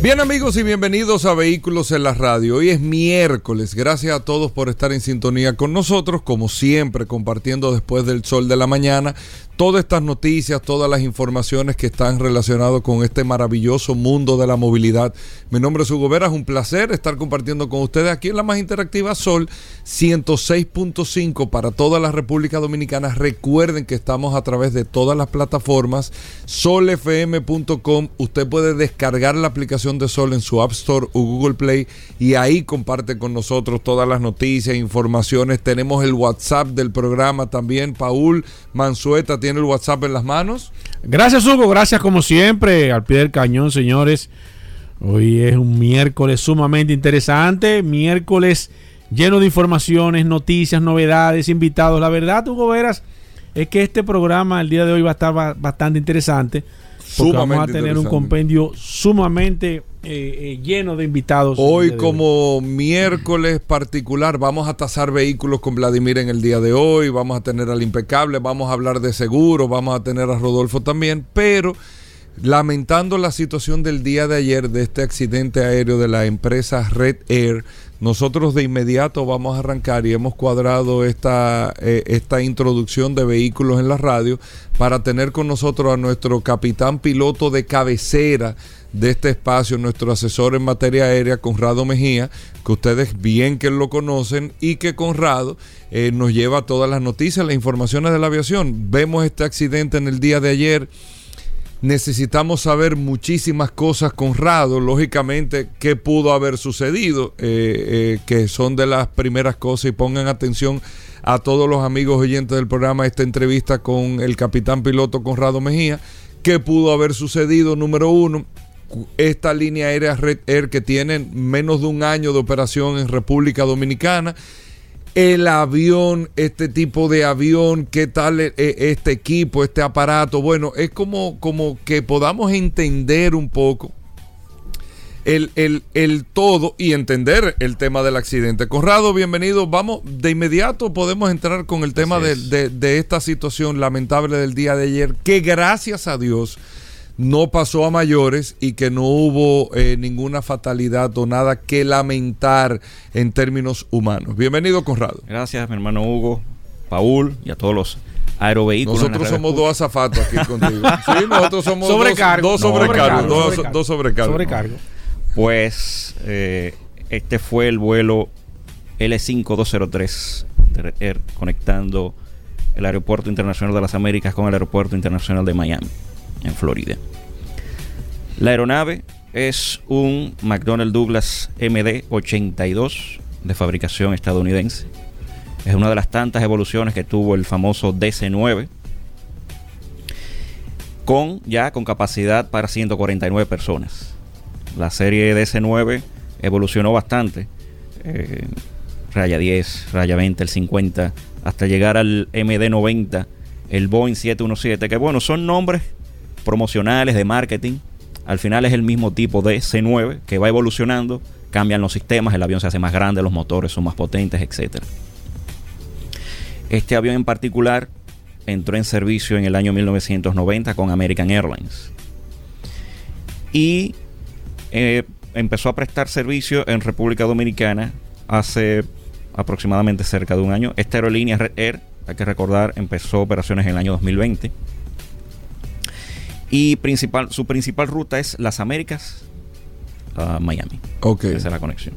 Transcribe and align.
Bien 0.00 0.20
amigos 0.20 0.56
y 0.56 0.62
bienvenidos 0.62 1.24
a 1.24 1.34
Vehículos 1.34 1.90
en 1.90 2.04
la 2.04 2.14
Radio. 2.14 2.56
Hoy 2.56 2.70
es 2.70 2.78
miércoles. 2.78 3.74
Gracias 3.74 4.14
a 4.14 4.24
todos 4.24 4.52
por 4.52 4.68
estar 4.68 4.92
en 4.92 5.00
sintonía 5.00 5.56
con 5.56 5.72
nosotros, 5.72 6.22
como 6.22 6.48
siempre, 6.48 7.06
compartiendo 7.06 7.72
después 7.72 8.06
del 8.06 8.24
sol 8.24 8.46
de 8.46 8.54
la 8.54 8.68
mañana 8.68 9.16
todas 9.58 9.80
estas 9.80 10.02
noticias, 10.02 10.62
todas 10.62 10.88
las 10.88 11.00
informaciones 11.00 11.74
que 11.74 11.88
están 11.88 12.20
relacionadas 12.20 12.80
con 12.82 13.02
este 13.02 13.24
maravilloso 13.24 13.96
mundo 13.96 14.36
de 14.36 14.46
la 14.46 14.54
movilidad. 14.54 15.12
Mi 15.50 15.58
nombre 15.58 15.82
es 15.82 15.90
Hugo 15.90 16.08
Vera, 16.08 16.28
un 16.28 16.44
placer 16.44 16.92
estar 16.92 17.16
compartiendo 17.16 17.68
con 17.68 17.82
ustedes 17.82 18.12
aquí 18.12 18.28
en 18.28 18.36
la 18.36 18.44
más 18.44 18.58
interactiva 18.58 19.16
Sol 19.16 19.50
106.5 19.84 21.50
para 21.50 21.72
toda 21.72 21.98
la 21.98 22.12
República 22.12 22.60
Dominicana. 22.60 23.12
Recuerden 23.12 23.84
que 23.84 23.96
estamos 23.96 24.36
a 24.36 24.42
través 24.42 24.72
de 24.74 24.84
todas 24.84 25.18
las 25.18 25.26
plataformas 25.26 26.12
solfm.com. 26.44 28.08
Usted 28.16 28.48
puede 28.48 28.74
descargar 28.74 29.34
la 29.34 29.48
aplicación 29.48 29.87
de 29.96 30.08
Sol 30.08 30.34
en 30.34 30.42
su 30.42 30.60
App 30.60 30.72
Store 30.72 31.06
o 31.14 31.22
Google 31.22 31.54
Play 31.54 31.86
y 32.18 32.34
ahí 32.34 32.62
comparte 32.62 33.16
con 33.16 33.32
nosotros 33.32 33.82
todas 33.82 34.06
las 34.06 34.20
noticias, 34.20 34.76
informaciones. 34.76 35.60
Tenemos 35.62 36.04
el 36.04 36.12
WhatsApp 36.12 36.68
del 36.68 36.90
programa 36.90 37.48
también. 37.48 37.94
Paul 37.94 38.44
Mansueta 38.74 39.40
tiene 39.40 39.60
el 39.60 39.64
WhatsApp 39.64 40.04
en 40.04 40.12
las 40.12 40.24
manos. 40.24 40.72
Gracias, 41.02 41.46
Hugo. 41.46 41.68
Gracias, 41.68 42.00
como 42.00 42.20
siempre, 42.20 42.92
al 42.92 43.04
pie 43.04 43.18
del 43.18 43.30
cañón, 43.30 43.70
señores. 43.70 44.28
Hoy 45.00 45.40
es 45.40 45.56
un 45.56 45.78
miércoles 45.78 46.40
sumamente 46.40 46.92
interesante. 46.92 47.82
Miércoles 47.82 48.70
lleno 49.10 49.40
de 49.40 49.46
informaciones, 49.46 50.26
noticias, 50.26 50.82
novedades, 50.82 51.48
invitados. 51.48 52.00
La 52.00 52.08
verdad, 52.08 52.46
Hugo 52.46 52.68
Veras, 52.68 53.02
es 53.54 53.68
que 53.68 53.82
este 53.82 54.02
programa 54.04 54.60
el 54.60 54.68
día 54.68 54.84
de 54.84 54.92
hoy 54.92 55.02
va 55.02 55.10
a 55.10 55.12
estar 55.12 55.32
bastante 55.56 55.98
interesante. 55.98 56.64
Porque 57.16 57.36
vamos 57.36 57.58
a 57.58 57.66
tener 57.66 57.96
un 57.96 58.04
compendio 58.04 58.72
sumamente 58.74 59.76
eh, 59.76 59.82
eh, 60.04 60.60
lleno 60.62 60.96
de 60.96 61.04
invitados. 61.04 61.58
Hoy 61.60 61.96
como 61.96 62.60
miércoles 62.60 63.60
particular 63.60 64.38
vamos 64.38 64.68
a 64.68 64.76
tasar 64.76 65.10
vehículos 65.10 65.60
con 65.60 65.74
Vladimir 65.74 66.18
en 66.18 66.28
el 66.28 66.40
día 66.40 66.60
de 66.60 66.72
hoy, 66.72 67.08
vamos 67.08 67.36
a 67.36 67.40
tener 67.40 67.68
al 67.68 67.82
impecable, 67.82 68.38
vamos 68.38 68.70
a 68.70 68.74
hablar 68.74 69.00
de 69.00 69.12
seguro, 69.12 69.68
vamos 69.68 69.98
a 69.98 70.04
tener 70.04 70.30
a 70.30 70.38
Rodolfo 70.38 70.80
también, 70.80 71.26
pero 71.32 71.74
lamentando 72.42 73.18
la 73.18 73.32
situación 73.32 73.82
del 73.82 74.02
día 74.02 74.28
de 74.28 74.36
ayer 74.36 74.70
de 74.70 74.82
este 74.82 75.02
accidente 75.02 75.64
aéreo 75.64 75.98
de 75.98 76.08
la 76.08 76.26
empresa 76.26 76.88
Red 76.88 77.16
Air, 77.28 77.64
nosotros 78.00 78.54
de 78.54 78.62
inmediato 78.62 79.26
vamos 79.26 79.56
a 79.56 79.60
arrancar 79.60 80.06
y 80.06 80.12
hemos 80.12 80.34
cuadrado 80.34 81.04
esta, 81.04 81.74
eh, 81.80 82.04
esta 82.06 82.40
introducción 82.42 83.14
de 83.14 83.24
vehículos 83.24 83.80
en 83.80 83.88
la 83.88 83.96
radio 83.96 84.38
para 84.78 85.02
tener 85.02 85.32
con 85.32 85.48
nosotros 85.48 85.92
a 85.92 85.96
nuestro 85.96 86.40
capitán 86.40 87.00
piloto 87.00 87.50
de 87.50 87.66
cabecera 87.66 88.54
de 88.92 89.10
este 89.10 89.30
espacio, 89.30 89.78
nuestro 89.78 90.12
asesor 90.12 90.54
en 90.54 90.62
materia 90.62 91.04
aérea, 91.04 91.36
Conrado 91.36 91.84
Mejía, 91.84 92.30
que 92.64 92.72
ustedes 92.72 93.20
bien 93.20 93.58
que 93.58 93.70
lo 93.70 93.90
conocen 93.90 94.52
y 94.60 94.76
que 94.76 94.94
Conrado 94.94 95.56
eh, 95.90 96.10
nos 96.12 96.32
lleva 96.32 96.66
todas 96.66 96.88
las 96.88 97.02
noticias, 97.02 97.44
las 97.44 97.54
informaciones 97.54 98.12
de 98.12 98.18
la 98.18 98.28
aviación. 98.28 98.90
Vemos 98.90 99.24
este 99.24 99.44
accidente 99.44 99.98
en 99.98 100.08
el 100.08 100.20
día 100.20 100.40
de 100.40 100.50
ayer. 100.50 100.88
Necesitamos 101.80 102.62
saber 102.62 102.96
muchísimas 102.96 103.70
cosas, 103.70 104.12
Conrado, 104.12 104.80
lógicamente, 104.80 105.68
qué 105.78 105.94
pudo 105.94 106.32
haber 106.32 106.58
sucedido, 106.58 107.34
eh, 107.38 107.84
eh, 107.86 108.18
que 108.26 108.48
son 108.48 108.74
de 108.74 108.86
las 108.86 109.06
primeras 109.06 109.54
cosas 109.54 109.90
y 109.90 109.92
pongan 109.92 110.26
atención 110.26 110.82
a 111.22 111.38
todos 111.38 111.68
los 111.68 111.84
amigos 111.84 112.18
oyentes 112.18 112.56
del 112.56 112.66
programa 112.66 113.06
esta 113.06 113.22
entrevista 113.22 113.78
con 113.78 114.20
el 114.20 114.34
capitán 114.34 114.82
piloto 114.82 115.22
Conrado 115.22 115.60
Mejía. 115.60 116.00
¿Qué 116.42 116.58
pudo 116.58 116.90
haber 116.90 117.14
sucedido? 117.14 117.76
Número 117.76 118.10
uno, 118.10 118.44
esta 119.16 119.54
línea 119.54 119.86
aérea 119.86 120.16
Red 120.16 120.40
Air 120.48 120.70
que 120.70 120.80
tiene 120.80 121.20
menos 121.20 121.80
de 121.80 121.86
un 121.86 122.02
año 122.02 122.32
de 122.32 122.40
operación 122.40 122.98
en 122.98 123.06
República 123.06 123.64
Dominicana. 123.64 124.34
El 125.18 125.48
avión, 125.48 126.30
este 126.36 126.68
tipo 126.68 127.08
de 127.08 127.24
avión, 127.24 127.86
qué 127.90 128.06
tal 128.06 128.38
e, 128.38 128.54
e, 128.56 128.92
este 128.92 129.10
equipo, 129.10 129.64
este 129.64 129.82
aparato. 129.82 130.40
Bueno, 130.40 130.72
es 130.76 130.90
como, 130.90 131.40
como 131.40 131.76
que 131.84 132.02
podamos 132.02 132.52
entender 132.52 133.34
un 133.34 133.48
poco 133.50 133.90
el, 135.24 135.50
el, 135.56 136.24
todo 136.24 136.76
y 136.78 136.92
entender 136.92 137.56
el 137.58 137.76
tema 137.76 138.04
del 138.04 138.14
accidente. 138.14 138.68
Conrado, 138.68 139.12
bienvenido. 139.12 139.66
Vamos, 139.66 140.02
de 140.04 140.30
inmediato 140.30 140.94
podemos 140.94 141.32
entrar 141.32 141.66
con 141.66 141.82
el 141.82 141.94
tema 141.94 142.20
de, 142.20 142.68
de 142.68 142.98
esta 142.98 143.18
situación 143.18 143.80
lamentable 143.80 144.36
del 144.36 144.54
día 144.54 144.76
de 144.76 144.84
ayer, 144.84 145.16
que 145.24 145.40
gracias 145.40 146.06
a 146.06 146.16
Dios 146.16 146.60
no 147.18 147.50
pasó 147.50 147.84
a 147.84 147.90
mayores 147.90 148.56
y 148.60 148.72
que 148.72 148.90
no 148.90 149.02
hubo 149.02 149.74
eh, 149.74 149.96
ninguna 149.98 150.40
fatalidad 150.40 151.16
o 151.18 151.26
nada 151.26 151.60
que 151.60 151.84
lamentar 151.84 152.80
en 153.12 153.32
términos 153.32 153.86
humanos. 153.90 154.36
Bienvenido, 154.36 154.84
Conrado. 154.84 155.20
Gracias, 155.26 155.68
mi 155.68 155.74
hermano 155.74 156.04
Hugo, 156.04 156.40
Paul 156.88 157.36
y 157.44 157.50
a 157.50 157.56
todos 157.56 157.74
los 157.74 157.98
aerovehículos. 158.38 159.02
Nosotros 159.02 159.28
somos 159.28 159.56
dos 159.56 159.68
azafatos 159.68 160.20
aquí 160.20 160.36
contigo. 160.46 160.88
Sí, 161.06 161.24
nosotros 161.28 161.64
somos 161.64 161.88
dos, 161.88 161.98
sobrecargos. 161.98 162.60
dos, 163.72 163.86
sobrecargos. 163.88 164.80
Pues 165.34 166.14
eh, 166.24 166.76
este 167.10 167.40
fue 167.40 167.66
el 167.66 167.78
vuelo 167.78 168.28
L5203 169.00 170.44
conectando 171.34 172.14
el 172.76 172.86
Aeropuerto 172.86 173.28
Internacional 173.28 173.74
de 173.74 173.80
las 173.80 173.96
Américas 173.96 174.34
con 174.34 174.46
el 174.46 174.54
Aeropuerto 174.54 174.94
Internacional 174.94 175.44
de 175.44 175.54
Miami 175.54 175.88
en 176.44 176.54
Florida. 176.54 176.96
La 178.38 178.50
aeronave 178.50 179.02
es 179.32 179.80
un 179.88 180.34
McDonnell 180.42 180.92
Douglas 180.92 181.50
MD-82 181.58 183.18
de 183.44 183.54
fabricación 183.54 184.14
estadounidense. 184.14 184.86
Es 185.64 185.74
una 185.74 185.88
de 185.88 185.94
las 185.94 186.08
tantas 186.08 186.42
evoluciones 186.42 186.94
que 186.94 187.04
tuvo 187.04 187.34
el 187.34 187.44
famoso 187.44 187.92
DC-9 187.92 188.68
con 191.04 191.40
ya 191.44 191.72
con 191.72 191.84
capacidad 191.84 192.50
para 192.50 192.68
149 192.68 193.46
personas. 193.46 194.14
La 194.76 194.90
serie 194.90 195.34
DC-9 195.34 196.02
evolucionó 196.42 196.92
bastante. 196.92 197.48
Eh, 198.04 198.46
raya 199.12 199.38
10, 199.38 199.92
raya 199.92 200.16
20, 200.16 200.42
el 200.42 200.48
50, 200.48 201.12
hasta 201.44 201.66
llegar 201.66 201.96
al 201.96 202.28
MD-90, 202.32 203.26
el 203.70 203.88
Boeing 203.88 204.14
717, 204.14 204.88
que 204.88 204.96
bueno, 204.96 205.20
son 205.20 205.46
nombres 205.46 205.82
promocionales, 206.48 207.14
de 207.14 207.26
marketing. 207.26 207.78
Al 208.24 208.38
final 208.38 208.64
es 208.64 208.72
el 208.72 208.82
mismo 208.82 209.12
tipo 209.12 209.42
de 209.42 209.58
C9 209.58 210.20
que 210.26 210.38
va 210.38 210.48
evolucionando, 210.48 211.20
cambian 211.50 211.82
los 211.82 211.92
sistemas, 211.92 212.32
el 212.32 212.42
avión 212.42 212.58
se 212.58 212.66
hace 212.66 212.78
más 212.78 212.90
grande, 212.90 213.22
los 213.22 213.32
motores 213.32 213.70
son 213.70 213.84
más 213.84 213.94
potentes, 213.94 214.40
etc. 214.40 214.82
Este 216.70 216.96
avión 216.96 217.16
en 217.16 217.26
particular 217.26 217.90
entró 218.46 218.78
en 218.78 218.84
servicio 218.84 219.36
en 219.36 219.44
el 219.44 219.56
año 219.56 219.74
1990 219.74 220.72
con 220.72 220.90
American 220.90 221.30
Airlines. 221.30 221.92
Y 223.52 223.94
eh, 224.72 225.02
empezó 225.34 225.68
a 225.68 225.74
prestar 225.74 226.08
servicio 226.08 226.66
en 226.66 226.80
República 226.80 227.24
Dominicana 227.24 227.92
hace 228.26 228.84
aproximadamente 229.34 230.02
cerca 230.02 230.34
de 230.34 230.40
un 230.40 230.52
año. 230.52 230.72
Esta 230.76 230.96
aerolínea 230.96 231.36
Red 231.36 231.52
Air, 231.56 231.80
hay 232.06 232.14
que 232.14 232.24
recordar, 232.24 232.72
empezó 232.76 233.20
operaciones 233.20 233.66
en 233.66 233.72
el 233.72 233.76
año 233.76 233.92
2020 233.92 234.50
y 236.50 236.76
principal, 236.76 237.30
su 237.30 237.44
principal 237.44 237.88
ruta 237.88 238.18
es 238.18 238.38
Las 238.38 238.60
Américas 238.60 239.24
a 240.16 240.38
Miami. 240.40 240.80
Ok. 241.00 241.24
Esa 241.24 241.48
es 241.48 241.52
la 241.52 241.60
conexión. 241.60 241.94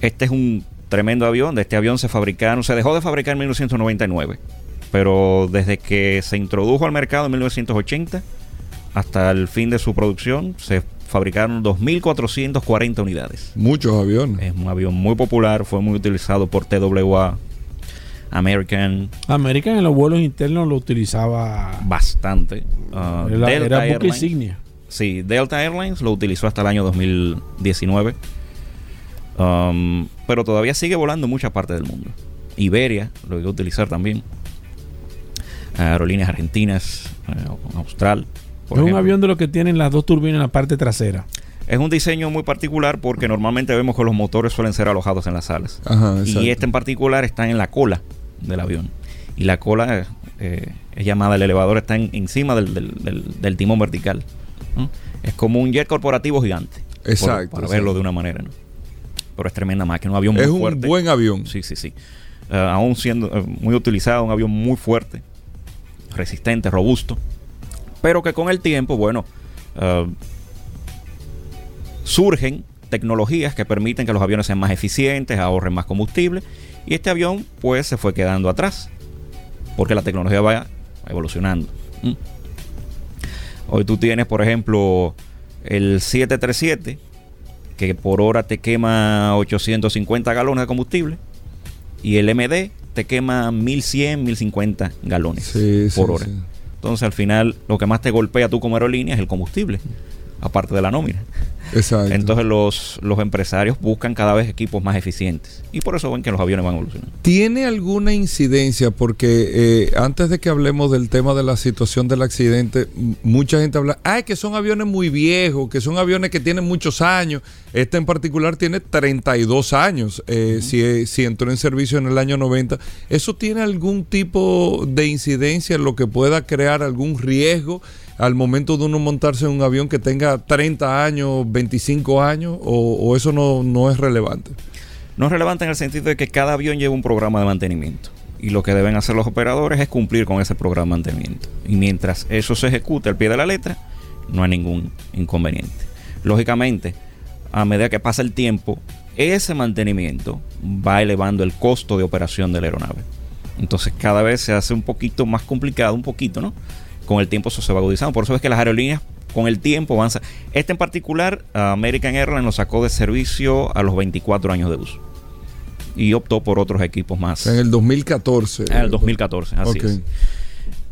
Este 0.00 0.24
es 0.24 0.30
un 0.30 0.64
tremendo 0.88 1.26
avión. 1.26 1.54
De 1.54 1.62
este 1.62 1.76
avión 1.76 1.98
se 1.98 2.08
fabricaron, 2.08 2.64
se 2.64 2.74
dejó 2.74 2.94
de 2.94 3.00
fabricar 3.00 3.32
en 3.32 3.38
1999. 3.38 4.38
Pero 4.92 5.48
desde 5.50 5.78
que 5.78 6.20
se 6.22 6.36
introdujo 6.36 6.84
al 6.84 6.92
mercado 6.92 7.26
en 7.26 7.32
1980 7.32 8.22
hasta 8.94 9.30
el 9.30 9.46
fin 9.46 9.70
de 9.70 9.78
su 9.78 9.94
producción, 9.94 10.56
se 10.58 10.82
fabricaron 11.06 11.62
2.440 11.62 13.02
unidades. 13.02 13.52
Muchos 13.54 13.94
aviones. 13.94 14.42
Es 14.42 14.54
un 14.54 14.68
avión 14.68 14.94
muy 14.94 15.14
popular, 15.14 15.64
fue 15.64 15.80
muy 15.80 15.94
utilizado 15.94 16.48
por 16.48 16.64
TWA 16.64 17.38
American 18.30 19.08
American 19.28 19.76
en 19.76 19.84
los 19.84 19.94
vuelos 19.94 20.20
internos 20.20 20.68
lo 20.68 20.76
utilizaba. 20.76 21.70
bastante. 21.84 22.64
Ah, 22.92 23.26
era 23.28 23.46
Delta 23.46 23.52
era 23.86 23.94
buque 23.94 24.06
Airlines- 24.08 24.22
insignia. 24.22 24.58
Sí, 24.88 25.22
Delta 25.22 25.62
Airlines 25.62 26.00
lo 26.02 26.10
utilizó 26.12 26.46
hasta 26.46 26.60
el 26.62 26.66
año 26.66 26.82
2019. 26.84 28.14
Um, 29.38 30.08
pero 30.26 30.44
todavía 30.44 30.74
sigue 30.74 30.96
volando 30.96 31.26
en 31.26 31.30
muchas 31.30 31.50
partes 31.52 31.76
del 31.78 31.86
mundo. 31.88 32.10
Iberia 32.56 33.10
lo 33.28 33.38
iba 33.38 33.48
a 33.48 33.52
utilizar 33.52 33.88
también. 33.88 34.22
Aerolíneas 35.78 36.28
argentinas, 36.28 37.04
eh, 37.28 37.32
Austral. 37.76 38.26
por 38.68 38.78
es 38.78 38.84
un 38.84 38.94
avión 38.94 39.20
de 39.20 39.28
los 39.28 39.38
que 39.38 39.48
tienen 39.48 39.78
las 39.78 39.90
dos 39.92 40.04
turbinas 40.04 40.34
en 40.34 40.40
la 40.40 40.48
parte 40.48 40.76
trasera. 40.76 41.24
Es 41.68 41.78
un 41.78 41.88
diseño 41.88 42.28
muy 42.30 42.42
particular 42.42 43.00
porque 43.00 43.28
normalmente 43.28 43.74
vemos 43.76 43.96
que 43.96 44.02
los 44.04 44.12
motores 44.14 44.52
suelen 44.52 44.72
ser 44.72 44.88
alojados 44.88 45.26
en 45.28 45.34
las 45.34 45.50
alas. 45.50 45.80
Ajá. 45.86 46.16
Y 46.26 46.50
este 46.50 46.66
en 46.66 46.72
particular 46.72 47.24
está 47.24 47.48
en 47.48 47.56
la 47.58 47.70
cola 47.70 48.02
del 48.40 48.60
avión. 48.60 48.90
Y 49.36 49.44
la 49.44 49.58
cola 49.58 50.06
eh, 50.38 50.72
es 50.96 51.04
llamada, 51.06 51.36
el 51.36 51.42
elevador 51.42 51.78
está 51.78 51.96
en- 51.96 52.10
encima 52.12 52.54
del, 52.54 52.74
del- 52.74 52.94
del- 53.02 53.40
del 53.40 53.56
timón 53.56 53.78
vertical. 53.78 54.22
¿no? 54.76 54.90
Es 55.22 55.34
como 55.34 55.60
un 55.60 55.72
jet 55.72 55.86
corporativo 55.88 56.40
gigante. 56.42 56.82
por- 57.02 57.10
Exacto, 57.10 57.56
para 57.56 57.68
verlo 57.68 57.94
de 57.94 58.00
una 58.00 58.12
manera. 58.12 58.42
¿no? 58.42 58.50
Pero 59.36 59.46
es 59.48 59.52
tremenda 59.54 59.84
máquina, 59.84 60.10
un 60.12 60.16
avión 60.18 60.34
muy 60.34 60.44
es 60.44 60.50
un 60.50 60.58
fuerte. 60.60 60.86
buen 60.86 61.08
avión. 61.08 61.46
Sí, 61.46 61.62
sí, 61.62 61.74
sí. 61.76 61.92
Eh, 62.50 62.56
aún 62.56 62.94
siendo 62.96 63.26
eh, 63.36 63.42
muy 63.60 63.74
utilizado, 63.74 64.24
un 64.24 64.30
avión 64.30 64.50
muy 64.50 64.76
fuerte, 64.76 65.22
resistente, 66.14 66.68
robusto. 66.70 67.16
Pero 68.02 68.22
que 68.22 68.32
con 68.32 68.50
el 68.50 68.60
tiempo, 68.60 68.96
bueno, 68.96 69.24
surgen 72.04 72.64
tecnologías 72.90 73.54
que 73.54 73.64
permiten 73.64 74.04
que 74.06 74.12
los 74.12 74.20
aviones 74.22 74.46
sean 74.46 74.58
más 74.58 74.70
eficientes, 74.70 75.38
ahorren 75.38 75.72
más 75.72 75.86
combustible. 75.86 76.42
Y 76.86 76.94
este 76.94 77.08
avión, 77.10 77.46
pues, 77.60 77.86
se 77.86 77.96
fue 77.96 78.12
quedando 78.12 78.48
atrás. 78.48 78.90
Porque 79.76 79.94
la 79.94 80.02
tecnología 80.02 80.40
va 80.40 80.66
evolucionando. 81.08 81.68
¿Mm? 82.02 82.12
Hoy 83.68 83.84
tú 83.84 83.96
tienes, 83.96 84.26
por 84.26 84.42
ejemplo, 84.42 85.14
el 85.64 86.00
737, 86.00 86.98
que 87.76 87.94
por 87.94 88.20
hora 88.20 88.42
te 88.42 88.58
quema 88.58 89.36
850 89.36 90.32
galones 90.34 90.62
de 90.62 90.66
combustible. 90.66 91.16
Y 92.02 92.16
el 92.16 92.34
MD 92.34 92.70
te 92.94 93.04
quema 93.04 93.52
1100, 93.52 94.24
1050 94.24 94.92
galones 95.02 95.44
Sí, 95.44 95.90
sí, 95.90 96.00
por 96.00 96.10
hora. 96.10 96.24
sí. 96.24 96.32
Entonces, 96.76 97.02
al 97.04 97.12
final, 97.12 97.56
lo 97.68 97.76
que 97.78 97.86
más 97.86 98.00
te 98.00 98.10
golpea 98.10 98.48
tú 98.48 98.58
como 98.58 98.74
aerolínea 98.76 99.14
es 99.14 99.20
el 99.20 99.26
combustible, 99.26 99.80
aparte 100.40 100.74
de 100.74 100.82
la 100.82 100.90
nómina. 100.90 101.22
Exacto. 101.72 102.12
Entonces, 102.12 102.44
los, 102.44 102.98
los 103.02 103.18
empresarios 103.20 103.78
buscan 103.80 104.14
cada 104.14 104.32
vez 104.34 104.48
equipos 104.48 104.82
más 104.82 104.96
eficientes. 104.96 105.62
Y 105.72 105.80
por 105.80 105.94
eso 105.94 106.10
ven 106.10 106.22
que 106.22 106.30
los 106.30 106.40
aviones 106.40 106.64
van 106.64 106.74
evolucionando. 106.74 107.12
¿Tiene 107.22 107.64
alguna 107.64 108.12
incidencia? 108.12 108.90
Porque 108.90 109.50
eh, 109.52 109.92
antes 109.96 110.30
de 110.30 110.40
que 110.40 110.48
hablemos 110.48 110.90
del 110.90 111.08
tema 111.08 111.34
de 111.34 111.42
la 111.42 111.56
situación 111.56 112.08
del 112.08 112.22
accidente, 112.22 112.88
mucha 113.22 113.60
gente 113.60 113.78
habla, 113.78 113.98
ay, 114.02 114.24
que 114.24 114.36
son 114.36 114.54
aviones 114.54 114.86
muy 114.86 115.10
viejos, 115.10 115.70
que 115.70 115.80
son 115.80 115.96
aviones 115.98 116.30
que 116.30 116.40
tienen 116.40 116.64
muchos 116.64 117.00
años. 117.02 117.42
Este 117.72 117.98
en 117.98 118.06
particular 118.06 118.56
tiene 118.56 118.80
32 118.80 119.72
años, 119.72 120.24
eh, 120.26 120.58
si, 120.62 120.82
eh, 120.82 121.06
si 121.06 121.24
entró 121.24 121.50
en 121.50 121.56
servicio 121.56 121.98
en 121.98 122.08
el 122.08 122.18
año 122.18 122.36
90. 122.36 122.78
¿Eso 123.08 123.36
tiene 123.36 123.60
algún 123.60 124.04
tipo 124.04 124.84
de 124.88 125.06
incidencia 125.06 125.76
en 125.76 125.84
lo 125.84 125.94
que 125.94 126.06
pueda 126.06 126.46
crear 126.46 126.82
algún 126.82 127.16
riesgo 127.18 127.80
al 128.20 128.34
momento 128.34 128.76
de 128.76 128.84
uno 128.84 128.98
montarse 128.98 129.46
en 129.46 129.52
un 129.52 129.62
avión 129.62 129.88
que 129.88 129.98
tenga 129.98 130.36
30 130.36 131.04
años, 131.06 131.50
25 131.50 132.22
años, 132.22 132.58
o, 132.60 133.16
eso 133.16 133.32
no, 133.32 133.62
no 133.62 133.90
es 133.90 133.96
relevante? 133.96 134.50
No 135.16 135.26
es 135.26 135.32
relevante 135.32 135.64
en 135.64 135.70
el 135.70 135.76
sentido 135.76 136.04
de 136.04 136.16
que 136.16 136.28
cada 136.28 136.52
avión 136.52 136.78
lleva 136.78 136.94
un 136.94 137.00
programa 137.00 137.40
de 137.40 137.46
mantenimiento. 137.46 138.10
Y 138.38 138.50
lo 138.50 138.62
que 138.62 138.74
deben 138.74 138.94
hacer 138.96 139.16
los 139.16 139.26
operadores 139.26 139.80
es 139.80 139.88
cumplir 139.88 140.26
con 140.26 140.42
ese 140.42 140.54
programa 140.54 140.96
de 140.96 141.02
mantenimiento. 141.02 141.48
Y 141.66 141.76
mientras 141.76 142.26
eso 142.28 142.54
se 142.54 142.68
ejecute 142.68 143.08
al 143.08 143.16
pie 143.16 143.30
de 143.30 143.38
la 143.38 143.46
letra, 143.46 143.78
no 144.30 144.42
hay 144.42 144.50
ningún 144.50 144.92
inconveniente. 145.14 145.86
Lógicamente, 146.22 146.94
a 147.52 147.64
medida 147.64 147.88
que 147.88 148.00
pasa 148.00 148.20
el 148.20 148.32
tiempo, 148.32 148.78
ese 149.16 149.54
mantenimiento 149.54 150.42
va 150.62 151.00
elevando 151.00 151.42
el 151.42 151.54
costo 151.54 151.96
de 151.96 152.04
operación 152.04 152.52
de 152.52 152.60
la 152.60 152.66
aeronave. 152.66 153.00
Entonces 153.58 153.94
cada 153.96 154.20
vez 154.20 154.42
se 154.42 154.52
hace 154.52 154.74
un 154.74 154.82
poquito 154.82 155.24
más 155.24 155.40
complicado, 155.42 155.94
un 155.94 156.02
poquito, 156.02 156.42
¿no? 156.42 156.52
Con 157.10 157.20
el 157.20 157.26
tiempo 157.26 157.48
eso 157.48 157.60
se 157.60 157.72
va 157.72 157.80
agudizando. 157.80 158.12
Por 158.12 158.22
eso 158.22 158.36
es 158.36 158.40
que 158.40 158.48
las 158.48 158.60
aerolíneas 158.60 159.02
con 159.34 159.48
el 159.48 159.58
tiempo 159.58 159.94
avanzan. 159.94 160.22
Este 160.52 160.70
en 160.70 160.78
particular, 160.78 161.44
American 161.54 162.14
Airlines 162.14 162.44
lo 162.44 162.52
sacó 162.52 162.84
de 162.84 162.88
servicio 162.88 163.76
a 163.76 163.82
los 163.82 163.96
24 163.96 164.52
años 164.52 164.70
de 164.70 164.76
uso. 164.76 165.00
Y 165.96 166.12
optó 166.12 166.40
por 166.44 166.60
otros 166.60 166.80
equipos 166.82 167.18
más. 167.18 167.48
En 167.48 167.56
el 167.56 167.72
2014. 167.72 168.66
En 168.70 168.76
el 168.76 168.90
2014, 168.90 169.56
así 169.56 169.78
es. 169.80 170.00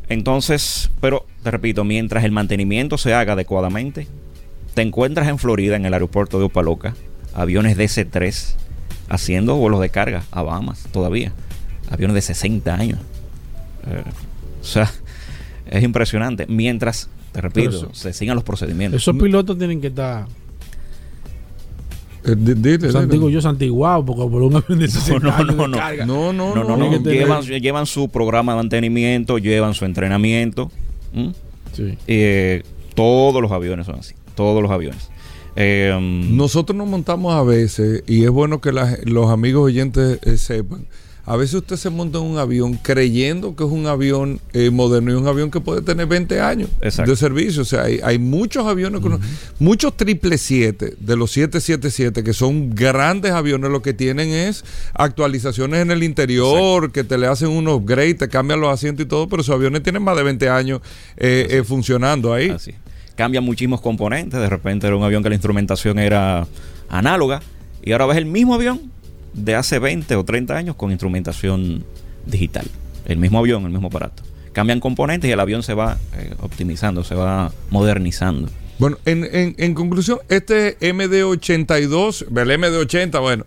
Entonces, 0.08 0.90
pero 1.00 1.24
te 1.44 1.52
repito, 1.52 1.84
mientras 1.84 2.24
el 2.24 2.32
mantenimiento 2.32 2.98
se 2.98 3.14
haga 3.14 3.34
adecuadamente, 3.34 4.08
te 4.74 4.82
encuentras 4.82 5.28
en 5.28 5.38
Florida, 5.38 5.76
en 5.76 5.86
el 5.86 5.94
aeropuerto 5.94 6.40
de 6.40 6.46
Opaloca, 6.46 6.96
aviones 7.32 7.78
DC-3 7.78 8.56
haciendo 9.08 9.54
vuelos 9.54 9.80
de 9.80 9.90
carga 9.90 10.24
a 10.32 10.42
Bahamas 10.42 10.82
todavía. 10.90 11.32
Aviones 11.88 12.14
de 12.14 12.22
60 12.22 12.74
años. 12.74 12.98
Eh, 13.86 14.02
o 14.60 14.64
sea, 14.64 14.90
es 15.70 15.82
impresionante. 15.82 16.46
Mientras, 16.48 17.08
te 17.32 17.40
repito, 17.40 17.70
eso- 17.70 17.90
se 17.92 18.12
sigan 18.12 18.34
los 18.34 18.44
procedimientos. 18.44 19.00
Esos 19.02 19.16
pilotos 19.16 19.56
tienen 19.58 19.80
que 19.80 19.88
estar, 19.88 20.26
Eh, 22.24 22.34
digo 23.08 23.30
yo, 23.30 23.40
santiguados, 23.40 24.04
porque 24.04 24.22
por 24.30 24.42
un 24.42 24.56
avión 24.56 24.78
de 24.80 24.88
60 24.88 25.26
no, 25.28 25.34
años 25.34 25.56
no, 25.56 25.62
de 25.62 25.68
no. 25.68 25.76
carga. 25.78 26.04
No, 26.06 26.32
no, 26.32 26.54
No, 26.54 26.64
no, 26.64 26.76
no. 26.76 26.90
Tener- 27.02 27.18
Llevan, 27.18 27.42
llevan 27.42 27.86
su 27.86 28.08
programa 28.08 28.52
de 28.52 28.56
mantenimiento, 28.56 29.38
llevan 29.38 29.74
su 29.74 29.84
entrenamiento. 29.84 30.70
¿m? 31.14 31.32
Sí. 31.72 31.96
Eh, 32.06 32.62
todos 32.94 33.40
los 33.40 33.50
aviones 33.52 33.86
son 33.86 34.00
así. 34.00 34.14
Todos 34.34 34.62
los 34.62 34.70
aviones. 34.70 35.08
Eh, 35.56 35.96
Nosotros 36.30 36.76
nos 36.76 36.86
montamos 36.88 37.34
a 37.34 37.42
veces, 37.42 38.02
y 38.06 38.24
es 38.24 38.30
bueno 38.30 38.60
que 38.60 38.72
los 38.72 39.30
amigos 39.30 39.64
oyentes 39.64 40.18
eh, 40.22 40.36
sepan, 40.36 40.86
a 41.30 41.36
veces 41.36 41.56
usted 41.56 41.76
se 41.76 41.90
monta 41.90 42.18
en 42.18 42.24
un 42.24 42.38
avión 42.38 42.74
creyendo 42.74 43.54
que 43.54 43.62
es 43.62 43.70
un 43.70 43.86
avión 43.86 44.40
eh, 44.54 44.70
moderno 44.70 45.12
y 45.12 45.14
un 45.14 45.26
avión 45.26 45.50
que 45.50 45.60
puede 45.60 45.82
tener 45.82 46.06
20 46.06 46.40
años 46.40 46.70
Exacto. 46.80 47.10
de 47.10 47.16
servicio. 47.18 47.62
O 47.62 47.64
sea, 47.66 47.82
hay, 47.82 48.00
hay 48.02 48.18
muchos 48.18 48.66
aviones, 48.66 49.00
con- 49.02 49.20
muchos 49.58 49.94
triple 49.96 50.38
7 50.38 50.94
de 50.98 51.16
los 51.16 51.30
777 51.32 52.24
que 52.24 52.32
son 52.32 52.70
grandes 52.74 53.32
aviones, 53.32 53.70
lo 53.70 53.82
que 53.82 53.92
tienen 53.92 54.30
es 54.30 54.64
actualizaciones 54.94 55.80
en 55.82 55.90
el 55.90 56.02
interior, 56.02 56.92
que 56.92 57.04
te 57.04 57.18
le 57.18 57.26
hacen 57.26 57.48
un 57.48 57.68
upgrade, 57.68 58.14
te 58.14 58.28
cambian 58.28 58.60
los 58.60 58.72
asientos 58.72 59.04
y 59.04 59.08
todo, 59.08 59.28
pero 59.28 59.42
esos 59.42 59.54
aviones 59.54 59.82
tienen 59.82 60.02
más 60.02 60.16
de 60.16 60.22
20 60.22 60.48
años 60.48 60.80
eh, 61.16 61.46
eh, 61.50 61.62
funcionando 61.64 62.32
ahí. 62.32 62.50
Así. 62.50 62.72
Cambian 63.16 63.44
muchísimos 63.44 63.80
componentes. 63.80 64.38
De 64.40 64.48
repente 64.48 64.86
era 64.86 64.96
un 64.96 65.02
avión 65.02 65.22
que 65.22 65.28
la 65.28 65.34
instrumentación 65.34 65.98
era 65.98 66.46
análoga. 66.88 67.42
Y 67.82 67.92
ahora 67.92 68.06
ves 68.06 68.16
el 68.18 68.26
mismo 68.26 68.54
avión 68.54 68.92
de 69.38 69.54
hace 69.54 69.78
20 69.78 70.14
o 70.16 70.24
30 70.24 70.56
años 70.56 70.76
con 70.76 70.90
instrumentación 70.90 71.84
digital. 72.26 72.66
El 73.06 73.18
mismo 73.18 73.38
avión, 73.38 73.64
el 73.64 73.70
mismo 73.70 73.88
aparato. 73.88 74.22
Cambian 74.52 74.80
componentes 74.80 75.28
y 75.28 75.32
el 75.32 75.40
avión 75.40 75.62
se 75.62 75.74
va 75.74 75.96
eh, 76.16 76.34
optimizando, 76.40 77.04
se 77.04 77.14
va 77.14 77.52
modernizando. 77.70 78.48
Bueno, 78.78 78.96
en, 79.06 79.24
en, 79.32 79.54
en 79.58 79.74
conclusión, 79.74 80.18
este 80.28 80.78
MD82, 80.78 82.26
el 82.28 82.50
MD80, 82.60 83.20
bueno, 83.20 83.44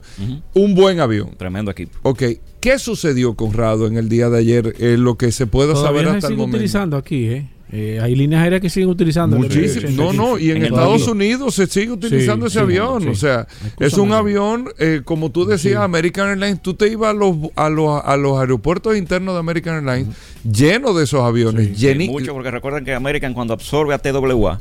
un 0.54 0.76
buen 0.76 1.00
avión. 1.00 1.32
Tremendo 1.38 1.72
equipo. 1.72 1.98
Ok, 2.04 2.24
¿qué 2.60 2.78
sucedió, 2.80 3.36
Conrado, 3.36 3.88
en 3.88 3.98
el 3.98 4.10
día 4.10 4.30
de 4.30 4.40
ayer? 4.40 4.76
Eh, 4.80 4.98
lo 4.98 5.16
que 5.18 5.32
se 5.32 5.48
pueda 5.48 5.74
Todavía 5.74 6.02
saber 6.02 6.16
hasta 6.16 6.28
el 6.28 6.34
sigue 6.34 6.38
momento. 6.38 6.58
utilizando 6.58 6.98
aquí, 6.98 7.26
¿eh? 7.28 7.50
Eh, 7.74 8.00
hay 8.02 8.16
líneas 8.16 8.44
aéreas 8.44 8.62
que 8.62 8.70
siguen 8.70 8.90
utilizando. 8.90 9.38
el 9.38 9.44
Muchísimo. 9.44 9.88
F-85. 9.88 9.96
No, 9.96 10.12
no, 10.14 10.38
y 10.38 10.52
en, 10.52 10.58
En 10.58 10.64
el 10.64 10.70
Estados. 10.74 11.08
Unidos 11.08 11.56
se 11.56 11.68
sigue 11.68 11.92
utilizando 11.92 12.48
Sí, 12.50 12.58
ese 12.58 12.60
sí, 12.60 12.64
avión. 12.64 13.02
sí. 13.04 13.08
O 13.08 13.16
sea, 13.16 13.48
es 13.80 13.94
un 13.94 14.12
avión, 14.12 14.68
eh, 14.78 15.02
como 15.06 15.30
tú 15.32 15.46
decías, 15.46 15.76
Sí. 15.76 15.82
American 15.82 16.30
Airlines. 16.30 16.62
Tú 16.62 16.74
te 16.74 16.90
ibas 16.90 17.12
a 17.12 17.14
los, 17.14 17.36
a 17.56 17.70
los, 17.70 18.04
a 18.04 18.18
los 18.18 18.40
aeropuertos 18.40 18.98
internos 18.98 19.36
de 19.36 19.40
American 19.40 19.76
Airlines 19.88 20.16
llenos 20.44 20.98
de 20.98 21.04
esos 21.06 21.22
aviones. 21.22 21.80
Lleni- 21.80 22.10
Mucho, 22.10 22.34
porque 22.34 22.52
recuerden 22.52 22.84
que 22.84 22.94
American 22.94 23.34
cuando 23.34 23.54
absorbe 23.54 23.94
a 23.94 24.00
TWA, 24.00 24.60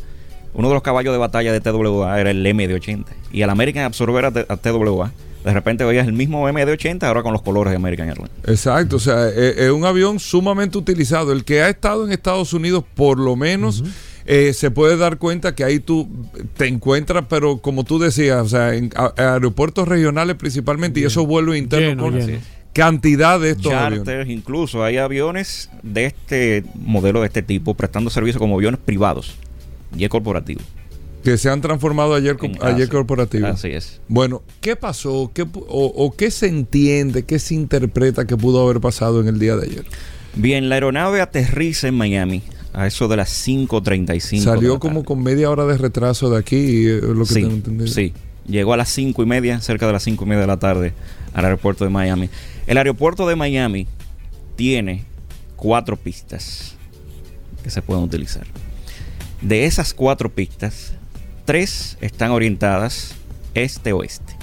uno 0.55 0.69
de 0.69 0.75
los 0.75 0.83
caballos 0.83 1.13
de 1.13 1.19
batalla 1.19 1.53
de 1.53 1.61
TWA 1.61 2.21
era 2.21 2.31
el 2.31 2.45
MD-80. 2.47 3.07
Y 3.33 3.43
al 3.43 3.51
American 3.51 3.85
absorber 3.85 4.25
a, 4.27 4.31
T- 4.33 4.47
a 4.49 4.57
TWA, 4.57 5.13
de 5.45 5.53
repente 5.55 5.85
veías 5.85 6.07
el 6.07 6.13
mismo 6.13 6.49
MD-80 6.49 7.03
ahora 7.05 7.23
con 7.23 7.33
los 7.33 7.43
colores 7.43 7.71
de 7.71 7.77
American 7.77 8.09
Airlines. 8.09 8.31
Exacto, 8.47 8.97
o 8.97 9.01
sea, 9.01 9.29
es, 9.29 9.57
es 9.59 9.71
un 9.71 9.85
avión 9.85 10.19
sumamente 10.21 10.77
utilizado. 10.79 11.33
El 11.33 11.45
que 11.45 11.63
ha 11.63 11.69
estado 11.69 12.05
en 12.05 12.13
Estados 12.13 12.53
Unidos, 12.53 12.85
por 12.95 13.19
lo 13.19 13.37
menos, 13.37 13.83
eh, 14.27 14.53
se 14.53 14.71
puede 14.71 14.97
dar 14.97 15.17
cuenta 15.19 15.55
que 15.55 15.65
ahí 15.65 15.81
tú 15.81 16.09
te 16.57 16.67
encuentras, 16.67 17.25
pero 17.29 17.59
como 17.59 17.85
tú 17.85 17.99
decías, 17.99 18.43
o 18.45 18.49
sea, 18.49 18.75
en 18.75 18.91
a- 18.95 19.13
aeropuertos 19.17 19.89
regionales 19.89 20.37
principalmente 20.37 21.01
y 21.01 21.05
esos 21.05 21.27
vuelos 21.27 21.57
internos 21.57 21.89
Lleno, 21.91 22.03
con 22.03 22.15
lleno. 22.19 22.33
Es. 22.39 22.45
cantidad 22.75 23.41
de 23.41 23.51
estos 23.51 23.73
aviones. 23.73 23.99
Charters, 24.07 24.31
incluso 24.31 24.85
hay 24.85 24.99
aviones 24.99 25.71
de 25.83 26.05
este 26.07 26.65
modelo, 26.75 27.21
de 27.23 27.27
este 27.29 27.43
tipo, 27.43 27.75
prestando 27.75 28.11
servicio 28.11 28.39
como 28.39 28.57
aviones 28.57 28.79
privados, 28.85 29.35
y 29.97 30.07
corporativo. 30.09 30.61
Que 31.25 31.37
se 31.37 31.51
han 31.51 31.61
transformado 31.61 32.15
ayer, 32.15 32.37
ayer 32.63 32.83
así- 32.85 32.91
corporativos. 32.91 33.51
Así 33.51 33.69
es. 33.69 34.01
Bueno, 34.09 34.43
¿qué 34.61 34.75
pasó? 34.77 35.31
¿Qué, 35.35 35.43
o, 35.43 35.47
o 35.95 36.17
qué 36.17 36.31
se 36.31 36.47
entiende, 36.49 37.25
qué 37.25 37.39
se 37.39 37.55
interpreta 37.55 38.27
que 38.27 38.37
pudo 38.37 38.63
haber 38.65 38.81
pasado 38.81 39.21
en 39.21 39.29
el 39.29 39.39
día 39.39 39.57
de 39.57 39.67
ayer? 39.67 39.85
Bien, 40.35 40.69
la 40.69 40.77
aeronave 40.77 41.21
aterriza 41.21 41.89
en 41.89 41.95
Miami 41.97 42.43
a 42.73 42.87
eso 42.87 43.07
de 43.09 43.17
las 43.17 43.47
5.35. 43.47 44.31
de 44.31 44.41
Salió 44.41 44.73
la 44.75 44.79
como 44.79 45.05
con 45.05 45.23
media 45.23 45.51
hora 45.51 45.67
de 45.67 45.77
retraso 45.77 46.31
de 46.31 46.39
aquí, 46.39 46.87
eh, 46.87 47.01
lo 47.03 47.21
que 47.25 47.27
sí, 47.27 47.35
tengo 47.35 47.51
entendido. 47.55 47.87
sí. 47.89 48.15
Llegó 48.47 48.73
a 48.73 48.77
las 48.77 48.89
5 48.89 49.23
y 49.23 49.27
media, 49.27 49.61
cerca 49.61 49.87
de 49.87 49.93
las 49.93 50.03
5 50.03 50.25
y 50.25 50.29
media 50.29 50.41
de 50.41 50.47
la 50.47 50.59
tarde, 50.59 50.93
al 51.35 51.45
aeropuerto 51.45 51.85
de 51.85 51.91
Miami. 51.91 52.31
El 52.67 52.79
aeropuerto 52.79 53.29
de 53.29 53.37
Miami 53.37 53.87
tiene 54.57 55.05
cuatro 55.57 55.97
pistas 55.97 56.75
que 57.63 57.71
se 57.71 57.83
pueden 57.83 58.03
utilizar. 58.03 58.47
De 59.41 59.67
esas 59.67 59.93
cuatro 59.95 60.31
pistas, 60.33 60.95
tres 61.51 61.99
están 62.01 62.31
orientadas 62.31 63.17
este-oeste. 63.55 64.37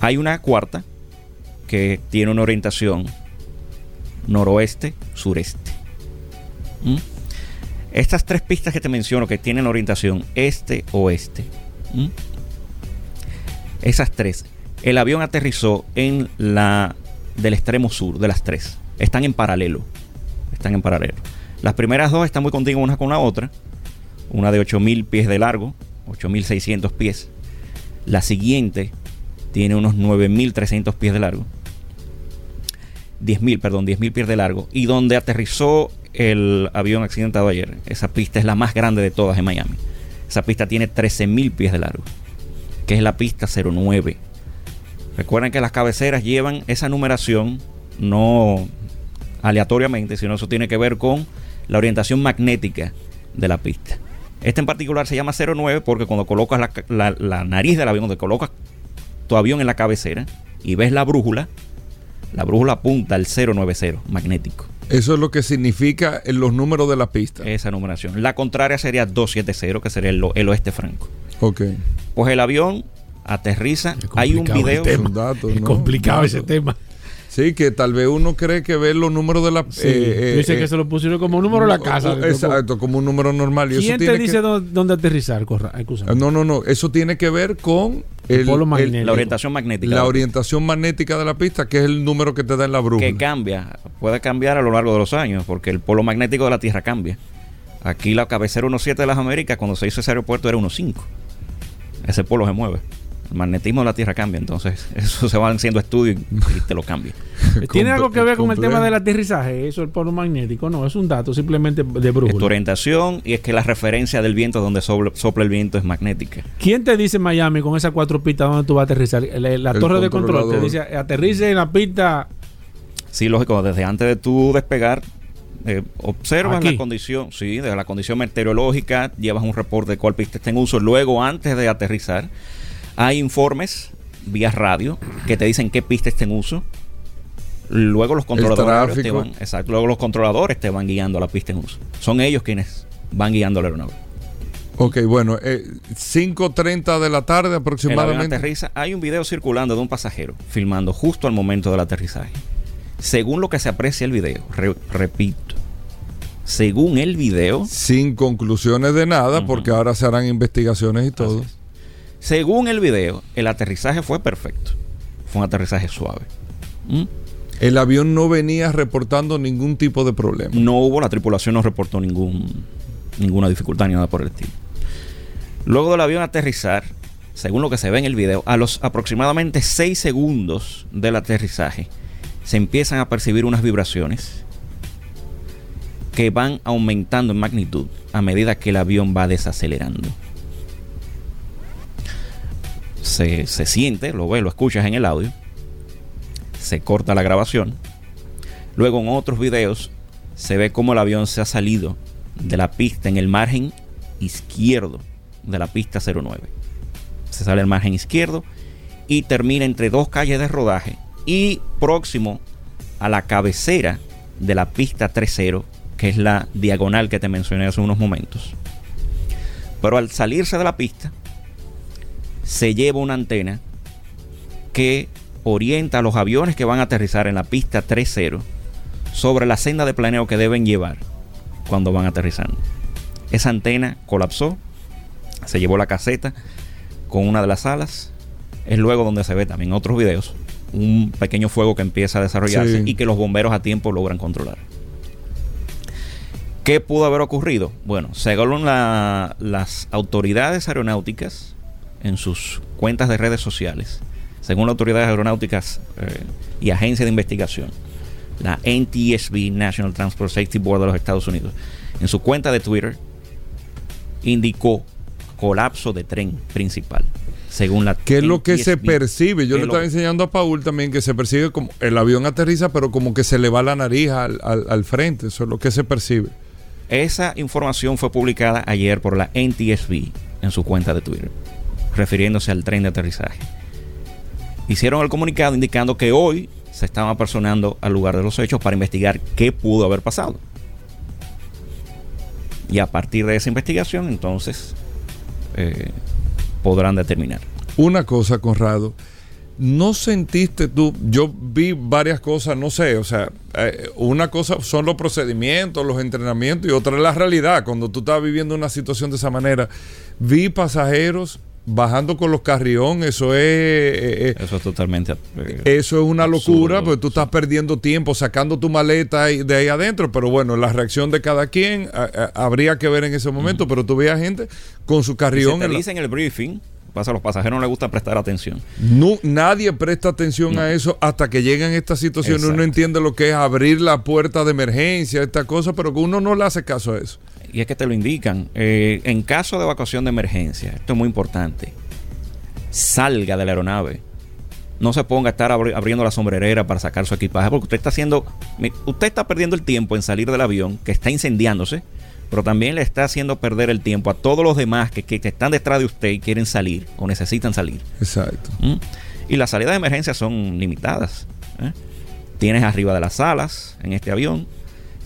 Hay 0.00 0.16
una 0.16 0.40
cuarta 0.40 0.84
que 1.66 2.00
tiene 2.08 2.32
una 2.32 2.40
orientación 2.40 3.04
noroeste-sureste. 4.26 5.70
¿Mm? 6.82 6.96
Estas 7.92 8.24
tres 8.24 8.40
pistas 8.40 8.72
que 8.72 8.80
te 8.80 8.88
menciono 8.88 9.26
que 9.26 9.36
tienen 9.36 9.66
orientación 9.66 10.24
este-oeste. 10.34 11.44
¿Mm? 11.92 12.06
Esas 13.82 14.10
tres. 14.10 14.46
El 14.82 14.96
avión 14.96 15.20
aterrizó 15.20 15.84
en 15.94 16.30
la 16.38 16.96
del 17.34 17.52
extremo 17.52 17.90
sur 17.90 18.18
de 18.18 18.28
las 18.28 18.42
tres. 18.42 18.78
Están 18.98 19.24
en 19.24 19.34
paralelo. 19.34 19.82
Están 20.54 20.72
en 20.72 20.80
paralelo. 20.80 21.16
Las 21.60 21.74
primeras 21.74 22.10
dos 22.10 22.24
están 22.24 22.42
muy 22.42 22.50
contiguas 22.50 22.82
una 22.82 22.96
con 22.96 23.10
la 23.10 23.18
otra. 23.18 23.50
Una 24.30 24.52
de 24.52 24.58
8000 24.58 25.04
pies 25.04 25.28
de 25.28 25.38
largo, 25.38 25.74
8600 26.08 26.92
pies. 26.92 27.28
La 28.04 28.22
siguiente 28.22 28.92
tiene 29.52 29.74
unos 29.74 29.94
9300 29.94 30.94
pies 30.94 31.12
de 31.12 31.20
largo. 31.20 31.44
10.000, 33.24 33.60
perdón, 33.60 33.86
10.000 33.86 34.12
pies 34.12 34.28
de 34.28 34.36
largo. 34.36 34.68
Y 34.72 34.86
donde 34.86 35.16
aterrizó 35.16 35.90
el 36.12 36.70
avión 36.72 37.02
accidentado 37.02 37.48
ayer, 37.48 37.76
esa 37.86 38.08
pista 38.08 38.38
es 38.38 38.44
la 38.44 38.54
más 38.54 38.74
grande 38.74 39.02
de 39.02 39.10
todas 39.10 39.38
en 39.38 39.44
Miami. 39.44 39.76
Esa 40.28 40.42
pista 40.42 40.66
tiene 40.66 40.92
13.000 40.92 41.52
pies 41.52 41.72
de 41.72 41.78
largo, 41.78 42.02
que 42.86 42.94
es 42.94 43.02
la 43.02 43.16
pista 43.16 43.46
09. 43.46 44.16
Recuerden 45.16 45.52
que 45.52 45.60
las 45.60 45.72
cabeceras 45.72 46.24
llevan 46.24 46.62
esa 46.66 46.88
numeración 46.88 47.58
no 47.98 48.68
aleatoriamente, 49.42 50.16
sino 50.16 50.34
eso 50.34 50.48
tiene 50.48 50.68
que 50.68 50.76
ver 50.76 50.98
con 50.98 51.26
la 51.68 51.78
orientación 51.78 52.20
magnética 52.20 52.92
de 53.34 53.48
la 53.48 53.58
pista. 53.58 53.98
Este 54.42 54.60
en 54.60 54.66
particular 54.66 55.06
se 55.06 55.16
llama 55.16 55.32
09 55.32 55.80
porque 55.80 56.06
cuando 56.06 56.24
colocas 56.26 56.60
la, 56.60 56.70
la- 56.88 57.16
la 57.18 57.44
nariz 57.44 57.76
del 57.78 57.88
avión, 57.88 58.02
donde 58.02 58.16
colocas 58.16 58.50
tu 59.26 59.36
avión 59.36 59.60
en 59.60 59.66
la 59.66 59.74
cabecera 59.74 60.26
y 60.62 60.74
ves 60.74 60.92
la 60.92 61.04
brújula, 61.04 61.48
la 62.32 62.44
brújula 62.44 62.74
apunta 62.74 63.14
al 63.14 63.26
090 63.26 64.00
magnético. 64.08 64.66
Eso 64.88 65.14
es 65.14 65.20
lo 65.20 65.30
que 65.32 65.42
significa 65.42 66.22
en 66.24 66.38
los 66.38 66.52
números 66.52 66.88
de 66.88 66.94
la 66.96 67.10
pista. 67.10 67.42
Esa 67.44 67.70
numeración. 67.72 68.22
La 68.22 68.34
contraria 68.36 68.78
sería 68.78 69.04
270, 69.06 69.80
que 69.82 69.90
sería 69.90 70.10
el, 70.10 70.22
el 70.34 70.48
oeste 70.48 70.70
franco. 70.70 71.08
ok. 71.40 71.62
Pues 72.14 72.32
el 72.32 72.38
avión 72.40 72.84
aterriza. 73.24 73.96
Hay 74.14 74.34
un 74.34 74.44
video. 74.62 74.82
Es 75.48 75.60
complicado 75.60 76.22
ese 76.24 76.42
tema. 76.42 76.76
Sí, 77.36 77.52
que 77.52 77.70
tal 77.70 77.92
vez 77.92 78.06
uno 78.06 78.34
cree 78.34 78.62
que 78.62 78.78
ver 78.78 78.96
los 78.96 79.12
números 79.12 79.44
de 79.44 79.50
la... 79.50 79.66
Sí, 79.68 79.82
eh, 79.84 80.30
tú 80.32 80.38
dices 80.38 80.56
eh, 80.56 80.58
que 80.58 80.68
se 80.68 80.76
lo 80.78 80.88
pusieron 80.88 81.18
como 81.18 81.42
número 81.42 81.66
de 81.66 81.68
la 81.72 81.76
no, 81.76 81.84
casa. 81.84 82.14
Exacto, 82.26 82.78
como 82.78 82.96
un 82.96 83.04
número 83.04 83.30
normal. 83.34 83.70
Y 83.70 83.74
eso 83.74 83.82
¿Quién 83.82 83.98
te 83.98 84.04
tiene 84.06 84.18
dice 84.20 84.32
que- 84.36 84.40
dó- 84.40 84.60
dónde 84.60 84.94
aterrizar? 84.94 85.44
Corra. 85.44 85.70
No, 86.16 86.30
no, 86.30 86.46
no. 86.46 86.64
Eso 86.64 86.90
tiene 86.90 87.18
que 87.18 87.28
ver 87.28 87.58
con 87.58 88.04
El 88.28 88.46
polo 88.46 88.64
magnético. 88.64 89.04
La 89.04 89.12
orientación 89.12 89.52
magnética. 89.52 89.94
la 89.94 90.04
orientación 90.04 90.64
magnética 90.64 91.18
de 91.18 91.26
la 91.26 91.34
pista, 91.34 91.68
que 91.68 91.76
es 91.80 91.84
el 91.84 92.06
número 92.06 92.32
que 92.32 92.42
te 92.42 92.56
da 92.56 92.64
en 92.64 92.72
la 92.72 92.80
brújula. 92.80 93.06
que 93.06 93.16
cambia, 93.18 93.80
puede 94.00 94.18
cambiar 94.22 94.56
a 94.56 94.62
lo 94.62 94.70
largo 94.72 94.94
de 94.94 94.98
los 95.00 95.12
años, 95.12 95.44
porque 95.46 95.68
el 95.68 95.80
polo 95.80 96.02
magnético 96.02 96.44
de 96.44 96.50
la 96.50 96.58
Tierra 96.58 96.80
cambia. 96.80 97.18
Aquí 97.82 98.14
la 98.14 98.28
cabecera 98.28 98.66
1.7 98.66 98.94
de 98.96 99.06
las 99.06 99.18
Américas, 99.18 99.58
cuando 99.58 99.76
se 99.76 99.86
hizo 99.86 100.00
ese 100.00 100.10
aeropuerto, 100.10 100.48
era 100.48 100.56
1.5. 100.56 100.94
Ese 102.06 102.24
polo 102.24 102.46
se 102.46 102.52
mueve. 102.52 102.78
El 103.30 103.36
magnetismo 103.36 103.80
de 103.80 103.84
la 103.86 103.92
Tierra 103.94 104.14
cambia, 104.14 104.38
entonces 104.38 104.86
eso 104.94 105.28
se 105.28 105.36
van 105.38 105.56
haciendo 105.56 105.80
estudios 105.80 106.20
y, 106.20 106.34
y 106.56 106.60
te 106.66 106.74
lo 106.74 106.82
cambia. 106.82 107.12
¿Tiene 107.72 107.90
algo 107.90 108.10
que 108.10 108.20
ver 108.22 108.36
con 108.36 108.50
el 108.50 108.58
tema 108.58 108.80
del 108.80 108.94
aterrizaje? 108.94 109.66
Eso, 109.68 109.82
el 109.82 109.88
polo 109.88 110.12
magnético. 110.12 110.70
No, 110.70 110.86
es 110.86 110.96
un 110.96 111.08
dato 111.08 111.34
simplemente 111.34 111.82
de 111.82 111.98
Es 112.08 112.14
tu 112.14 112.20
brújula. 112.20 112.44
orientación 112.46 113.20
y 113.24 113.34
es 113.34 113.40
que 113.40 113.52
la 113.52 113.62
referencia 113.62 114.22
del 114.22 114.34
viento 114.34 114.60
donde 114.60 114.80
sopla, 114.80 115.10
sopla 115.14 115.44
el 115.44 115.50
viento 115.50 115.78
es 115.78 115.84
magnética. 115.84 116.42
¿Quién 116.58 116.84
te 116.84 116.96
dice 116.96 117.16
en 117.18 117.22
Miami 117.24 117.60
con 117.60 117.76
esas 117.76 117.90
cuatro 117.92 118.22
pistas 118.22 118.48
dónde 118.48 118.66
tú 118.66 118.74
vas 118.74 118.82
a 118.82 118.84
aterrizar? 118.84 119.22
La, 119.22 119.56
la 119.58 119.74
torre 119.74 120.00
de 120.00 120.10
control 120.10 120.50
te 120.50 120.60
dice 120.60 120.80
aterrice 120.80 121.50
en 121.50 121.56
la 121.56 121.70
pista. 121.70 122.28
Sí, 123.10 123.28
lógico, 123.28 123.62
desde 123.62 123.82
antes 123.84 124.06
de 124.06 124.16
tu 124.16 124.52
despegar, 124.52 125.02
eh, 125.64 125.82
observas 125.98 126.58
Aquí. 126.58 126.72
la 126.72 126.76
condición, 126.76 127.32
sí, 127.32 127.58
de 127.60 127.74
la 127.74 127.84
condición 127.84 128.18
meteorológica, 128.18 129.10
llevas 129.18 129.42
un 129.42 129.54
reporte 129.54 129.92
de 129.92 129.96
cuál 129.98 130.14
pista 130.14 130.38
está 130.38 130.50
en 130.50 130.58
uso. 130.58 130.78
Luego, 130.78 131.22
antes 131.24 131.56
de 131.56 131.68
aterrizar, 131.68 132.28
hay 132.96 133.18
informes 133.18 133.90
vía 134.26 134.50
radio 134.50 134.98
que 135.26 135.36
te 135.36 135.44
dicen 135.44 135.70
qué 135.70 135.82
pista 135.82 136.08
está 136.08 136.24
en 136.24 136.32
uso. 136.32 136.62
Luego 137.68 138.14
los 138.14 138.24
controladores 138.24 139.02
te 139.02 139.10
van, 139.10 139.28
exacto, 139.40 139.72
luego 139.72 139.86
los 139.88 139.98
controladores 139.98 140.58
te 140.60 140.70
van 140.70 140.86
guiando 140.86 141.18
a 141.18 141.20
la 141.20 141.28
pista 141.28 141.52
en 141.52 141.58
uso. 141.58 141.78
Son 142.00 142.20
ellos 142.20 142.42
quienes 142.42 142.86
van 143.10 143.32
guiando 143.32 143.60
la 143.60 143.68
aeronave. 143.68 143.92
Ok, 144.78 144.98
bueno, 145.06 145.38
eh, 145.42 145.64
5.30 145.94 147.00
de 147.00 147.08
la 147.10 147.22
tarde 147.22 147.50
El 147.50 147.54
aproximadamente. 147.56 148.36
aterriza. 148.36 148.70
Hay 148.74 148.94
un 148.94 149.00
video 149.00 149.24
circulando 149.24 149.74
de 149.74 149.80
un 149.80 149.88
pasajero 149.88 150.34
filmando 150.50 150.92
justo 150.92 151.26
al 151.26 151.32
momento 151.32 151.70
del 151.70 151.80
aterrizaje. 151.80 152.30
Según 152.98 153.40
lo 153.40 153.48
que 153.48 153.58
se 153.58 153.68
aprecia 153.68 154.04
el 154.04 154.12
video, 154.12 154.44
re- 154.54 154.74
repito, 154.92 155.54
según 156.44 156.98
el 156.98 157.16
video, 157.16 157.66
Sin 157.68 158.14
conclusiones 158.14 158.94
de 158.94 159.06
nada, 159.06 159.44
porque 159.46 159.70
ahora 159.70 159.94
se 159.94 160.06
harán 160.06 160.26
investigaciones 160.26 161.06
y 161.08 161.10
todo. 161.10 161.44
Según 162.20 162.68
el 162.68 162.80
video, 162.80 163.22
el 163.34 163.46
aterrizaje 163.46 164.02
fue 164.02 164.20
perfecto. 164.20 164.72
Fue 165.26 165.40
un 165.40 165.44
aterrizaje 165.46 165.88
suave. 165.88 166.22
¿Mm? 166.88 167.04
El 167.60 167.78
avión 167.78 168.14
no 168.14 168.28
venía 168.28 168.70
reportando 168.72 169.38
ningún 169.38 169.76
tipo 169.76 170.04
de 170.04 170.12
problema. 170.12 170.54
No 170.54 170.78
hubo, 170.78 171.00
la 171.00 171.08
tripulación 171.08 171.54
no 171.54 171.62
reportó 171.62 172.00
ningún, 172.00 172.64
ninguna 173.18 173.48
dificultad 173.48 173.88
ni 173.88 173.94
nada 173.94 174.08
por 174.08 174.22
el 174.22 174.28
estilo. 174.28 174.50
Luego 175.64 175.90
del 175.90 176.00
avión 176.00 176.22
aterrizar, 176.22 176.84
según 177.34 177.62
lo 177.62 177.70
que 177.70 177.78
se 177.78 177.90
ve 177.90 177.98
en 177.98 178.04
el 178.04 178.14
video, 178.14 178.42
a 178.46 178.56
los 178.56 178.78
aproximadamente 178.82 179.62
6 179.62 179.98
segundos 179.98 180.86
del 180.92 181.16
aterrizaje, 181.16 181.88
se 182.44 182.56
empiezan 182.56 182.98
a 183.00 183.08
percibir 183.08 183.44
unas 183.44 183.62
vibraciones 183.62 184.44
que 186.12 186.30
van 186.30 186.60
aumentando 186.64 187.32
en 187.32 187.40
magnitud 187.40 187.86
a 188.12 188.22
medida 188.22 188.54
que 188.54 188.70
el 188.70 188.76
avión 188.76 189.14
va 189.16 189.28
desacelerando. 189.28 190.08
Se, 193.06 193.46
se 193.46 193.66
siente, 193.66 194.12
lo 194.12 194.28
ves, 194.28 194.42
lo 194.42 194.48
escuchas 194.48 194.84
en 194.84 194.94
el 194.94 195.04
audio, 195.04 195.32
se 196.60 196.80
corta 196.80 197.14
la 197.14 197.22
grabación. 197.22 197.74
Luego 198.74 199.00
en 199.00 199.08
otros 199.08 199.38
videos 199.38 199.90
se 200.34 200.56
ve 200.56 200.72
cómo 200.72 200.92
el 200.92 200.98
avión 200.98 201.26
se 201.26 201.40
ha 201.40 201.44
salido 201.44 201.96
de 202.34 202.56
la 202.56 202.72
pista 202.72 203.08
en 203.08 203.16
el 203.16 203.28
margen 203.28 203.72
izquierdo 204.20 205.00
de 205.44 205.58
la 205.58 205.68
pista 205.68 206.00
09. 206.00 206.40
Se 207.30 207.44
sale 207.44 207.60
al 207.60 207.66
margen 207.66 207.94
izquierdo 207.94 208.44
y 209.06 209.22
termina 209.22 209.64
entre 209.64 209.88
dos 209.88 210.08
calles 210.08 210.38
de 210.38 210.48
rodaje 210.48 210.98
y 211.24 211.60
próximo 211.78 212.40
a 212.98 213.08
la 213.08 213.22
cabecera 213.22 213.98
de 214.40 214.54
la 214.54 214.70
pista 214.70 215.08
30, 215.08 215.62
que 215.96 216.08
es 216.08 216.16
la 216.16 216.48
diagonal 216.54 217.08
que 217.08 217.20
te 217.20 217.28
mencioné 217.28 217.66
hace 217.66 217.80
unos 217.80 217.98
momentos. 217.98 218.54
Pero 219.80 219.96
al 219.96 220.10
salirse 220.10 220.58
de 220.58 220.64
la 220.64 220.76
pista, 220.76 221.12
se 222.46 222.74
lleva 222.74 223.00
una 223.00 223.14
antena 223.14 223.60
que 224.72 225.08
orienta 225.44 225.98
a 225.98 226.02
los 226.02 226.16
aviones 226.16 226.56
que 226.56 226.64
van 226.64 226.78
a 226.78 226.82
aterrizar 226.84 227.26
en 227.26 227.34
la 227.34 227.44
pista 227.44 227.82
30 227.82 228.38
sobre 229.12 229.46
la 229.46 229.56
senda 229.56 229.84
de 229.84 229.92
planeo 229.94 230.26
que 230.26 230.36
deben 230.36 230.64
llevar 230.64 230.96
cuando 231.68 231.92
van 231.92 232.06
aterrizando. 232.06 232.56
Esa 233.32 233.50
antena 233.50 233.96
colapsó, 234.06 234.56
se 235.44 235.58
llevó 235.60 235.76
la 235.76 235.86
caseta 235.86 236.32
con 237.08 237.26
una 237.28 237.40
de 237.42 237.48
las 237.48 237.66
alas. 237.66 238.12
Es 238.66 238.78
luego 238.78 239.02
donde 239.04 239.24
se 239.24 239.34
ve 239.34 239.44
también 239.46 239.72
otros 239.72 239.98
videos 239.98 240.34
un 240.72 241.12
pequeño 241.18 241.48
fuego 241.48 241.74
que 241.74 241.82
empieza 241.82 242.18
a 242.18 242.22
desarrollarse 242.22 242.78
Sí. 242.78 242.90
y 242.90 242.94
que 242.94 243.06
los 243.06 243.16
bomberos 243.16 243.52
a 243.52 243.62
tiempo 243.62 243.92
logran 243.92 244.18
controlar. 244.18 244.58
¿Qué 246.64 246.80
pudo 246.80 247.04
haber 247.06 247.20
ocurrido? 247.20 247.72
Bueno, 247.84 248.10
según 248.12 248.64
la- 248.64 249.36
las 249.38 249.88
autoridades 249.92 250.68
aeronáuticas 250.68 251.54
en 252.02 252.16
sus 252.16 252.60
cuentas 252.76 253.08
de 253.08 253.16
redes 253.16 253.40
sociales, 253.40 254.00
según 254.40 254.68
autoridades 254.68 255.08
aeronáuticas 255.08 255.80
eh, 256.00 256.22
y 256.60 256.70
agencias 256.70 257.04
de 257.06 257.10
investigación, 257.10 257.70
la 258.40 258.58
NTSB, 258.64 259.50
National 259.52 259.92
Transport 259.94 260.30
Safety 260.30 260.58
Board 260.58 260.80
de 260.80 260.86
los 260.86 260.96
Estados 260.96 261.26
Unidos, 261.26 261.52
en 262.00 262.08
su 262.08 262.20
cuenta 262.20 262.52
de 262.52 262.60
Twitter 262.60 262.96
indicó 264.22 264.84
colapso 265.36 265.92
de 265.92 266.04
tren 266.04 266.32
principal. 266.52 267.04
Según 267.48 267.84
la 267.86 267.94
¿Qué 267.94 268.18
es 268.18 268.24
lo 268.24 268.42
que 268.42 268.58
se 268.58 268.76
percibe? 268.76 269.46
Yo 269.46 269.56
¿Qué 269.56 269.60
le 269.60 269.66
estaba 269.66 269.84
enseñando 269.84 270.24
a 270.24 270.30
Paul 270.30 270.62
también 270.62 270.90
que 270.92 271.00
se 271.00 271.14
percibe 271.14 271.50
como 271.50 271.70
el 271.80 271.96
avión 271.96 272.26
aterriza, 272.26 272.68
pero 272.70 272.90
como 272.90 273.14
que 273.14 273.24
se 273.24 273.38
le 273.38 273.48
va 273.48 273.62
la 273.62 273.76
nariz 273.76 274.10
al, 274.10 274.38
al- 274.42 274.66
al 274.68 274.84
frente. 274.84 275.28
Eso 275.28 275.44
es 275.44 275.50
lo 275.50 275.58
que 275.58 275.70
se 275.70 275.82
percibe. 275.84 276.28
Esa 276.90 277.32
información 277.36 277.96
fue 277.98 278.12
publicada 278.12 278.62
ayer 278.66 279.00
por 279.00 279.16
la 279.16 279.30
NTSB 279.34 280.10
en 280.42 280.50
su 280.50 280.64
cuenta 280.64 280.92
de 280.92 281.00
Twitter, 281.00 281.30
refiriéndose 281.96 282.50
al 282.50 282.64
tren 282.64 282.82
de 282.82 282.90
aterrizaje. 282.90 283.38
Hicieron 284.68 285.02
el 285.02 285.08
comunicado 285.08 285.54
indicando 285.54 285.96
que 285.96 286.12
hoy 286.12 286.48
se 286.72 286.84
estaban 286.86 287.10
apersonando 287.10 287.78
al 287.80 287.92
lugar 287.92 288.16
de 288.16 288.22
los 288.22 288.38
hechos 288.38 288.60
para 288.60 288.74
investigar 288.74 289.20
qué 289.20 289.52
pudo 289.52 289.86
haber 289.86 290.02
pasado. 290.02 290.38
Y 292.68 292.80
a 292.80 292.86
partir 292.86 293.26
de 293.26 293.36
esa 293.36 293.48
investigación, 293.48 294.08
entonces, 294.08 294.74
eh, 295.56 295.90
podrán 296.62 296.96
determinar. 296.96 297.40
Una 297.76 298.04
cosa, 298.04 298.38
Conrado. 298.38 298.92
¿No 299.58 299.94
sentiste 299.94 300.68
tú? 300.68 300.92
Yo 301.08 301.32
vi 301.34 301.72
varias 301.72 302.20
cosas, 302.20 302.58
no 302.58 302.68
sé, 302.68 302.98
o 302.98 303.04
sea, 303.04 303.32
eh, 303.54 303.88
una 303.96 304.28
cosa 304.28 304.60
son 304.60 304.84
los 304.84 304.96
procedimientos, 304.96 305.86
los 305.86 305.98
entrenamientos 305.98 306.70
y 306.70 306.74
otra 306.74 306.94
es 306.94 307.02
la 307.02 307.12
realidad. 307.12 307.64
Cuando 307.64 307.90
tú 307.90 308.00
estás 308.00 308.22
viviendo 308.22 308.54
una 308.54 308.68
situación 308.68 309.08
de 309.10 309.16
esa 309.16 309.30
manera, 309.30 309.70
vi 310.18 310.50
pasajeros 310.50 311.40
bajando 311.66 312.16
con 312.16 312.30
los 312.30 312.42
carrión, 312.42 313.02
eso 313.02 313.34
es... 313.34 313.40
eh, 313.42 314.28
eh, 314.30 314.34
Eso 314.38 314.56
es 314.56 314.62
totalmente... 314.62 315.12
eh, 315.36 315.62
Eso 315.64 315.96
es 315.96 316.02
una 316.04 316.24
Absurdo, 316.24 316.52
locura, 316.52 316.82
porque 316.82 317.00
tú 317.00 317.08
estás 317.08 317.28
perdiendo 317.28 317.78
tiempo 317.78 318.14
sacando 318.14 318.58
tu 318.58 318.68
maleta 318.70 319.24
de 319.26 319.54
ahí 319.54 319.68
adentro. 319.68 320.10
Pero 320.12 320.30
bueno, 320.30 320.56
la 320.56 320.72
reacción 320.72 321.10
de 321.10 321.20
cada 321.20 321.48
quien 321.48 321.90
a- 321.92 322.30
a- 322.34 322.44
habría 322.44 322.78
que 322.78 322.88
ver 322.88 323.04
en 323.04 323.14
ese 323.14 323.30
momento. 323.30 323.66
Pero 323.68 323.84
tú 323.84 323.96
veías 323.96 324.18
gente 324.20 324.48
con 324.84 325.02
su 325.02 325.16
carrión. 325.16 325.54
si 325.54 325.58
te 325.58 325.64
en 325.66 325.72
la- 325.72 325.76
dicen 325.78 325.98
el 325.98 326.08
briefing, 326.08 326.60
pasa 326.94 327.10
a 327.10 327.14
los 327.14 327.22
pasajeros 327.22 327.56
no 327.56 327.60
les 327.60 327.68
gusta 327.68 327.90
prestar 327.90 328.16
atención. 328.16 328.62
No, 328.78 329.18
nadie 329.22 329.70
presta 329.72 330.08
atención 330.08 330.58
a 330.58 330.72
eso 330.72 330.96
hasta 331.00 331.28
que 331.28 331.42
llegan 331.42 331.72
estas 331.72 331.98
situaciones. 331.98 332.42
Uno 332.44 332.52
Exacto. 332.52 332.64
entiende 332.64 333.00
lo 333.00 333.14
que 333.14 333.28
es 333.30 333.34
abrir 333.34 333.80
la 333.82 334.02
puerta 334.04 334.44
de 334.44 334.52
emergencia, 334.52 335.22
esta 335.22 335.44
cosa, 335.44 335.72
pero 335.74 335.92
que 335.92 336.00
uno 336.00 336.20
no 336.22 336.34
le 336.34 336.44
hace 336.44 336.64
caso 336.64 336.92
a 336.94 336.98
eso. 336.98 337.18
Y 337.52 337.60
es 337.60 337.66
que 337.66 337.74
te 337.76 337.86
lo 337.86 337.92
indican. 337.94 338.48
Eh, 338.54 339.00
en 339.04 339.22
caso 339.22 339.58
de 339.58 339.64
evacuación 339.64 340.04
de 340.04 340.10
emergencia, 340.10 340.72
esto 340.74 340.92
es 340.92 340.96
muy 340.98 341.06
importante. 341.06 341.72
Salga 342.70 343.36
de 343.36 343.44
la 343.44 343.52
aeronave. 343.52 344.00
No 344.78 344.92
se 344.92 345.04
ponga 345.04 345.30
a 345.30 345.32
estar 345.32 345.50
abri- 345.50 345.74
abriendo 345.74 346.04
la 346.04 346.10
sombrerera 346.10 346.66
para 346.66 346.78
sacar 346.80 347.06
su 347.06 347.14
equipaje, 347.14 347.48
porque 347.48 347.64
usted 347.64 347.76
está 347.78 347.88
haciendo. 347.88 348.26
Usted 348.84 349.06
está 349.06 349.26
perdiendo 349.26 349.56
el 349.56 349.62
tiempo 349.62 349.96
en 349.96 350.02
salir 350.02 350.30
del 350.30 350.40
avión, 350.40 350.78
que 350.84 350.92
está 350.92 351.10
incendiándose, 351.10 351.82
pero 352.28 352.42
también 352.42 352.74
le 352.74 352.82
está 352.82 353.04
haciendo 353.04 353.40
perder 353.40 353.70
el 353.70 353.80
tiempo 353.80 354.10
a 354.10 354.14
todos 354.14 354.44
los 354.44 354.56
demás 354.56 354.90
que 354.90 355.20
están 355.22 355.52
detrás 355.52 355.78
de 355.78 355.86
usted 355.86 356.08
y 356.10 356.18
quieren 356.20 356.44
salir 356.44 356.86
o 356.98 357.06
necesitan 357.06 357.54
salir. 357.54 357.80
Exacto. 358.00 358.50
¿Mm? 358.60 358.74
Y 359.28 359.36
las 359.36 359.50
salidas 359.50 359.72
de 359.72 359.76
emergencia 359.76 360.12
son 360.12 360.58
limitadas. 360.58 361.26
¿eh? 361.60 361.72
Tienes 362.38 362.62
arriba 362.62 362.92
de 362.92 363.00
las 363.00 363.18
alas 363.18 363.78
en 363.82 363.94
este 363.94 364.10
avión. 364.10 364.46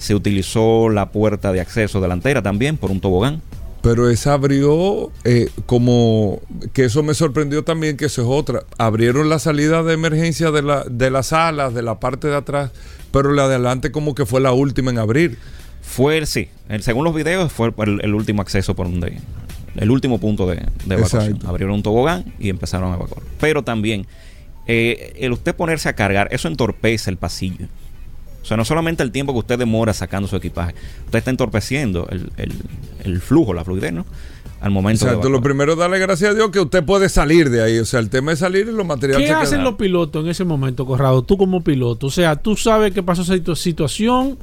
Se 0.01 0.15
utilizó 0.15 0.89
la 0.89 1.11
puerta 1.11 1.53
de 1.53 1.61
acceso 1.61 2.01
delantera 2.01 2.41
también 2.41 2.79
por 2.79 2.91
un 2.91 3.01
tobogán. 3.01 3.43
Pero 3.83 4.09
esa 4.09 4.33
abrió 4.33 5.13
eh, 5.25 5.51
como 5.67 6.41
que 6.73 6.87
eso 6.87 7.03
me 7.03 7.13
sorprendió 7.13 7.65
también 7.65 7.99
que 7.99 8.07
eso 8.07 8.23
es 8.23 8.29
otra. 8.29 8.65
Abrieron 8.79 9.29
la 9.29 9.39
salida 9.39 9.83
de 9.83 9.93
emergencia 9.93 10.51
de, 10.51 10.63
la, 10.63 10.85
de 10.85 11.11
las 11.11 11.35
alas, 11.35 11.75
de 11.75 11.83
la 11.83 12.01
parte 12.01 12.29
de 12.29 12.37
atrás, 12.37 12.71
pero 13.13 13.33
la 13.33 13.47
de 13.47 13.57
adelante 13.57 13.93
como 13.93 14.15
que 14.15 14.25
fue 14.25 14.41
la 14.41 14.53
última 14.53 14.91
en 14.91 14.99
abrir. 14.99 15.39
Fue 15.83 16.17
el 16.17 16.27
sí, 16.27 16.49
según 16.81 17.05
los 17.05 17.15
videos, 17.15 17.53
fue 17.53 17.73
el, 17.79 18.01
el 18.03 18.15
último 18.15 18.41
acceso 18.41 18.75
por 18.75 18.91
donde. 18.91 19.19
El 19.77 19.91
último 19.91 20.19
punto 20.19 20.47
de, 20.47 20.57
de 20.57 20.95
evacuación. 20.95 21.23
Exacto. 21.25 21.49
Abrieron 21.49 21.77
un 21.77 21.83
tobogán 21.83 22.35
y 22.39 22.49
empezaron 22.49 22.93
a 22.93 22.97
evacuar. 22.97 23.23
Pero 23.39 23.63
también, 23.65 24.07
eh, 24.67 25.13
el 25.21 25.33
usted 25.33 25.55
ponerse 25.55 25.89
a 25.89 25.95
cargar, 25.95 26.29
eso 26.33 26.49
entorpece 26.49 27.11
el 27.11 27.17
pasillo. 27.17 27.67
O 28.43 28.45
sea, 28.45 28.57
no 28.57 28.65
solamente 28.65 29.03
el 29.03 29.13
tiempo 29.13 29.33
que 29.33 29.39
usted 29.41 29.59
demora 29.59 29.93
sacando 29.93 30.27
su 30.29 30.37
equipaje, 30.37 30.75
usted 31.05 31.19
está 31.19 31.31
entorpeciendo 31.31 32.07
el, 32.11 32.31
el- 32.37 32.55
el 33.05 33.21
flujo, 33.21 33.53
la 33.55 33.65
fluidez, 33.65 33.93
¿no? 33.93 34.07
Al 34.61 34.71
momento 34.71 35.05
de 35.07 35.11
Exacto. 35.13 35.29
Lo 35.31 35.37
evacuar. 35.37 35.43
primero 35.53 35.77
darle 35.77 35.99
gracias 35.99 36.33
a 36.33 36.35
Dios 36.35 36.51
que 36.51 36.61
usted 36.61 36.85
puede 36.85 37.09
salir 37.09 37.49
de 37.49 37.63
ahí. 37.63 37.79
O 37.79 37.85
sea, 37.87 38.01
el 38.01 38.11
tema 38.11 38.33
es 38.33 38.41
salir 38.41 38.69
y 38.69 38.73
los 38.73 38.85
materiales 38.87 39.23
¿Qué 39.27 39.33
se 39.33 39.39
hacen 39.39 39.51
quedan. 39.53 39.65
los 39.65 39.75
pilotos 39.77 40.23
en 40.25 40.31
ese 40.31 40.45
momento, 40.45 40.85
Corrado? 40.85 41.23
Tú 41.23 41.37
como 41.39 41.63
piloto. 41.63 42.09
O 42.09 42.11
sea, 42.11 42.37
tú 42.37 42.57
sabes 42.57 42.93
que 42.93 43.03
pasó 43.03 43.23
esa 43.23 43.35
situ- 43.37 43.57
situación 43.57 44.37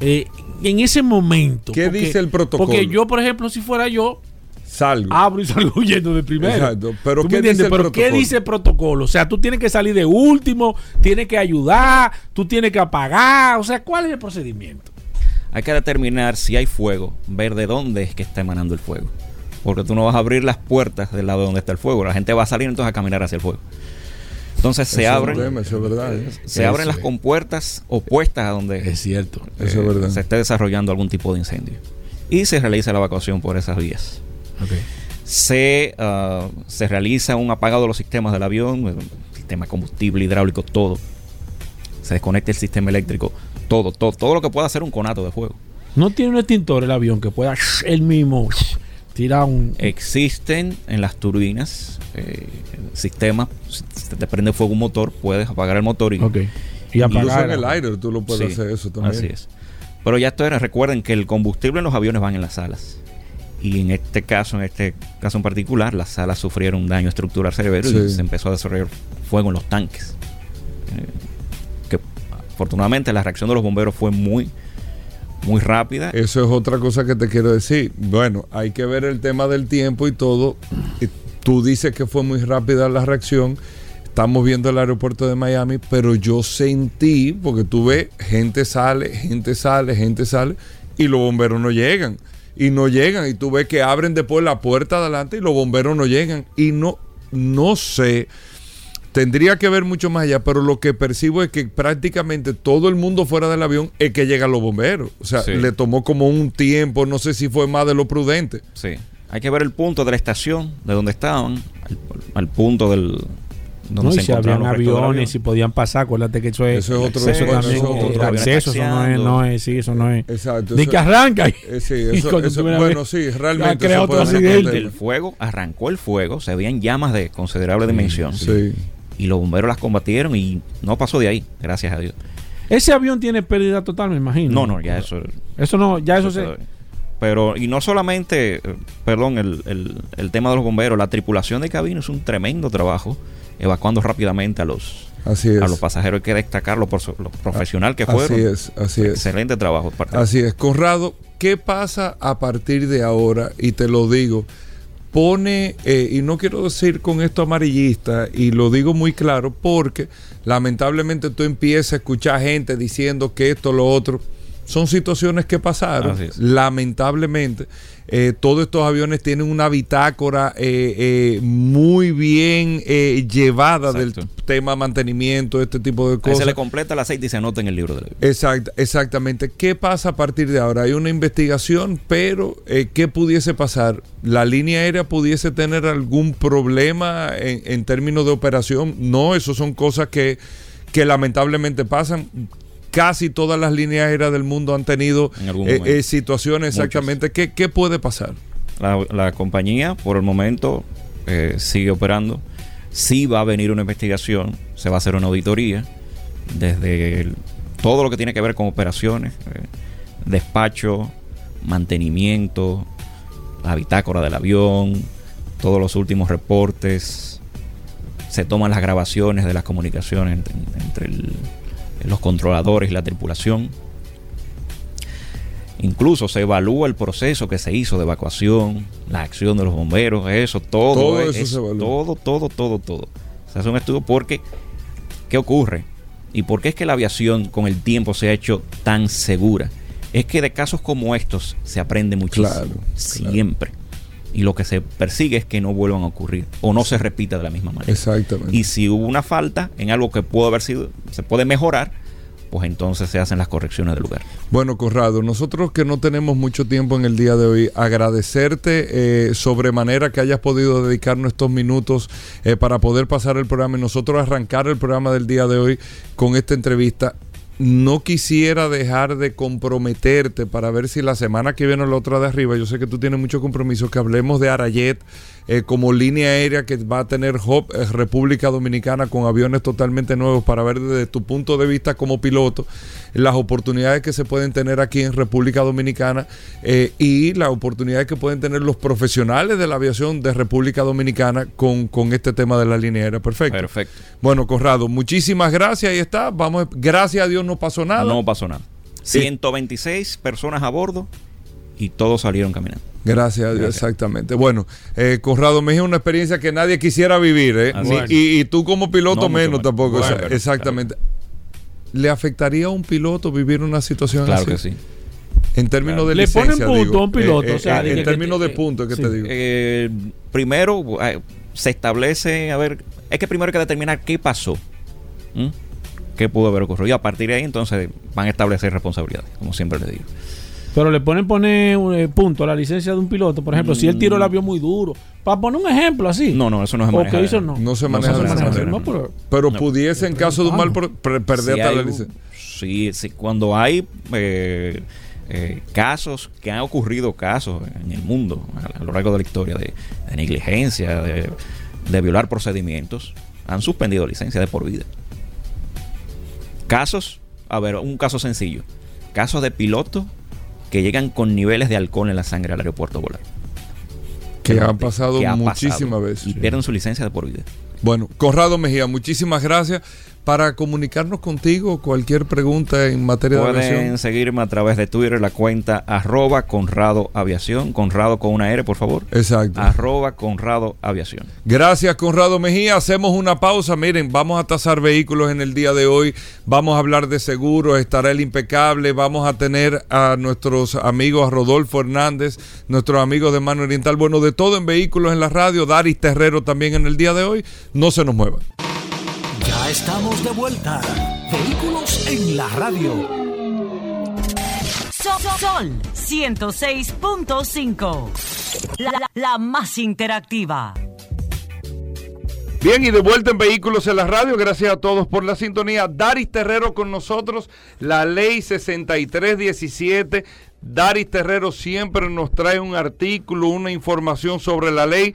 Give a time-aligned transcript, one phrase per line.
[0.00, 0.26] eh,
[0.62, 1.72] en ese momento.
[1.72, 2.68] ¿Qué dice el protocolo?
[2.68, 4.20] Porque yo, por ejemplo, si fuera yo,
[4.70, 5.12] Salgo.
[5.12, 6.54] abro y salgo huyendo de primero.
[6.54, 7.56] Exacto, pero ¿Tú ¿qué me entiendes?
[7.58, 8.04] dice el pero protocolo?
[8.12, 9.04] ¿qué dice el protocolo?
[9.04, 13.58] O sea, tú tienes que salir de último, tienes que ayudar, tú tienes que apagar.
[13.58, 14.92] O sea, ¿cuál es el procedimiento?
[15.52, 19.08] Hay que determinar si hay fuego, ver de dónde es que está emanando el fuego.
[19.64, 22.04] Porque tú no vas a abrir las puertas del lado donde está el fuego.
[22.04, 23.58] La gente va a salir entonces a caminar hacia el fuego.
[24.56, 26.14] Entonces se Eso abren, tema, eso es verdad.
[26.14, 26.28] ¿eh?
[26.44, 29.40] se abren las compuertas opuestas a donde Es cierto.
[29.58, 30.08] Eso es verdad.
[30.10, 31.74] se esté desarrollando algún tipo de incendio.
[32.30, 34.20] Y se realiza la evacuación por esas vías.
[35.24, 38.94] Se, ah, se realiza un apagado de los sistemas del avión, eh,
[39.34, 40.98] sistema de combustible, hidráulico, todo.
[42.02, 43.32] Se desconecta el sistema eléctrico,
[43.68, 45.54] todo, todo, todo lo que pueda hacer un conato de fuego.
[45.96, 48.48] No tiene un extintor el avión que pueda él mismo
[49.12, 49.74] tirar un.
[49.78, 52.48] Existen en las turbinas eh,
[52.92, 56.36] sistemas, si te prende fuego un motor, puedes apagar el motor y, ok.
[56.92, 57.44] Y Incluso apagar.
[57.50, 59.14] en el aire tú lo puedes Sí, hacer eso también.
[59.14, 59.48] Así es.
[60.02, 62.98] Pero ya esto era, recuerden que el combustible en los aviones van en las alas.
[63.62, 67.52] Y en este caso, en este caso en particular, las alas sufrieron un daño estructural
[67.52, 68.14] severo y Sí.
[68.14, 68.88] se empezó a desarrollar
[69.28, 70.14] fuego en los tanques.
[70.96, 71.06] Eh,
[71.88, 71.98] que
[72.52, 74.48] afortunadamente la reacción de los bomberos fue muy,
[75.46, 76.10] muy rápida.
[76.10, 77.92] Eso es otra cosa que te quiero decir.
[77.96, 80.56] Bueno, hay que ver el tema del tiempo y todo.
[81.00, 81.08] Y
[81.42, 83.56] Tú dices que fue muy rápida la reacción.
[84.04, 89.54] Estamos viendo el aeropuerto de Miami, pero yo sentí, porque tú ves, gente sale, gente
[89.54, 90.56] sale, gente sale,
[90.98, 92.18] y los bomberos no llegan.
[92.56, 93.28] Y no llegan.
[93.28, 96.46] Y tú ves que abren después la puerta adelante y los bomberos no llegan.
[96.56, 96.98] Y no,
[97.30, 98.28] no sé.
[99.12, 102.94] Tendría que ver mucho más allá, pero lo que percibo es que prácticamente todo el
[102.94, 105.10] mundo fuera del avión es que llegan los bomberos.
[105.18, 105.52] O sea, Sí.
[105.54, 108.60] le tomó como un tiempo, no sé si fue más de lo prudente.
[108.74, 108.90] Sí.
[109.30, 111.98] Hay que ver el punto de la estación, de donde estaban, al,
[112.34, 113.18] al punto del
[113.90, 115.26] donde No, y se si habían aviones, avión.
[115.26, 116.78] si podían pasar, acuérdate que eso es.
[116.84, 119.78] Eso es otro- eso eso también, es otro acceso, eso no es, no es, sí,
[119.78, 120.24] eso no es.
[120.28, 120.74] Exacto.
[120.74, 121.48] Ni eso- que arranca.
[121.48, 123.78] y- eh, sí, y eso, eso- bueno, sí, realmente.
[123.86, 124.76] crea eso otro accidente.
[124.78, 128.32] El fuego, arrancó el fuego, se veían llamas de considerable dimensión.
[128.34, 128.72] Sí.
[129.18, 132.14] Y los bomberos las combatieron y no pasó de ahí, gracias a Dios.
[132.70, 134.52] Ese avión tiene pérdida total, me imagino.
[134.54, 135.20] No, no, ya eso.
[135.58, 136.58] Eso no, ya eso eso se.
[137.18, 138.60] Pero, y no solamente, eh,
[139.04, 142.70] perdón, el, el- el tema de los bomberos, la tripulación de cabina es un tremendo
[142.70, 143.18] trabajo
[143.60, 145.62] evacuando rápidamente a los, Así es.
[145.62, 146.18] a los pasajeros.
[146.18, 148.32] Hay que destacarlo por su- lo profesional que fueron.
[148.32, 149.08] Así es, así es.
[149.10, 149.90] Excelente trabajo.
[149.90, 153.52] parte- Así es, Conrado, ¿qué pasa a partir de ahora?
[153.58, 154.44] Y te lo digo,
[155.12, 160.08] pone, eh, y no quiero decir con esto amarillista, y lo digo muy claro, porque
[160.44, 164.20] lamentablemente tú empiezas a escuchar gente diciendo que esto, lo otro,
[164.70, 167.66] son situaciones que pasaron, lamentablemente.
[168.12, 174.20] Eh, todos estos aviones tienen una bitácora eh, eh, muy bien eh, llevada Exacto.
[174.22, 176.38] del tema mantenimiento, este tipo de Ahí cosas.
[176.38, 177.96] se le completa el aceite y se anota en el libro.
[178.20, 179.50] Exact- exactamente.
[179.56, 180.82] ¿Qué pasa a partir de ahora?
[180.82, 182.56] Hay una investigación, pero
[182.94, 184.02] ¿qué pudiese pasar?
[184.22, 188.94] ¿La línea aérea pudiese tener algún problema en, en términos de operación?
[188.98, 190.38] No, eso son cosas que,
[190.92, 192.28] que lamentablemente pasan.
[192.90, 195.30] Casi todas las líneas aéreas del mundo han tenido
[195.66, 196.86] eh, eh, situaciones Muchas.
[196.86, 197.30] exactamente.
[197.30, 198.34] ¿Qué, ¿Qué puede pasar?
[198.80, 200.82] La, la compañía, por el momento,
[201.26, 202.40] eh, sigue operando.
[202.90, 205.84] Sí va a venir una investigación, se va a hacer una auditoría
[206.58, 207.36] desde el-
[207.80, 209.32] todo lo que tiene que ver con operaciones,
[210.26, 211.10] despacho,
[211.64, 212.86] mantenimiento,
[213.64, 215.02] la bitácora del avión,
[215.60, 217.40] todos los últimos reportes.
[218.28, 221.32] Se toman las grabaciones de las comunicaciones entre, entre el-
[222.04, 223.68] los controladores y la tripulación.
[225.82, 230.30] Incluso se evalúa el proceso que se hizo de evacuación, la acción de los bomberos,
[230.30, 230.94] eso, todo.
[230.94, 231.78] Todo es- eso se evalúa.
[231.78, 233.08] Todo, todo, todo, todo.
[233.50, 234.40] Se hace un estudio porque,
[235.30, 235.84] ¿qué ocurre?
[236.34, 239.70] ¿Y por qué es que la aviación con el tiempo se ha hecho tan segura?
[240.12, 242.48] Es que de casos como estos se aprende muchísimo.
[242.50, 242.70] Claro,
[243.22, 243.36] claro.
[244.32, 247.36] Y lo que se persigue es que no vuelvan a ocurrir o no se repita
[247.38, 247.92] de la misma manera.
[247.92, 248.56] Exactamente.
[248.56, 251.92] Y si hubo una falta en algo que pudo haber sido, se puede mejorar,
[252.50, 254.22] pues entonces se hacen las correcciones del lugar.
[254.50, 259.34] Bueno, Corrado, nosotros que no tenemos mucho tiempo en el día de hoy, agradecerte eh,
[259.34, 262.10] sobremanera que hayas podido dedicarnos estos minutos
[262.44, 265.78] eh, para poder pasar el programa y nosotros arrancar el programa del día de hoy
[266.16, 267.14] con esta entrevista.
[267.60, 272.18] No quisiera dejar de comprometerte para ver si la semana que viene o la otra
[272.18, 274.98] de arriba, yo sé que tú tienes mucho compromiso, que hablemos de Arayet
[275.52, 280.14] eh, como línea aérea que va a tener Hop eh, República Dominicana con aviones totalmente
[280.14, 282.68] nuevos para ver desde tu punto de vista como piloto
[283.14, 286.28] las oportunidades que se pueden tener aquí en República Dominicana
[286.62, 291.46] eh, y las oportunidades que pueden tener los profesionales de la aviación de República Dominicana
[291.56, 293.18] con, con este tema de la línea aérea.
[293.18, 293.58] Perfecto.
[293.58, 293.92] Perfecto.
[294.22, 295.90] Bueno, Corrado, muchísimas gracias.
[295.90, 296.30] Ahí está.
[296.30, 298.04] Vamos, gracias a Dios no pasó nada.
[298.04, 298.62] No pasó nada.
[299.02, 301.08] 126 personas a bordo
[301.76, 302.89] y todos salieron caminando.
[303.04, 303.82] Gracias a Dios, Gracias.
[303.82, 304.34] exactamente.
[304.34, 307.72] Bueno, eh, Corrado Mejía es una experiencia que nadie quisiera vivir, ¿eh?
[307.82, 309.98] Ni- y, y tú como piloto No, menos tampoco.
[309.98, 310.94] Bueno, esa- pero, exactamente.
[311.92, 314.50] ¿Le afectaría a un piloto vivir una situación Claro así?
[314.50, 314.74] que sí.
[315.56, 316.98] En términos de Le licencia, ponen punto digo.
[317.00, 319.02] a un piloto, Eh, o sea, eh, en términos de puntos, ¿qué sí.
[319.02, 319.26] te digo?
[319.28, 319.90] Eh,
[320.30, 321.20] primero, eh,
[321.54, 324.56] se establece, a ver, es que primero hay que determinar qué pasó.
[325.34, 325.48] ¿Mm?
[326.16, 326.86] ¿Qué pudo haber ocurrido?
[326.86, 330.04] Y a partir de ahí, entonces, van a establecer responsabilidades, como siempre les digo.
[330.74, 333.42] Pero le ponen poner eh, punto a la licencia de un piloto.
[333.42, 334.92] Por ejemplo, si él tiró el avión muy duro.
[335.24, 336.32] Para poner un ejemplo así.
[336.32, 337.18] No, no, eso no se ¿O maneja.
[337.18, 337.40] qué hizo?
[337.40, 337.56] No.
[337.58, 338.70] No se No maneja se de esa maneja, manera.
[338.70, 339.58] No, pero- Pero No.
[339.58, 342.14] pudiese, en caso de un mal, per- per- perder Si hasta hay la licencia.
[342.32, 344.82] sí, sí, cuando hay eh,
[345.28, 349.22] eh, casos, que han ocurrido casos en el mundo a, a lo largo de la
[349.22, 349.74] historia de,
[350.08, 351.30] de negligencia, de,
[351.90, 353.12] de violar procedimientos,
[353.48, 354.84] han suspendido licencia de por vida.
[356.66, 358.62] Casos, a ver, un caso sencillo.
[359.12, 360.04] Casos de pilotos
[360.70, 363.20] que llegan con niveles de alcohol en la sangre al aeropuerto volar.
[364.42, 366.00] Que han pasado que ha muchísimas pasado.
[366.00, 366.26] veces.
[366.26, 367.42] Y pierden su licencia de por vida.
[367.82, 369.82] Bueno, Conrado Mejía, muchísimas gracias.
[370.24, 373.98] Para comunicarnos contigo, cualquier pregunta en materia de Pueden aviación.
[373.98, 377.72] seguirme a través de Twitter, la cuenta arroba Conrado Aviación.
[377.72, 379.02] Conrado con una R, por favor.
[379.12, 379.58] Exacto.
[379.60, 381.26] Arroba Conrado Aviación.
[381.46, 382.76] Gracias, Conrado Mejía.
[382.76, 383.76] Hacemos una pausa.
[383.76, 386.14] Miren, vamos a tasar vehículos en el día de hoy.
[386.44, 387.80] Vamos a hablar de seguros.
[387.80, 388.92] Estará el impecable.
[388.92, 393.96] Vamos a tener a nuestros amigos, a Rodolfo Hernández, nuestros amigos de Mano Oriental.
[393.96, 395.64] Bueno, de todo en vehículos en la radio.
[395.64, 397.44] Daris Terrero también en el día de hoy.
[397.72, 398.59] No se nos muevan.
[399.70, 400.80] Estamos de vuelta.
[401.30, 403.08] Vehículos en la radio.
[404.90, 408.10] Sol, Sol 106.5.
[408.78, 410.74] La, la- la más interactiva.
[412.62, 414.36] Bien, y de vuelta en Vehículos en la Radio.
[414.36, 415.88] Gracias a todos por la sintonía.
[415.88, 417.48] Daris Terrero con nosotros.
[417.78, 420.26] La ley 6317.
[420.60, 425.14] Daris Terrero siempre nos trae un artículo, una información sobre la ley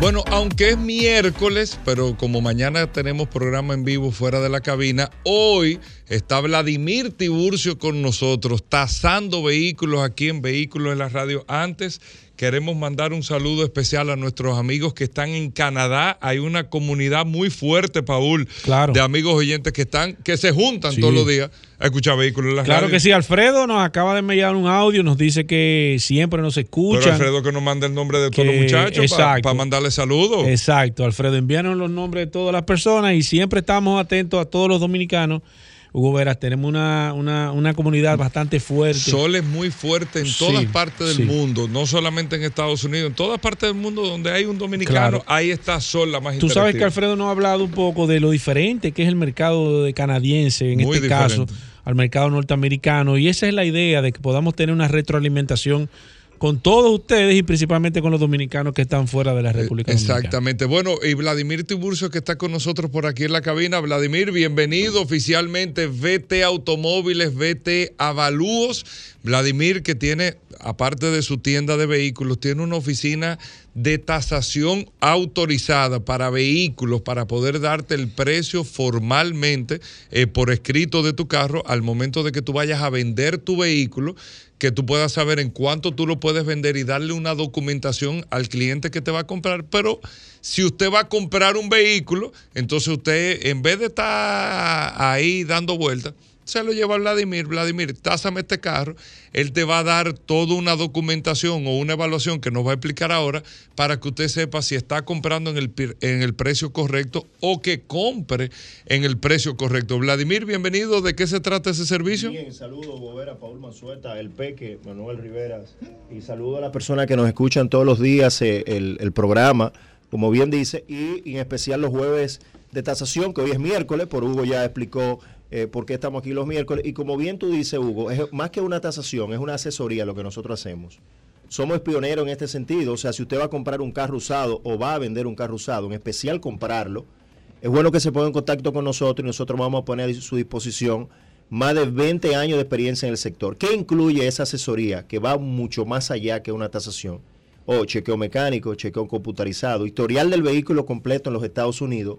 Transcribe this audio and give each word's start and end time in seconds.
Bueno, 0.00 0.24
aunque 0.28 0.70
es 0.70 0.78
miércoles, 0.78 1.78
pero 1.84 2.16
como 2.16 2.40
mañana 2.40 2.90
tenemos 2.90 3.28
programa 3.28 3.74
en 3.74 3.84
vivo 3.84 4.10
fuera 4.10 4.40
de 4.40 4.48
la 4.48 4.62
cabina, 4.62 5.10
hoy 5.24 5.78
está 6.08 6.40
Vladimir 6.40 7.12
Tiburcio 7.12 7.78
con 7.78 8.00
nosotros, 8.00 8.64
tasando 8.66 9.42
vehículos 9.42 10.00
aquí 10.00 10.30
en 10.30 10.40
Vehículos 10.40 10.94
en 10.94 11.00
la 11.00 11.10
Radio. 11.10 11.44
Antes 11.48 12.00
Queremos 12.40 12.74
mandar 12.74 13.12
un 13.12 13.22
saludo 13.22 13.64
especial 13.64 14.08
a 14.08 14.16
nuestros 14.16 14.58
amigos 14.58 14.94
que 14.94 15.04
están 15.04 15.28
en 15.28 15.50
Canadá. 15.50 16.16
Hay 16.22 16.38
una 16.38 16.70
comunidad 16.70 17.26
muy 17.26 17.50
fuerte, 17.50 18.02
Paul, 18.02 18.48
de 18.94 19.00
amigos 19.00 19.34
oyentes 19.34 19.74
que 19.74 19.82
están, 19.82 20.16
que 20.24 20.38
se 20.38 20.50
juntan 20.50 20.96
todos 20.96 21.12
los 21.12 21.28
días 21.28 21.50
a 21.78 21.84
escuchar 21.84 22.16
vehículos 22.16 22.52
en 22.52 22.56
la 22.56 22.62
Claro 22.62 22.88
que 22.88 22.98
sí, 22.98 23.12
Alfredo 23.12 23.66
nos 23.66 23.84
acaba 23.84 24.14
de 24.14 24.20
enviar 24.20 24.56
un 24.56 24.66
audio, 24.66 25.02
nos 25.02 25.18
dice 25.18 25.44
que 25.44 25.98
siempre 26.00 26.40
nos 26.40 26.56
escucha. 26.56 27.00
Pero 27.00 27.12
Alfredo 27.12 27.42
que 27.42 27.52
nos 27.52 27.62
manda 27.62 27.86
el 27.86 27.92
nombre 27.92 28.18
de 28.18 28.30
todos 28.30 28.46
los 28.46 28.56
muchachos 28.56 29.12
para 29.12 29.52
mandarle 29.52 29.90
saludos. 29.90 30.48
Exacto, 30.48 31.04
Alfredo, 31.04 31.36
envíanos 31.36 31.76
los 31.76 31.90
nombres 31.90 32.24
de 32.24 32.30
todas 32.30 32.54
las 32.54 32.62
personas 32.62 33.12
y 33.12 33.22
siempre 33.22 33.60
estamos 33.60 34.00
atentos 34.00 34.40
a 34.40 34.46
todos 34.46 34.66
los 34.66 34.80
dominicanos 34.80 35.42
Hugo 35.92 36.12
Veras, 36.12 36.38
tenemos 36.38 36.68
una, 36.68 37.12
una, 37.14 37.50
una, 37.50 37.74
comunidad 37.74 38.16
bastante 38.16 38.60
fuerte. 38.60 38.98
Sol 38.98 39.34
es 39.34 39.44
muy 39.44 39.70
fuerte 39.70 40.20
en 40.20 40.32
todas 40.38 40.64
partes 40.66 41.16
del 41.16 41.26
mundo, 41.26 41.66
no 41.68 41.86
solamente 41.86 42.36
en 42.36 42.44
Estados 42.44 42.84
Unidos, 42.84 43.08
en 43.08 43.14
todas 43.14 43.40
partes 43.40 43.68
del 43.70 43.76
mundo 43.76 44.06
donde 44.06 44.30
hay 44.30 44.44
un 44.44 44.56
dominicano, 44.56 45.24
ahí 45.26 45.50
está 45.50 45.80
Sol 45.80 46.12
la 46.12 46.20
más 46.20 46.38
Tú 46.38 46.48
sabes 46.48 46.76
que 46.76 46.84
Alfredo 46.84 47.16
nos 47.16 47.26
ha 47.26 47.30
hablado 47.30 47.64
un 47.64 47.72
poco 47.72 48.06
de 48.06 48.20
lo 48.20 48.30
diferente 48.30 48.92
que 48.92 49.02
es 49.02 49.08
el 49.08 49.16
mercado 49.16 49.82
de 49.82 49.92
canadiense 49.92 50.72
en 50.72 50.80
este 50.80 51.08
caso 51.08 51.46
al 51.84 51.94
mercado 51.94 52.30
norteamericano 52.30 53.18
y 53.18 53.28
esa 53.28 53.48
es 53.48 53.54
la 53.54 53.64
idea 53.64 54.02
de 54.02 54.12
que 54.12 54.20
podamos 54.20 54.54
tener 54.54 54.74
una 54.74 54.86
retroalimentación 54.86 55.88
con 56.40 56.58
todos 56.58 56.90
ustedes 56.90 57.36
y 57.36 57.42
principalmente 57.42 58.00
con 58.00 58.10
los 58.10 58.18
dominicanos 58.18 58.72
que 58.72 58.80
están 58.80 59.06
fuera 59.06 59.34
de 59.34 59.42
la 59.42 59.52
República 59.52 59.92
Exactamente. 59.92 60.64
Bueno, 60.64 60.94
y 61.06 61.12
Vladimir 61.12 61.64
Tiburcio 61.64 62.10
que 62.10 62.16
está 62.16 62.38
con 62.38 62.50
nosotros 62.50 62.90
por 62.90 63.04
aquí 63.04 63.24
en 63.24 63.32
la 63.32 63.42
cabina. 63.42 63.78
Vladimir, 63.78 64.32
bienvenido 64.32 65.02
oficialmente 65.02 65.86
VT 65.86 66.42
Automóviles, 66.44 67.34
VT 67.34 67.92
Avalúos. 67.98 68.86
Vladimir 69.22 69.82
que 69.82 69.94
tiene, 69.94 70.38
aparte 70.60 71.10
de 71.10 71.20
su 71.20 71.36
tienda 71.36 71.76
de 71.76 71.84
vehículos, 71.84 72.40
tiene 72.40 72.62
una 72.62 72.76
oficina 72.76 73.38
de 73.74 73.98
tasación 73.98 74.90
autorizada 75.00 76.06
para 76.06 76.30
vehículos 76.30 77.02
para 77.02 77.26
poder 77.26 77.60
darte 77.60 77.94
el 77.94 78.08
precio 78.08 78.64
formalmente 78.64 79.80
eh, 80.10 80.26
por 80.26 80.50
escrito 80.50 81.02
de 81.02 81.12
tu 81.12 81.28
carro 81.28 81.62
al 81.66 81.82
momento 81.82 82.22
de 82.22 82.32
que 82.32 82.40
tú 82.40 82.54
vayas 82.54 82.80
a 82.80 82.88
vender 82.88 83.36
tu 83.36 83.58
vehículo 83.58 84.16
que 84.60 84.70
tú 84.70 84.84
puedas 84.86 85.12
saber 85.12 85.40
en 85.40 85.50
cuánto 85.50 85.92
tú 85.92 86.06
lo 86.06 86.20
puedes 86.20 86.44
vender 86.44 86.76
y 86.76 86.84
darle 86.84 87.14
una 87.14 87.34
documentación 87.34 88.26
al 88.30 88.48
cliente 88.48 88.90
que 88.90 89.00
te 89.00 89.10
va 89.10 89.20
a 89.20 89.26
comprar. 89.26 89.64
Pero 89.64 90.00
si 90.42 90.62
usted 90.62 90.92
va 90.92 91.00
a 91.00 91.08
comprar 91.08 91.56
un 91.56 91.70
vehículo, 91.70 92.30
entonces 92.54 92.88
usted, 92.88 93.46
en 93.46 93.62
vez 93.62 93.78
de 93.80 93.86
estar 93.86 94.94
ahí 94.98 95.44
dando 95.44 95.78
vueltas, 95.78 96.12
se 96.50 96.64
lo 96.64 96.72
lleva 96.72 96.96
a 96.96 96.98
Vladimir, 96.98 97.46
Vladimir, 97.46 97.96
tásame 97.96 98.40
este 98.40 98.58
carro, 98.58 98.96
él 99.32 99.52
te 99.52 99.64
va 99.64 99.78
a 99.78 99.84
dar 99.84 100.12
toda 100.12 100.54
una 100.54 100.74
documentación 100.74 101.66
o 101.66 101.78
una 101.78 101.92
evaluación 101.92 102.40
que 102.40 102.50
nos 102.50 102.66
va 102.66 102.72
a 102.72 102.74
explicar 102.74 103.12
ahora 103.12 103.42
para 103.76 104.00
que 104.00 104.08
usted 104.08 104.28
sepa 104.28 104.60
si 104.60 104.74
está 104.74 105.02
comprando 105.02 105.50
en 105.50 105.56
el, 105.56 105.72
en 106.00 106.22
el 106.22 106.34
precio 106.34 106.72
correcto 106.72 107.26
o 107.40 107.62
que 107.62 107.82
compre 107.82 108.50
en 108.86 109.04
el 109.04 109.16
precio 109.16 109.56
correcto. 109.56 109.98
Vladimir, 109.98 110.44
bienvenido, 110.44 111.00
¿de 111.00 111.14
qué 111.14 111.26
se 111.26 111.40
trata 111.40 111.70
ese 111.70 111.86
servicio? 111.86 112.30
Bien, 112.30 112.52
saludo 112.52 112.98
Bobera, 112.98 113.38
Paul 113.38 113.60
Mansueta, 113.60 114.18
el 114.18 114.30
Peque, 114.30 114.78
Manuel 114.84 115.18
Rivera, 115.18 115.60
y 116.10 116.20
saludo 116.20 116.58
a 116.58 116.60
las 116.60 116.70
personas 116.70 117.06
que 117.06 117.16
nos 117.16 117.28
escuchan 117.28 117.68
todos 117.68 117.86
los 117.86 118.00
días 118.00 118.42
eh, 118.42 118.64
el, 118.66 119.12
programa, 119.12 119.72
como 120.10 120.30
bien 120.30 120.50
dice, 120.50 120.84
y 120.88 121.22
en 121.32 121.38
especial 121.38 121.80
los 121.80 121.90
jueves 121.90 122.40
de 122.72 122.82
tasación, 122.82 123.34
que 123.34 123.40
hoy 123.40 123.50
es 123.50 123.58
miércoles, 123.58 124.06
por 124.06 124.24
Hugo 124.24 124.44
ya 124.44 124.64
explicó 124.64 125.20
eh, 125.50 125.66
por 125.66 125.86
qué 125.86 125.94
estamos 125.94 126.20
aquí 126.20 126.32
los 126.32 126.46
miércoles. 126.46 126.84
Y 126.86 126.92
como 126.92 127.16
bien 127.16 127.38
tú 127.38 127.50
dices, 127.50 127.78
Hugo, 127.78 128.10
es 128.10 128.32
más 128.32 128.50
que 128.50 128.60
una 128.60 128.80
tasación, 128.80 129.32
es 129.32 129.38
una 129.38 129.54
asesoría 129.54 130.04
lo 130.04 130.14
que 130.14 130.22
nosotros 130.22 130.60
hacemos. 130.60 131.00
Somos 131.48 131.80
pioneros 131.80 132.24
en 132.24 132.30
este 132.30 132.46
sentido. 132.46 132.92
O 132.92 132.96
sea, 132.96 133.12
si 133.12 133.22
usted 133.22 133.40
va 133.40 133.46
a 133.46 133.50
comprar 133.50 133.80
un 133.80 133.90
carro 133.90 134.16
usado 134.16 134.60
o 134.62 134.78
va 134.78 134.94
a 134.94 134.98
vender 134.98 135.26
un 135.26 135.34
carro 135.34 135.56
usado, 135.56 135.86
en 135.86 135.94
especial 135.94 136.40
comprarlo, 136.40 137.04
es 137.60 137.68
bueno 137.68 137.90
que 137.90 138.00
se 138.00 138.12
ponga 138.12 138.28
en 138.28 138.32
contacto 138.32 138.72
con 138.72 138.84
nosotros 138.84 139.24
y 139.24 139.26
nosotros 139.26 139.58
vamos 139.58 139.82
a 139.82 139.84
poner 139.84 140.08
a 140.08 140.14
su 140.14 140.36
disposición 140.36 141.08
más 141.50 141.74
de 141.74 141.84
20 141.84 142.36
años 142.36 142.56
de 142.56 142.62
experiencia 142.62 143.06
en 143.06 143.12
el 143.12 143.18
sector. 143.18 143.56
¿Qué 143.56 143.74
incluye 143.74 144.26
esa 144.26 144.44
asesoría 144.44 145.06
que 145.08 145.18
va 145.18 145.36
mucho 145.36 145.84
más 145.84 146.12
allá 146.12 146.42
que 146.42 146.52
una 146.52 146.70
tasación? 146.70 147.20
O 147.66 147.84
chequeo 147.84 148.16
mecánico, 148.16 148.74
chequeo 148.76 149.08
computarizado, 149.08 149.84
historial 149.84 150.30
del 150.30 150.42
vehículo 150.42 150.86
completo 150.86 151.28
en 151.28 151.34
los 151.34 151.42
Estados 151.42 151.80
Unidos, 151.80 152.18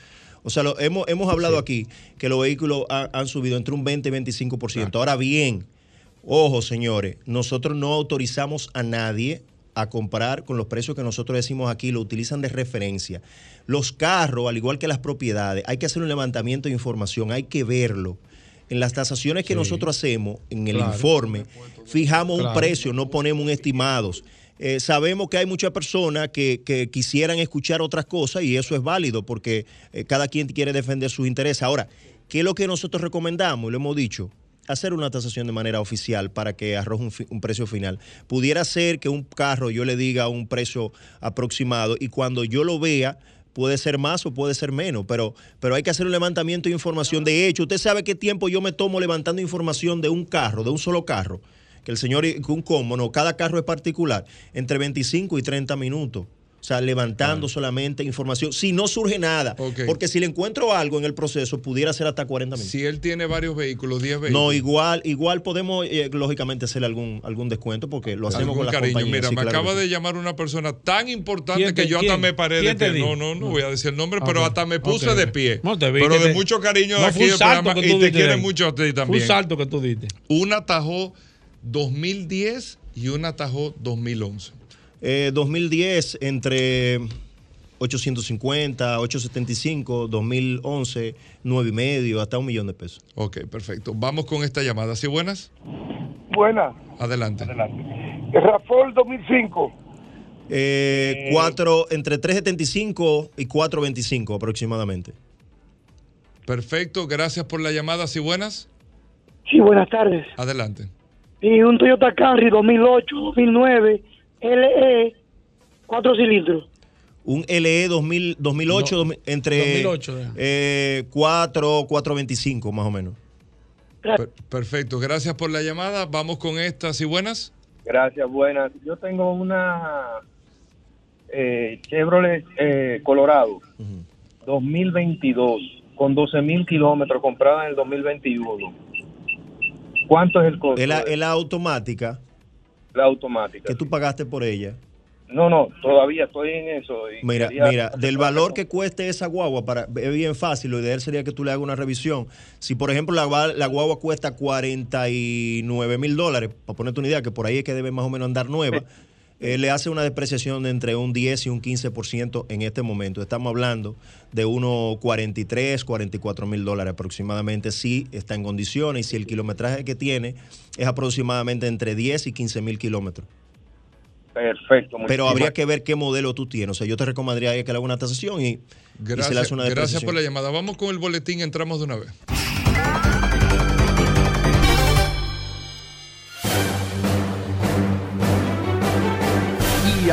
O 0.43 0.51
sea, 0.51 0.63
lo- 0.63 0.79
hemos, 0.81 1.07
hemos 1.09 1.31
hablado 1.33 1.57
aquí 1.59 1.87
que 2.19 2.29
los 2.29 2.41
vehículos 2.41 2.85
ha- 2.91 3.09
han 3.13 3.29
subido 3.29 3.57
entre 3.57 3.75
un 3.75 3.85
20 3.85 4.09
y 4.09 4.13
25%. 4.13 4.99
Ahora 4.99 5.17
bien, 5.17 5.67
Ojo, 6.27 6.63
señores, 6.63 7.19
nosotros 7.27 7.77
no 7.77 7.93
autorizamos 7.93 8.71
a 8.73 8.83
nadie 8.83 9.43
a 9.75 9.91
comprar 9.91 10.45
con 10.45 10.57
los 10.57 10.65
precios 10.69 10.97
que 10.97 11.03
nosotros 11.03 11.37
decimos 11.37 11.71
aquí, 11.71 11.93
lo 11.93 12.01
utilizan 12.01 12.41
de 12.41 12.49
referencia. 12.49 13.21
Los 13.67 13.93
carros, 13.93 14.49
al 14.49 14.57
igual 14.57 14.79
que 14.79 14.89
las 14.89 14.99
propiedades, 15.01 15.65
hay 15.67 15.77
que 15.77 15.85
hacer 15.85 16.01
un 16.03 16.09
levantamiento 16.09 16.71
de 16.71 16.73
información, 16.73 17.31
hay 17.31 17.43
que 17.43 17.63
verlo. 17.63 18.17
En 18.71 18.81
las 18.81 18.93
tasaciones 18.93 19.45
que 19.45 19.55
nosotros 19.55 19.97
hacemos, 19.97 20.39
en 20.51 20.67
el 20.69 20.77
Claro. 20.77 20.93
informe, 20.93 21.45
fijamos 21.87 22.41
un 22.41 22.53
precio, 22.55 22.93
no 22.93 23.11
ponemos 23.11 23.43
un 23.45 23.51
estimados. 23.51 24.25
Eh, 24.59 24.81
sabemos 24.81 25.29
que 25.29 25.37
hay 25.39 25.47
muchas 25.47 25.73
personas 25.73 26.29
que, 26.31 26.63
que 26.65 26.89
quisieran 26.89 27.39
escuchar 27.41 27.83
otras 27.83 28.07
cosas 28.07 28.45
y 28.45 28.57
eso 28.57 28.75
es 28.75 28.83
válido 28.83 29.25
porque 29.27 29.67
eh, 29.93 30.05
cada 30.05 30.29
quien 30.29 30.47
quiere 30.47 30.73
defender 30.73 31.11
sus 31.11 31.27
intereses. 31.27 31.63
Ahora, 31.63 31.89
¿qué 32.29 32.39
es 32.39 32.45
lo 32.45 32.55
que 32.55 32.67
nosotros 32.67 33.03
recomendamos? 33.03 33.71
Lo 33.71 33.77
hemos 33.77 33.97
dicho 33.97 34.31
hacer 34.67 34.95
una 34.95 35.11
tasación 35.11 35.47
de 35.47 35.53
manera 35.53 35.81
oficial 35.81 36.31
para 36.31 36.55
que 36.55 36.77
arroje 36.77 37.05
un, 37.05 37.13
un 37.31 37.41
precio 37.43 37.67
final. 37.67 37.99
Pudiera 38.29 38.65
ser 38.65 38.99
que 38.99 39.11
un 39.11 39.25
carro 39.25 39.71
yo 39.71 39.85
le 39.85 39.95
diga 39.97 40.29
un 40.29 40.47
precio 40.47 40.91
aproximado 41.21 41.97
y 42.01 42.09
cuando 42.09 42.45
yo 42.45 42.65
lo 42.65 42.79
vea 42.79 43.19
puede 43.55 43.79
ser 43.79 43.97
más 43.97 44.27
o 44.27 44.35
puede 44.35 44.53
ser 44.55 44.73
menos, 44.73 45.07
pero, 45.09 45.35
pero 45.61 45.75
hay 45.75 45.83
que 45.83 45.91
hacer 45.91 46.05
un 46.05 46.13
levantamiento 46.13 46.69
de 46.69 46.75
información. 46.75 47.25
De 47.25 47.49
hecho, 47.49 47.63
usted 47.63 47.79
sabe 47.79 48.05
qué 48.05 48.15
tiempo 48.15 48.51
yo 48.51 48.61
me 48.61 48.73
tomo 48.73 49.01
levantando 49.01 49.41
información 49.41 50.03
de 50.03 50.11
un 50.11 50.27
carro, 50.27 50.65
de 50.65 50.71
un 50.71 50.79
solo 50.79 51.07
carro, 51.07 51.41
que 51.85 51.93
el 51.93 51.97
señor, 51.97 52.25
un 52.49 52.63
combo, 52.63 52.97
no, 52.99 53.11
cada 53.13 53.37
carro 53.37 53.57
es 53.59 53.65
particular, 53.65 54.27
entre 54.53 54.77
25 54.77 55.39
y 55.39 55.43
30 55.43 55.77
minutos. 55.77 56.27
O 56.65 56.67
sea, 56.67 56.81
levantando 56.81 57.47
solamente 57.47 58.05
información, 58.05 58.55
si 58.55 58.73
no 58.73 58.89
surge 58.89 59.19
nada. 59.19 59.55
Porque 59.55 60.09
si 60.09 60.19
le 60.19 60.25
encuentro 60.25 60.73
algo 60.73 60.97
en 60.97 61.05
el 61.05 61.13
proceso, 61.13 61.61
pudiera 61.61 61.93
ser 61.93 62.07
hasta 62.07 62.25
40 62.25 62.57
minutos. 62.57 62.71
Si 62.73 62.87
él 62.87 63.01
tiene 63.01 63.27
varios 63.27 63.55
vehículos, 63.55 64.01
10 64.01 64.19
vehículos. 64.19 64.43
No, 64.47 64.51
igual, 64.51 65.03
igual 65.05 65.43
podemos, 65.43 65.85
eh, 65.85 66.09
lógicamente, 66.11 66.65
hacerle 66.65 66.87
algún, 66.87 67.21
algún 67.23 67.51
descuento 67.51 67.91
porque 67.91 68.17
lo 68.17 68.29
hacemos 68.29 68.57
con 68.57 68.65
la 68.65 68.73
cariño. 68.73 68.95
compañía. 68.95 69.13
Mira, 69.13 69.29
sí, 69.29 69.35
me 69.35 69.43
claro 69.43 69.59
acaba 69.59 69.75
que 69.75 69.81
de 69.81 69.89
llamar 69.91 70.17
una 70.17 70.37
persona 70.37 70.73
tan 70.73 71.11
importante 71.11 71.65
¿Quién 71.65 71.75
que 71.75 71.87
yo 71.87 72.01
hasta 72.01 72.17
me 72.17 72.33
paré 72.33 72.57
de 72.57 72.63
¿Quién 72.63 72.79
te 72.79 72.91
pie. 72.93 73.01
No, 73.01 73.15
no, 73.15 73.35
no 73.35 73.49
voy 73.51 73.61
a 73.61 73.69
decir 73.69 73.91
el 73.91 73.97
nombre, 73.99 74.21
pero 74.25 74.43
hasta 74.43 74.65
me 74.65 74.81
puse 74.81 75.15
de 75.15 75.27
pie. 75.27 75.61
No, 75.63 75.79
te 75.79 75.91
vi 75.93 76.01
pero 76.01 76.15
de 76.19 76.29
te- 76.29 76.33
mucho 76.33 76.61
cariño 76.61 76.99
No, 76.99 77.05
aquí 77.05 77.17
fue 77.19 77.25
un 77.25 77.29
del 77.29 77.39
salto 77.41 77.63
programa 77.65 77.81
que 77.83 77.87
y 77.87 77.91
tú 77.91 78.01
te 78.01 78.11
quiere 78.11 78.39
mucho 78.39 78.69
a 78.69 78.75
ti 78.75 78.91
también. 78.95 79.21
un 79.21 79.29
salto 79.29 79.59
que 79.59 79.67
tú 79.67 79.83
diste. 79.83 80.09
Una 80.29 80.65
Tajo 80.65 81.13
2010 81.63 82.79
y 82.95 83.09
una 83.09 83.37
Tajo 83.37 83.75
2011. 83.81 84.53
Eh, 85.07 85.33
2010 85.35 86.17
entre 86.23 86.99
850, 87.77 89.01
875, 89.01 90.09
2011, 90.09 91.15
9 91.43 91.69
y 91.69 91.73
medio, 91.73 92.23
hasta 92.23 92.39
un 92.39 92.47
millón 92.47 92.67
de 92.67 92.73
pesos. 92.73 93.05
Ok, 93.15 93.41
perfecto. 93.51 93.93
Vamos 93.95 94.25
con 94.25 94.43
esta 94.45 94.63
llamada. 94.63 94.97
¿Sí, 94.97 95.07
buenas? 95.07 95.53
Buena. 96.35 96.73
Adelante. 96.99 97.45
Rafol 98.33 98.95
2005. 98.95 99.73
Eh, 100.49 101.29
cuatro, 101.33 101.85
entre 101.91 102.17
375 102.17 103.31
y 103.37 103.45
425 103.45 104.35
aproximadamente. 104.35 105.13
Perfecto, 106.47 107.07
gracias 107.07 107.45
por 107.45 107.61
la 107.61 107.73
llamada. 107.73 108.07
¿Sí, 108.07 108.21
buenas? 108.21 108.71
Sí, 109.51 109.61
buenas 109.61 109.91
tardes. 109.91 110.27
Adelante. 110.39 110.89
Y 111.43 111.61
un 111.61 111.77
Toyota 111.77 112.15
Camry 112.15 112.49
2008, 112.49 113.17
2009, 113.17 114.03
LE, 114.45 115.15
cuatro 115.87 116.15
cilindros. 116.15 116.69
Un 117.25 117.45
LE 117.49 117.89
2000, 117.89 118.37
2008, 118.39 118.97
No, 118.97 119.05
dos- 119.05 119.19
entre 119.27 119.57
2008, 119.59 120.19
ya. 120.21 120.33
eh, 120.37 121.05
4, 121.11 121.87
425 121.89 122.71
más 122.73 122.87
o 122.87 122.91
menos. 122.91 123.15
Per- 124.03 124.29
perfecto, 124.51 124.99
gracias 124.99 125.35
por 125.35 125.51
la 125.51 125.63
llamada. 125.63 126.05
Vamos 126.05 126.37
con 126.39 126.59
esta. 126.59 126.93
¿Sí, 126.93 127.07
buenas? 127.07 127.53
Gracias, 127.87 128.29
buenas. 128.31 128.71
Yo 128.85 128.97
tengo 128.97 129.33
una 129.33 130.03
eh, 131.33 131.81
Chevrolet 131.89 132.45
eh, 132.59 133.01
Colorado 133.03 133.61
2022 134.47 135.61
con 135.95 136.15
12 136.15 136.43
mil 136.43 136.67
kilómetros 136.67 137.23
comprada 137.23 137.65
en 137.65 137.71
el 137.71 137.77
2021. 137.77 138.73
¿Cuánto 140.09 140.41
es 140.43 140.49
el 140.53 140.59
costo? 140.59 140.81
Es 140.83 140.87
la, 140.89 141.01
es 141.01 141.19
la 141.19 141.31
automática 141.31 142.21
la 142.95 143.05
automática. 143.05 143.69
que 143.69 143.75
tú 143.75 143.89
pagaste 143.89 144.25
por 144.25 144.43
ella. 144.45 144.75
No, 145.27 145.49
no, 145.51 145.69
todavía 145.83 146.25
estoy 146.27 146.51
en 146.51 146.69
eso. 146.83 147.11
y 147.11 147.25
Mira, 147.27 147.49
quería- 147.49 147.65
mira, 147.67 147.91
del 147.99 148.19
valor 148.19 148.53
que 148.55 148.69
cueste 148.69 149.09
esa 149.09 149.27
guagua, 149.27 149.65
para, 149.65 149.89
es 149.97 150.15
bien 150.15 150.35
fácil, 150.35 150.71
lo 150.71 150.79
ideal 150.81 151.01
sería 151.01 151.25
que 151.25 151.33
tú 151.33 151.43
le 151.45 151.51
hagas 151.51 151.63
una 151.63 151.75
revisión. 151.75 152.29
Si, 152.61 152.75
por 152.75 152.91
ejemplo, 152.91 153.15
la, 153.17 153.49
la 153.49 153.67
guagua 153.67 153.99
cuesta 153.99 154.37
49 154.37 155.99
mil 155.99 156.17
dólares, 156.17 156.51
para 156.67 156.77
ponerte 156.77 157.01
una 157.01 157.09
idea, 157.09 157.23
que 157.23 157.31
por 157.31 157.47
ahí 157.47 157.59
es 157.59 157.65
que 157.65 157.75
debe 157.75 157.91
más 157.91 158.05
o 158.05 158.11
menos 158.11 158.27
andar 158.27 158.49
nueva, 158.49 158.85
eh, 159.45 159.59
le 159.59 159.71
hace 159.71 159.91
una 159.91 160.03
depreciación 160.03 160.63
de 160.63 160.71
entre 160.71 160.97
un 160.97 161.13
10 161.13 161.45
y 161.45 161.49
un 161.51 161.61
15% 161.61 162.47
en 162.49 162.63
este 162.63 162.81
momento. 162.81 163.21
Estamos 163.21 163.51
hablando 163.51 163.95
de 164.33 164.47
unos 164.47 164.97
43, 165.01 165.85
44 165.85 166.47
mil 166.47 166.65
dólares 166.65 166.93
aproximadamente, 166.93 167.71
si 167.71 168.09
está 168.11 168.35
en 168.35 168.43
condiciones 168.43 169.07
y 169.07 169.11
si 169.11 169.17
el 169.17 169.27
kilometraje 169.27 169.85
que 169.85 169.95
tiene 169.95 170.35
es 170.79 170.87
aproximadamente 170.87 171.67
entre 171.67 171.95
10 171.95 172.29
y 172.29 172.33
15 172.33 172.63
mil 172.63 172.79
kilómetros. 172.79 173.29
Perfecto. 174.33 174.97
Pero 175.07 175.29
habría 175.29 175.53
que 175.53 175.67
ver 175.67 175.83
qué 175.83 175.95
modelo 175.95 176.35
tú 176.35 176.47
tienes. 176.47 176.71
O 176.71 176.75
sea, 176.75 176.87
yo 176.87 176.97
te 176.97 177.05
recomendaría 177.05 177.53
que 177.53 177.71
le 177.71 177.77
haga 177.77 177.85
una 177.85 177.99
tasación 177.99 178.41
y, 178.41 178.47
y 178.47 178.57
se 178.57 178.59
le 179.03 179.15
Gracias, 179.15 179.37
hace 179.37 179.55
una 179.55 179.69
gracias 179.69 180.03
por 180.05 180.15
la 180.15 180.23
llamada. 180.23 180.51
Vamos 180.51 180.79
con 180.79 180.89
el 180.89 180.97
boletín, 180.97 181.43
entramos 181.43 181.81
de 181.81 181.85
una 181.85 181.97
vez. 181.97 182.09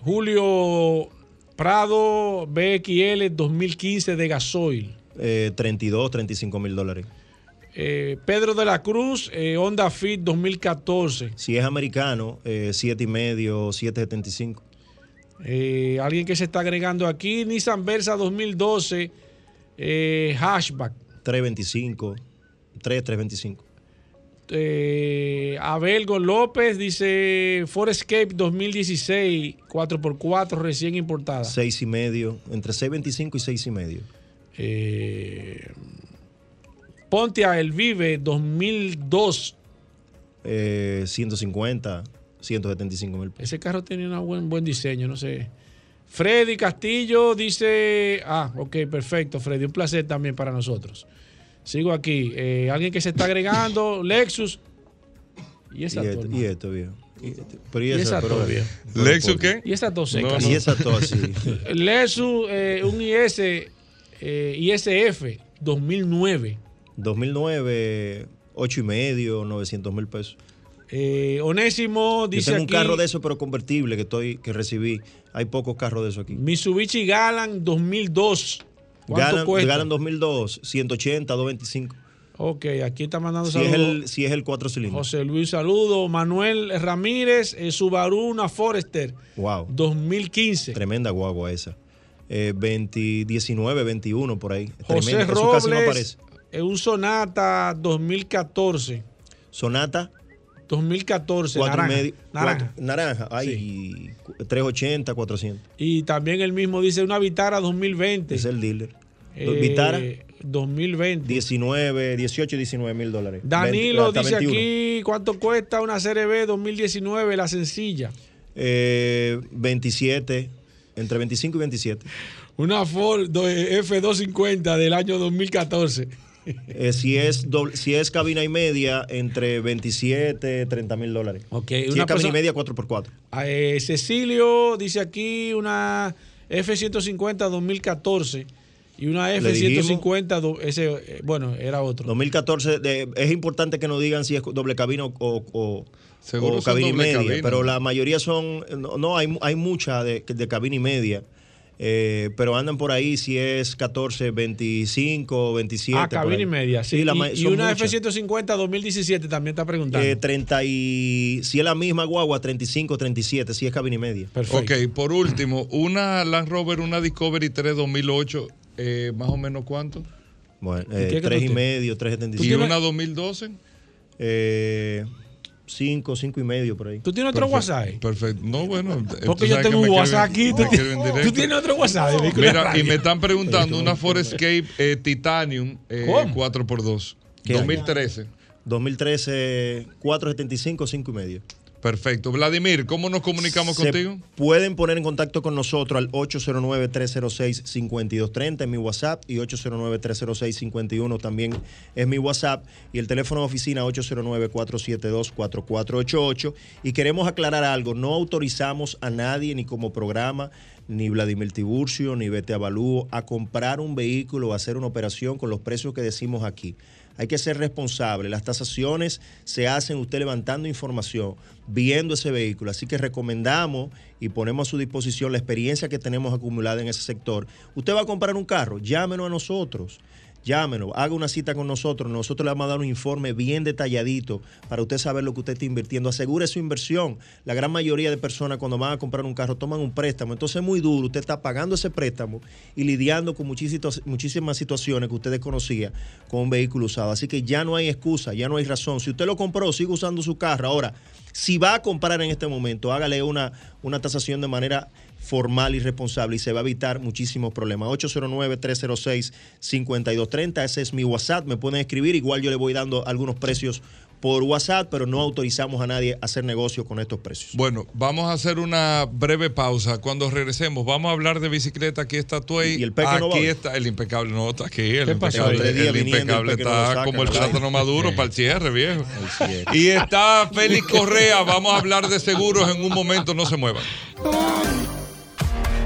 Julio 0.00 1.08
Prado 1.56 2.46
BXL 2.46 3.28
2015 3.34 4.16
de 4.16 4.28
gasoil. 4.28 4.94
Eh, 5.18 5.52
32, 5.54 6.10
35 6.10 6.58
mil 6.58 6.74
dólares. 6.74 7.06
Eh, 7.74 8.18
Pedro 8.26 8.54
de 8.54 8.64
la 8.64 8.82
Cruz, 8.82 9.30
eh, 9.32 9.56
Honda 9.56 9.90
Fit 9.90 10.20
2014. 10.20 11.30
Si 11.36 11.56
es 11.56 11.64
americano, 11.64 12.38
eh, 12.44 12.70
7 12.72 13.04
y 13.04 13.06
medio, 13.06 13.72
775. 13.72 14.62
Eh, 15.44 15.98
alguien 16.00 16.26
que 16.26 16.36
se 16.36 16.44
está 16.44 16.60
agregando 16.60 17.06
aquí, 17.06 17.44
Nissan 17.44 17.84
Versa 17.84 18.16
2012, 18.16 19.10
eh, 19.78 20.36
Hashback. 20.38 20.92
325, 21.24 22.16
3, 22.82 23.04
325. 23.04 23.64
Eh, 24.54 25.56
Abel 25.60 26.04
Gon 26.04 26.26
López 26.26 26.76
dice 26.76 27.64
Forescape 27.66 28.28
2016, 28.34 29.56
4x4 29.68 30.58
recién 30.58 30.94
importada. 30.94 31.44
6 31.44 31.82
y 31.82 31.86
medio, 31.86 32.38
entre 32.50 32.72
6.25 32.72 33.36
y 33.36 33.40
6 33.40 33.66
y 33.66 33.70
Eh, 37.12 37.16
Pontiac 37.16 37.58
El 37.58 37.72
Vive 37.72 38.18
2002. 38.18 39.56
Eh, 40.44 41.04
150, 41.06 42.04
175 42.40 43.18
mil 43.18 43.30
pesos. 43.30 43.44
Ese 43.44 43.58
carro 43.58 43.84
tenía 43.84 44.08
un 44.18 44.26
buen, 44.26 44.48
buen 44.48 44.64
diseño, 44.64 45.06
no 45.08 45.16
sé. 45.16 45.50
Freddy 46.08 46.56
Castillo 46.56 47.34
dice, 47.34 48.22
ah, 48.26 48.52
ok, 48.56 48.76
perfecto, 48.90 49.40
Freddy, 49.40 49.64
un 49.66 49.72
placer 49.72 50.06
también 50.06 50.34
para 50.34 50.50
nosotros. 50.52 51.06
Sigo 51.64 51.92
aquí. 51.92 52.32
Eh, 52.34 52.70
alguien 52.70 52.92
que 52.92 53.00
se 53.00 53.10
está 53.10 53.24
agregando, 53.26 54.02
Lexus. 54.04 54.58
¿Y 55.74 55.84
esa 55.84 56.02
Y 56.04 56.08
esto, 56.08 56.20
torma? 56.20 56.36
y 56.38 56.44
esto, 56.44 56.70
viejo. 56.70 56.92
Y. 57.22 57.32
Pero 57.70 57.84
y 57.84 57.88
¿Y 57.88 57.92
esa, 57.92 58.20
pero, 58.20 58.44
viejo? 58.44 58.66
¿Lexus 58.94 59.32
por- 59.34 59.40
qué? 59.40 59.62
Y 59.64 59.72
esa 59.72 59.94
tos 59.94 60.14
No, 60.14 60.20
seca. 60.30 60.38
no. 60.40 60.50
Y 60.50 60.54
esa 60.54 60.74
tos, 60.76 61.06
sí. 61.06 61.20
Lexus, 61.74 62.46
eh, 62.50 62.82
un 62.84 63.00
IS, 63.00 63.38
eh, 63.38 64.56
ISF 64.58 65.38
2009. 65.60 66.58
2009, 67.02 68.26
8 68.54 68.80
y 68.80 68.82
medio, 68.82 69.44
900 69.44 69.92
mil 69.92 70.06
pesos. 70.06 70.36
Eh, 70.94 71.40
Onésimo 71.42 72.24
Yo 72.24 72.28
dice 72.28 72.50
tengo 72.50 72.64
un 72.64 72.68
aquí, 72.68 72.72
carro 72.74 72.96
de 72.96 73.06
eso, 73.06 73.20
pero 73.22 73.38
convertible 73.38 73.96
que 73.96 74.02
estoy 74.02 74.36
que 74.38 74.52
recibí. 74.52 75.00
Hay 75.32 75.46
pocos 75.46 75.76
carros 75.76 76.02
de 76.04 76.10
eso 76.10 76.20
aquí. 76.20 76.34
Mitsubishi 76.34 77.06
Galan 77.06 77.64
2002. 77.64 78.66
¿Cuánto 79.06 79.26
Galan, 79.26 79.46
cuesta? 79.46 79.68
Galan 79.68 79.88
2002, 79.88 80.60
180, 80.62 81.32
225. 81.34 81.96
Ok, 82.38 82.66
aquí 82.84 83.04
está 83.04 83.20
mandando 83.20 83.50
Si 83.50 83.58
es, 83.58 83.70
saludos. 83.70 83.90
el, 83.90 84.08
si 84.08 84.24
es 84.26 84.32
el 84.32 84.44
4 84.44 84.68
cilindros. 84.68 85.06
José 85.06 85.24
Luis, 85.24 85.50
saludo. 85.50 86.08
Manuel 86.08 86.78
Ramírez, 86.80 87.54
eh, 87.58 87.72
Subaru, 87.72 88.18
una 88.28 88.48
Forester 88.48 89.14
Wow. 89.36 89.66
2015. 89.70 90.72
Tremenda 90.72 91.10
guagua 91.10 91.52
esa. 91.52 91.76
Eh, 92.28 92.52
20, 92.56 93.24
19, 93.26 93.82
21 93.84 94.38
por 94.38 94.52
ahí. 94.52 94.70
José 94.86 95.10
Tremenda. 95.12 95.32
Eso 95.32 95.50
casi 95.52 95.68
no 95.68 95.74
Robles, 95.74 95.88
aparece. 95.88 96.16
Eh, 96.52 96.62
un 96.62 96.78
Sonata 96.78 97.74
2014. 97.78 99.02
Sonata. 99.50 100.10
2014, 100.68 101.58
4 101.58 101.76
naranja. 101.76 101.96
medio. 101.96 102.14
naranja. 102.32 102.58
cuatro- 102.74 102.82
naranja. 102.84 103.28
Ay, 103.30 104.10
380, 104.48 105.12
400. 105.14 105.60
Y 105.76 106.02
también 106.04 106.40
el 106.40 106.52
mismo 106.54 106.80
dice 106.80 107.02
una 107.02 107.18
Vitara 107.18 107.60
2020. 107.60 108.34
Es 108.34 108.44
el 108.46 108.60
dealer. 108.60 108.88
Eh, 109.36 109.50
Vitara. 109.60 110.00
2020. 110.44 111.26
19, 111.28 112.16
18, 112.16 112.56
19 112.56 112.94
mil 112.94 113.12
dólares. 113.12 113.42
Danilo 113.44 114.04
20, 114.12 114.18
hasta 114.18 114.20
dice 114.22 114.34
21. 114.46 114.52
aquí 114.58 115.02
cuánto 115.02 115.38
cuesta 115.38 115.80
una 115.82 116.00
Serie 116.00 116.24
B 116.26 116.46
2019, 116.46 117.36
la 117.36 117.48
sencilla. 117.48 118.10
Eh, 118.56 119.40
27, 119.50 120.48
entre 120.96 121.18
25 121.18 121.58
y 121.58 121.60
27. 121.60 122.06
Una 122.56 122.84
Ford 122.86 123.28
do- 123.28 123.48
F250 123.48 124.76
del 124.78 124.94
año 124.94 125.18
2014. 125.18 126.08
Eh, 126.68 126.92
si, 126.92 127.16
es 127.16 127.48
doble- 127.50 127.76
si 127.76 127.94
es 127.94 128.10
cabina 128.10 128.42
y 128.42 128.48
media, 128.48 129.06
entre 129.08 129.60
27 129.60 130.66
30 130.66 130.96
mil 130.96 131.12
dólares. 131.12 131.44
Ok, 131.50 131.68
si 131.68 131.74
una 131.74 131.82
es 131.82 131.88
cabina 131.88 132.06
persona- 132.06 132.28
y 132.28 132.32
media, 132.32 132.52
4x4. 132.52 133.06
Ah, 133.30 133.46
eh, 133.48 133.78
Cecilio 133.80 134.76
dice 134.76 135.00
aquí 135.00 135.52
una 135.52 136.14
F150 136.50 137.48
2014 137.48 138.46
y 138.98 139.06
una 139.06 139.28
Le 139.30 139.40
F150, 139.40 140.40
do- 140.40 140.60
ese, 140.60 140.86
eh, 141.06 141.20
bueno, 141.24 141.54
era 141.56 141.82
otro. 141.82 142.06
2014, 142.06 142.78
de- 142.78 143.08
es 143.16 143.30
importante 143.32 143.78
que 143.78 143.88
nos 143.88 144.00
digan 144.00 144.24
si 144.24 144.36
es 144.36 144.42
doble 144.42 144.74
cabina 144.74 145.04
o, 145.06 145.12
o- 145.18 145.44
o- 145.52 145.84
Seguro 146.20 146.58
o 146.58 146.62
cabina 146.62 146.88
y 146.88 146.92
media, 146.92 147.14
cabina. 147.14 147.38
pero 147.42 147.62
la 147.64 147.80
mayoría 147.80 148.18
son, 148.20 148.64
no, 148.78 148.96
no, 148.98 149.16
hay, 149.16 149.36
hay 149.40 149.56
mucha 149.56 150.04
de, 150.04 150.24
de 150.26 150.48
cabina 150.48 150.76
y 150.76 150.78
media, 150.78 151.22
eh, 151.84 152.30
pero 152.36 152.54
andan 152.54 152.78
por 152.78 152.92
ahí 152.92 153.16
si 153.16 153.36
es 153.36 153.74
14, 153.74 154.30
25, 154.30 155.54
27. 155.54 155.98
Ah, 155.98 156.08
cabina 156.08 156.42
y 156.42 156.46
media, 156.46 156.84
sí. 156.84 157.02
la 157.02 157.12
y, 157.12 157.40
y 157.40 157.46
una 157.46 157.70
muchas. 157.70 157.92
F150 157.92 158.56
2017 158.56 159.26
también 159.26 159.54
está 159.54 159.64
preguntando. 159.64 160.06
Eh, 160.06 160.14
30 160.14 160.62
y, 160.62 161.40
si 161.42 161.58
es 161.58 161.64
la 161.64 161.74
misma 161.74 162.04
guagua, 162.04 162.40
35, 162.40 162.96
37, 162.96 163.52
si 163.52 163.66
es 163.66 163.72
cabina 163.72 163.96
y 163.96 163.98
media. 163.98 164.28
Ok, 164.52 164.70
por 164.94 165.12
último, 165.12 165.64
una 165.70 166.24
Land 166.24 166.48
Rover, 166.50 166.78
una 166.78 167.00
Discovery 167.00 167.50
3 167.50 167.74
2008, 167.74 168.46
eh, 168.76 169.12
más 169.16 169.30
o 169.30 169.36
menos 169.36 169.64
cuánto? 169.64 170.04
Bueno, 170.60 170.84
¿Y 170.84 171.08
qué 171.08 171.08
que 171.08 171.16
eh, 171.16 171.20
tú 171.20 171.26
3 171.26 171.36
y 171.36 171.46
tienes? 171.46 171.54
medio, 171.56 171.98
3,75. 171.98 172.44
¿Y 172.44 172.54
una 172.54 172.76
2012? 172.76 173.50
Eh, 174.20 175.04
5, 175.74 176.16
5 176.16 176.40
y 176.40 176.44
medio 176.44 176.76
por 176.76 176.88
ahí. 176.88 177.00
¿Tú 177.00 177.12
tienes 177.12 177.30
otro 177.30 177.48
Perfecto, 177.48 177.72
WhatsApp? 177.74 178.00
Perfecto. 178.00 178.42
No, 178.44 178.66
bueno. 178.66 179.04
Porque 179.26 179.46
tú 179.46 179.46
yo 179.46 179.60
tengo 179.60 179.80
un 179.80 179.88
WhatsApp 179.88 180.30
aquí. 180.30 180.50
¿Tú, 180.50 180.64
tú 181.22 181.32
tienes 181.32 181.56
otro 181.56 181.74
WhatsApp 181.76 182.20
de 182.20 182.32
Mira, 182.32 182.76
y 182.78 182.82
me 182.82 182.94
están 182.94 183.20
preguntando 183.20 183.78
una 183.78 183.96
Ford 183.96 184.18
Escape 184.18 184.64
eh, 184.78 184.96
Titanium 184.96 185.78
eh, 185.88 186.04
¿Cómo? 186.06 186.34
4x2. 186.34 187.16
¿Qué 187.44 187.54
2013. 187.54 188.26
2013, 188.64 189.88
475, 189.98 190.86
5 190.86 191.10
y 191.10 191.14
medio. 191.14 191.42
Perfecto. 191.82 192.30
Vladimir, 192.30 192.86
¿cómo 192.86 193.10
nos 193.10 193.22
comunicamos 193.22 193.74
Se 193.74 193.82
contigo? 193.82 194.16
Pueden 194.36 194.76
poner 194.76 194.98
en 194.98 195.02
contacto 195.02 195.42
con 195.42 195.56
nosotros 195.56 195.98
al 195.98 196.12
809-306-5230 196.12 198.62
en 198.62 198.70
mi 198.70 198.76
WhatsApp 198.76 199.24
y 199.26 199.38
809-306-51 199.38 201.20
también 201.20 201.56
es 201.96 202.06
mi 202.06 202.18
WhatsApp 202.18 202.64
y 202.92 203.00
el 203.00 203.08
teléfono 203.08 203.40
de 203.40 203.46
oficina 203.46 203.84
809-472-4488 203.84 206.54
y 206.84 206.92
queremos 206.92 207.26
aclarar 207.26 207.64
algo, 207.64 207.94
no 207.94 208.14
autorizamos 208.14 208.96
a 209.00 209.10
nadie 209.10 209.56
ni 209.56 209.64
como 209.64 209.92
programa 209.92 210.52
ni 210.86 211.08
Vladimir 211.08 211.50
Tiburcio 211.50 212.14
ni 212.14 212.28
Bete 212.28 212.54
Avalúo 212.54 213.08
a 213.10 213.26
comprar 213.26 213.80
un 213.80 213.96
vehículo 213.96 214.50
o 214.50 214.54
hacer 214.54 214.76
una 214.76 214.86
operación 214.86 215.36
con 215.36 215.50
los 215.50 215.58
precios 215.58 215.94
que 215.94 216.02
decimos 216.02 216.44
aquí. 216.44 216.76
Hay 217.18 217.26
que 217.26 217.38
ser 217.38 217.58
responsable. 217.58 218.28
Las 218.28 218.42
tasaciones 218.42 219.20
se 219.44 219.68
hacen 219.68 219.98
usted 219.98 220.18
levantando 220.18 220.68
información, 220.68 221.36
viendo 221.66 222.14
ese 222.14 222.30
vehículo. 222.30 222.70
Así 222.70 222.86
que 222.86 222.98
recomendamos 222.98 223.90
y 224.20 224.28
ponemos 224.30 224.68
a 224.68 224.70
su 224.70 224.78
disposición 224.78 225.32
la 225.32 225.38
experiencia 225.38 225.88
que 225.88 225.98
tenemos 225.98 226.32
acumulada 226.32 226.80
en 226.80 226.88
ese 226.88 227.02
sector. 227.02 227.46
Usted 227.74 227.94
va 227.94 228.02
a 228.02 228.06
comprar 228.06 228.36
un 228.36 228.44
carro, 228.44 228.78
llámenos 228.78 229.26
a 229.26 229.30
nosotros. 229.30 230.00
Llámenos, 230.44 230.90
haga 230.96 231.14
una 231.14 231.28
cita 231.28 231.54
con 231.54 231.66
nosotros. 231.68 232.10
Nosotros 232.10 232.44
le 232.44 232.50
vamos 232.50 232.64
a 232.64 232.68
dar 232.68 232.78
un 232.80 232.84
informe 232.84 233.32
bien 233.32 233.62
detalladito 233.62 234.42
para 234.68 234.82
usted 234.82 234.98
saber 234.98 235.22
lo 235.22 235.32
que 235.34 235.40
usted 235.40 235.52
está 235.52 235.64
invirtiendo. 235.64 236.08
Asegure 236.08 236.46
su 236.48 236.58
inversión. 236.58 237.18
La 237.44 237.54
gran 237.54 237.70
mayoría 237.70 238.10
de 238.10 238.16
personas 238.16 238.58
cuando 238.58 238.76
van 238.76 238.92
a 238.92 238.98
comprar 238.98 239.24
un 239.24 239.34
carro 239.34 239.56
toman 239.56 239.78
un 239.78 239.92
préstamo. 239.92 240.32
Entonces 240.32 240.56
es 240.56 240.62
muy 240.62 240.80
duro. 240.80 241.06
Usted 241.06 241.20
está 241.20 241.42
pagando 241.42 241.76
ese 241.76 241.90
préstamo 241.90 242.40
y 242.74 242.84
lidiando 242.84 243.34
con 243.34 243.46
muchísimas, 243.46 244.56
situaciones 244.56 245.08
que 245.08 245.14
usted 245.14 245.30
desconocía 245.30 245.92
con 246.28 246.40
un 246.40 246.50
vehículo 246.50 246.86
usado. 246.86 247.12
Así 247.12 247.28
que 247.28 247.42
ya 247.42 247.64
no 247.64 247.76
hay 247.76 247.88
excusa, 247.88 248.34
ya 248.34 248.48
no 248.48 248.56
hay 248.56 248.64
razón. 248.64 248.98
Si 248.98 249.10
usted 249.10 249.26
lo 249.26 249.36
compró, 249.36 249.72
sigue 249.72 249.92
usando 249.92 250.22
su 250.22 250.38
carro. 250.38 250.66
Ahora, 250.66 250.94
si 251.32 251.56
va 251.58 251.74
a 251.74 251.82
comprar 251.82 252.20
en 252.20 252.30
este 252.30 252.46
momento, 252.46 252.92
hágale 252.92 253.22
una, 253.22 253.52
una 253.82 254.00
tasación 254.00 254.40
de 254.40 254.48
manera 254.48 254.88
formal 255.22 255.74
y 255.74 255.78
responsable 255.78 256.36
y 256.36 256.38
se 256.38 256.52
va 256.52 256.60
a 256.60 256.62
evitar 256.62 257.00
muchísimos 257.00 257.54
problemas. 257.54 257.88
809-306-5230, 257.88 260.64
ese 260.64 260.82
es 260.82 260.92
mi 260.92 261.04
WhatsApp, 261.04 261.46
me 261.46 261.56
pueden 261.56 261.80
escribir, 261.80 262.14
igual 262.16 262.42
yo 262.42 262.50
le 262.50 262.56
voy 262.56 262.72
dando 262.72 263.06
algunos 263.06 263.36
precios 263.36 263.80
por 264.22 264.44
WhatsApp, 264.44 264.86
pero 264.88 265.04
no 265.04 265.20
autorizamos 265.20 265.82
a 265.82 265.88
nadie 265.88 266.14
a 266.14 266.26
hacer 266.26 266.44
negocio 266.44 266.84
con 266.84 267.00
estos 267.00 267.18
precios. 267.18 267.54
Bueno, 267.54 267.88
vamos 267.92 268.30
a 268.30 268.34
hacer 268.34 268.60
una 268.60 269.04
breve 269.10 269.50
pausa. 269.50 269.98
Cuando 269.98 270.30
regresemos, 270.30 270.86
vamos 270.86 271.08
a 271.08 271.12
hablar 271.12 271.40
de 271.40 271.48
bicicleta. 271.48 272.02
Aquí 272.02 272.18
está 272.18 272.40
Tuey. 272.40 272.76
¿Y 272.76 272.84
el 272.84 272.92
Peque 272.92 273.08
Aquí 273.08 273.20
no 273.20 273.34
está 273.34 273.76
el 273.76 273.88
impecable. 273.88 274.30
No, 274.30 274.50
está 274.50 274.66
aquí. 274.66 274.96
El 274.96 275.08
impecable, 275.08 275.68
el 275.68 275.92
viniendo, 275.92 276.18
impecable 276.18 276.52
el 276.52 276.60
está 276.60 276.86
saca, 276.86 277.04
como 277.04 277.24
el 277.24 277.30
plátano 277.30 277.72
maduro 277.72 278.14
para 278.14 278.26
el 278.26 278.32
cierre, 278.32 278.70
viejo. 278.70 279.04
cierre. 279.38 279.76
Y 279.76 279.88
está 279.88 280.48
Félix 280.54 280.86
Correa. 280.86 281.42
Vamos 281.42 281.72
a 281.72 281.78
hablar 281.78 282.06
de 282.06 282.20
seguros 282.20 282.72
en 282.72 282.84
un 282.84 282.94
momento. 282.94 283.34
No 283.34 283.44
se 283.44 283.56
muevan. 283.56 283.82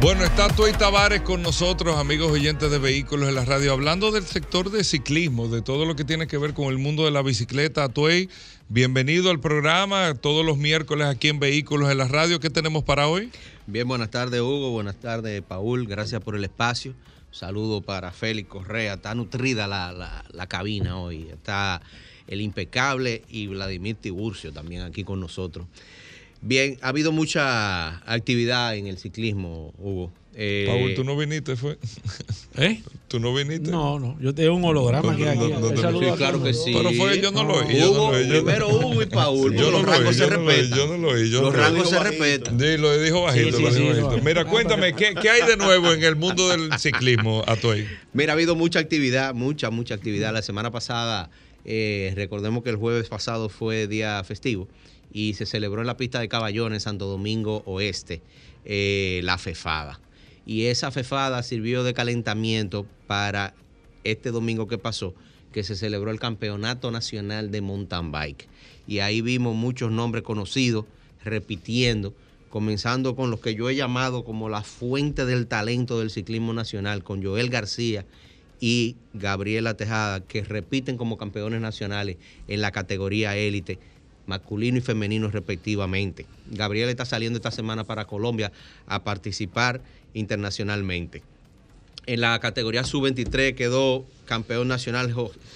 Bueno, 0.01 0.25
está 0.25 0.49
Tuey 0.55 0.73
Tavares 0.73 1.23
con 1.23 1.43
nosotros, 1.43 1.97
amigos 1.97 2.31
oyentes 2.31 2.71
de 2.71 2.79
vehículos 2.79 3.29
en 3.29 3.35
la 3.35 3.45
radio, 3.45 3.73
hablando 3.73 4.13
del 4.13 4.25
sector 4.25 4.71
de 4.71 4.85
ciclismo, 4.85 5.49
de 5.49 5.63
todo 5.63 5.85
lo 5.85 5.97
que 5.97 6.05
tiene 6.05 6.27
que 6.29 6.39
ver 6.39 6.55
con 6.55 6.67
el 6.67 6.79
mundo 6.79 7.05
de 7.07 7.11
la 7.11 7.23
bicicleta. 7.23 7.89
Tuey, 7.89 8.29
bienvenido 8.69 9.31
al 9.31 9.41
programa, 9.41 10.15
todos 10.15 10.45
los 10.47 10.59
miércoles 10.59 11.09
aquí 11.09 11.29
en 11.29 11.41
Vehículos 11.41 11.91
en 11.91 11.99
la 11.99 12.07
radio. 12.07 12.39
¿Qué 12.39 12.51
tenemos 12.51 12.85
para 12.85 13.09
hoy? 13.09 13.31
Bien, 13.67 13.89
buenas 13.89 14.11
tardes 14.11 14.41
Hugo, 14.41 14.71
buenas 14.71 14.97
tardes 14.97 15.43
Paul, 15.43 15.87
gracias 15.89 16.23
por 16.23 16.37
el 16.37 16.45
espacio. 16.45 16.95
Saludo 17.33 17.81
para 17.81 18.13
Félix 18.13 18.49
Correa, 18.49 18.95
está 18.95 19.15
nutrida 19.15 19.67
la, 19.67 19.93
la- 19.93 20.25
la 20.31 20.47
cabina 20.47 20.99
hoy, 20.99 21.29
está 21.33 21.83
el 22.29 22.41
impecable 22.43 23.25
y 23.29 23.49
Vladimir 23.49 23.97
Tiburcio 23.97 24.53
también 24.53 24.83
aquí 24.83 25.03
con 25.05 25.19
nosotros. 25.21 25.67
Bien, 26.43 26.79
ha 26.83 26.89
habido 26.89 27.13
mucha 27.13 27.99
actividad 28.11 28.77
en 28.77 28.87
el 28.87 28.99
ciclismo, 28.99 29.73
Hugo. 29.79 30.13
Eh, 30.39 30.67
Paul, 30.69 30.95
tú 30.95 31.03
no 31.03 31.17
viniste, 31.17 31.57
fue. 31.57 31.79
¿Eh? 32.59 32.83
¿Tú 33.09 33.19
no 33.19 33.35
viniste? 33.35 33.71
No, 33.71 33.99
no. 33.99 34.19
Yo 34.21 34.35
tengo 34.35 34.55
un 34.55 34.65
holograma 34.65 35.13
No, 35.13 35.17
que 35.17 35.25
sí, 35.25 36.17
claro 36.19 36.43
que 36.43 36.53
sí. 36.53 36.73
Pero 36.75 36.93
fue, 36.93 37.21
yo 37.23 37.31
no 37.33 37.43
lo 37.45 37.55
oí. 37.55 37.75
Yo 37.79 37.91
Hugo, 37.91 37.97
no 38.07 38.13
lo 38.13 38.19
oí. 38.19 38.25
yo- 38.29 38.33
primero 38.45 38.69
Hugo 38.69 39.03
y 39.03 39.07
Paul, 39.07 39.55
Yo 39.57 39.71
los 39.71 39.81
no 39.81 39.87
lo 39.87 39.93
rangos 39.93 40.09
oí, 40.09 40.15
se 40.15 40.21
yo 40.21 40.29
no 40.31 40.37
lo 40.37 40.49
oí, 40.49 40.57
respetan. 40.57 40.79
Yo 40.79 40.87
no 40.89 40.99
lo 40.99 41.09
oí. 41.09 41.31
yo 41.31 41.41
Los 41.43 41.57
rangos 41.57 41.89
se 41.89 41.99
respetan. 42.01 42.61
Sí, 42.61 42.77
lo 42.77 43.01
dijo 43.01 43.23
bajito. 43.23 43.57
Sí, 43.57 43.63
lo 43.63 43.71
sí, 43.73 43.81
dijo 43.81 43.95
sí, 43.95 44.01
bajito. 44.03 44.25
Mira, 44.25 44.45
cuéntame, 44.45 44.93
¿qué, 44.93 45.15
¿qué 45.15 45.31
hay 45.31 45.47
de 45.47 45.57
nuevo 45.57 45.91
en 45.93 46.05
el 46.05 46.17
mundo 46.17 46.49
del 46.51 46.79
ciclismo, 46.79 47.43
Atoy? 47.47 47.87
Mira, 48.13 48.33
ha 48.33 48.35
habido 48.35 48.55
mucha 48.55 48.79
actividad, 48.79 49.33
mucha, 49.35 49.71
mucha 49.71 49.95
actividad. 49.95 50.35
La 50.35 50.43
semana 50.43 50.71
pasada, 50.71 51.31
eh, 51.65 52.13
recordemos 52.15 52.63
que 52.63 52.69
el 52.71 52.77
jueves 52.77 53.09
pasado 53.09 53.49
fue 53.49 53.87
día 53.87 54.23
festivo 54.25 54.69
y 55.13 55.35
se 55.35 55.47
celebró 55.47 55.81
en 55.81 55.87
la 55.87 55.97
pista 55.97 56.21
de 56.21 56.29
Caballones, 56.29 56.85
Santo 56.85 57.07
Domingo 57.07 57.63
Oeste, 57.67 58.23
eh, 58.65 59.21
la 59.25 59.39
FEFADA. 59.39 60.01
Y 60.45 60.67
esa 60.67 60.91
FEFADA 60.91 61.43
sirvió 61.43 61.83
de 61.83 61.95
calentamiento 61.95 62.87
para 63.07 63.55
este 64.05 64.31
domingo 64.31 64.69
que 64.69 64.79
pasó, 64.79 65.15
que 65.53 65.65
se 65.65 65.75
celebró 65.75 66.11
el 66.11 66.21
Campeonato 66.21 66.91
Nacional 66.91 67.51
de 67.51 67.61
Mountain 67.61 68.13
Bike. 68.13 68.49
Y 68.87 69.01
ahí 69.01 69.21
vimos 69.21 69.57
muchos 69.57 69.91
nombres 69.91 70.23
conocidos 70.23 70.85
repitiendo, 71.25 72.15
comenzando 72.51 73.17
con 73.17 73.31
los 73.31 73.41
que 73.41 73.55
yo 73.55 73.69
he 73.69 73.75
llamado 73.75 74.25
como 74.25 74.49
la 74.49 74.63
fuente 74.63 75.27
del 75.27 75.47
talento 75.47 75.99
del 75.99 76.11
ciclismo 76.11 76.53
nacional, 76.53 77.03
con 77.03 77.23
Joel 77.23 77.51
García 77.51 78.07
y 78.61 78.97
Gabriela 79.13 79.77
Tejada, 79.77 80.21
que 80.21 80.45
repiten 80.45 80.97
como 80.97 81.19
campeones 81.19 81.61
nacionales 81.61 82.17
en 82.47 82.61
la 82.61 82.71
categoría 82.71 83.37
élite, 83.37 83.79
masculino 84.27 84.79
y 84.79 84.81
femenino 84.81 85.31
respectivamente. 85.31 86.27
Gabriela 86.51 86.91
está 86.91 87.05
saliendo 87.05 87.37
esta 87.39 87.51
semana 87.51 87.85
para 87.85 88.07
Colombia 88.07 88.53
a 88.87 89.05
participar 89.05 89.81
internacionalmente. 90.15 91.23
En 92.07 92.21
la 92.21 92.39
categoría 92.39 92.85
sub-23 92.85 93.55
quedó 93.55 94.07
campeón 94.27 94.69
nacional 94.69 95.13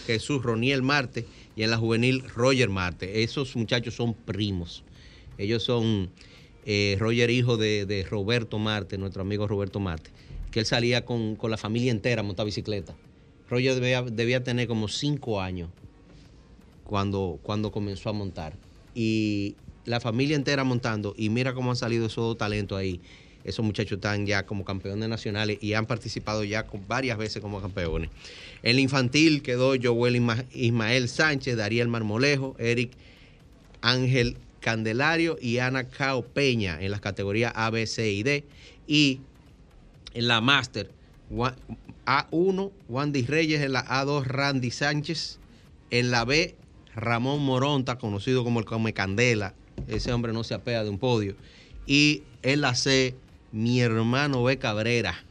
Jesús 0.06 0.42
Roniel 0.42 0.82
Marte 0.82 1.26
y 1.54 1.62
en 1.62 1.70
la 1.70 1.76
juvenil 1.76 2.24
Roger 2.34 2.68
Marte. 2.68 3.22
Esos 3.22 3.54
muchachos 3.54 3.94
son 3.94 4.14
primos. 4.14 4.82
Ellos 5.38 5.62
son 5.62 6.10
eh, 6.66 6.96
Roger, 6.98 7.30
hijo 7.30 7.56
de, 7.56 8.06
Roberto 8.08 8.58
Marte, 8.58 8.98
nuestro 8.98 9.22
amigo 9.22 9.46
Roberto 9.46 9.78
Marte, 9.78 10.10
que 10.50 10.60
él 10.60 10.66
salía 10.66 11.04
con, 11.04 11.36
con 11.36 11.50
la 11.50 11.56
familia 11.56 11.92
entera 11.92 12.20
a 12.20 12.24
montar 12.24 12.46
bicicleta. 12.46 12.94
Roger 13.48 13.80
debía 14.12 14.44
tener 14.44 14.68
como 14.68 14.88
cinco 14.88 15.40
años 15.40 15.70
cuando, 16.90 17.38
cuando 17.44 17.70
comenzó 17.70 18.10
a 18.10 18.12
montar. 18.12 18.52
Y 18.96 19.54
la 19.84 20.00
familia 20.00 20.34
entera 20.34 20.64
montando, 20.64 21.14
y 21.16 21.30
mira 21.30 21.54
cómo 21.54 21.70
han 21.70 21.76
salido 21.76 22.06
esos 22.06 22.24
dos 22.24 22.36
talentos 22.36 22.76
ahí. 22.76 23.00
Esos 23.44 23.64
muchachos 23.64 23.92
están 23.98 24.26
ya 24.26 24.44
como 24.44 24.64
campeones 24.64 25.08
nacionales 25.08 25.58
y 25.62 25.72
han 25.74 25.86
participado 25.86 26.42
ya 26.42 26.66
con 26.66 26.86
varias 26.88 27.16
veces 27.16 27.40
como 27.40 27.62
campeones. 27.62 28.10
En 28.64 28.72
el 28.72 28.80
infantil 28.80 29.40
quedó 29.42 29.74
Joel 29.80 30.16
Isma- 30.16 30.44
Ismael 30.52 31.08
Sánchez, 31.08 31.56
Dariel 31.56 31.86
Marmolejo, 31.86 32.56
Eric 32.58 32.90
Ángel 33.80 34.36
Candelario 34.60 35.38
y 35.40 35.58
Ana 35.58 35.84
Cao 35.88 36.22
Peña 36.26 36.82
en 36.82 36.90
las 36.90 37.00
categorías 37.00 37.52
A, 37.54 37.70
B, 37.70 37.86
C 37.86 38.10
y 38.12 38.24
D. 38.24 38.44
Y 38.86 39.20
en 40.12 40.26
la 40.26 40.40
Master, 40.40 40.90
Wa- 41.30 41.56
A1, 42.04 42.72
Wandy 42.88 43.22
Reyes, 43.22 43.62
en 43.62 43.72
la 43.72 43.86
A2, 43.86 44.24
Randy 44.24 44.70
Sánchez, 44.72 45.38
en 45.90 46.10
la 46.10 46.24
B, 46.24 46.54
Ramón 46.96 47.40
Moronta, 47.44 47.98
conocido 47.98 48.44
como 48.44 48.58
el 48.60 48.66
Come 48.66 48.92
Candela, 48.92 49.54
ese 49.88 50.12
hombre 50.12 50.32
no 50.32 50.44
se 50.44 50.54
apea 50.54 50.82
de 50.84 50.90
un 50.90 50.98
podio, 50.98 51.34
y 51.86 52.22
en 52.42 52.60
la 52.60 52.74
C, 52.74 53.14
mi 53.52 53.80
hermano 53.80 54.42
B. 54.42 54.58
Cabrera, 54.58 55.24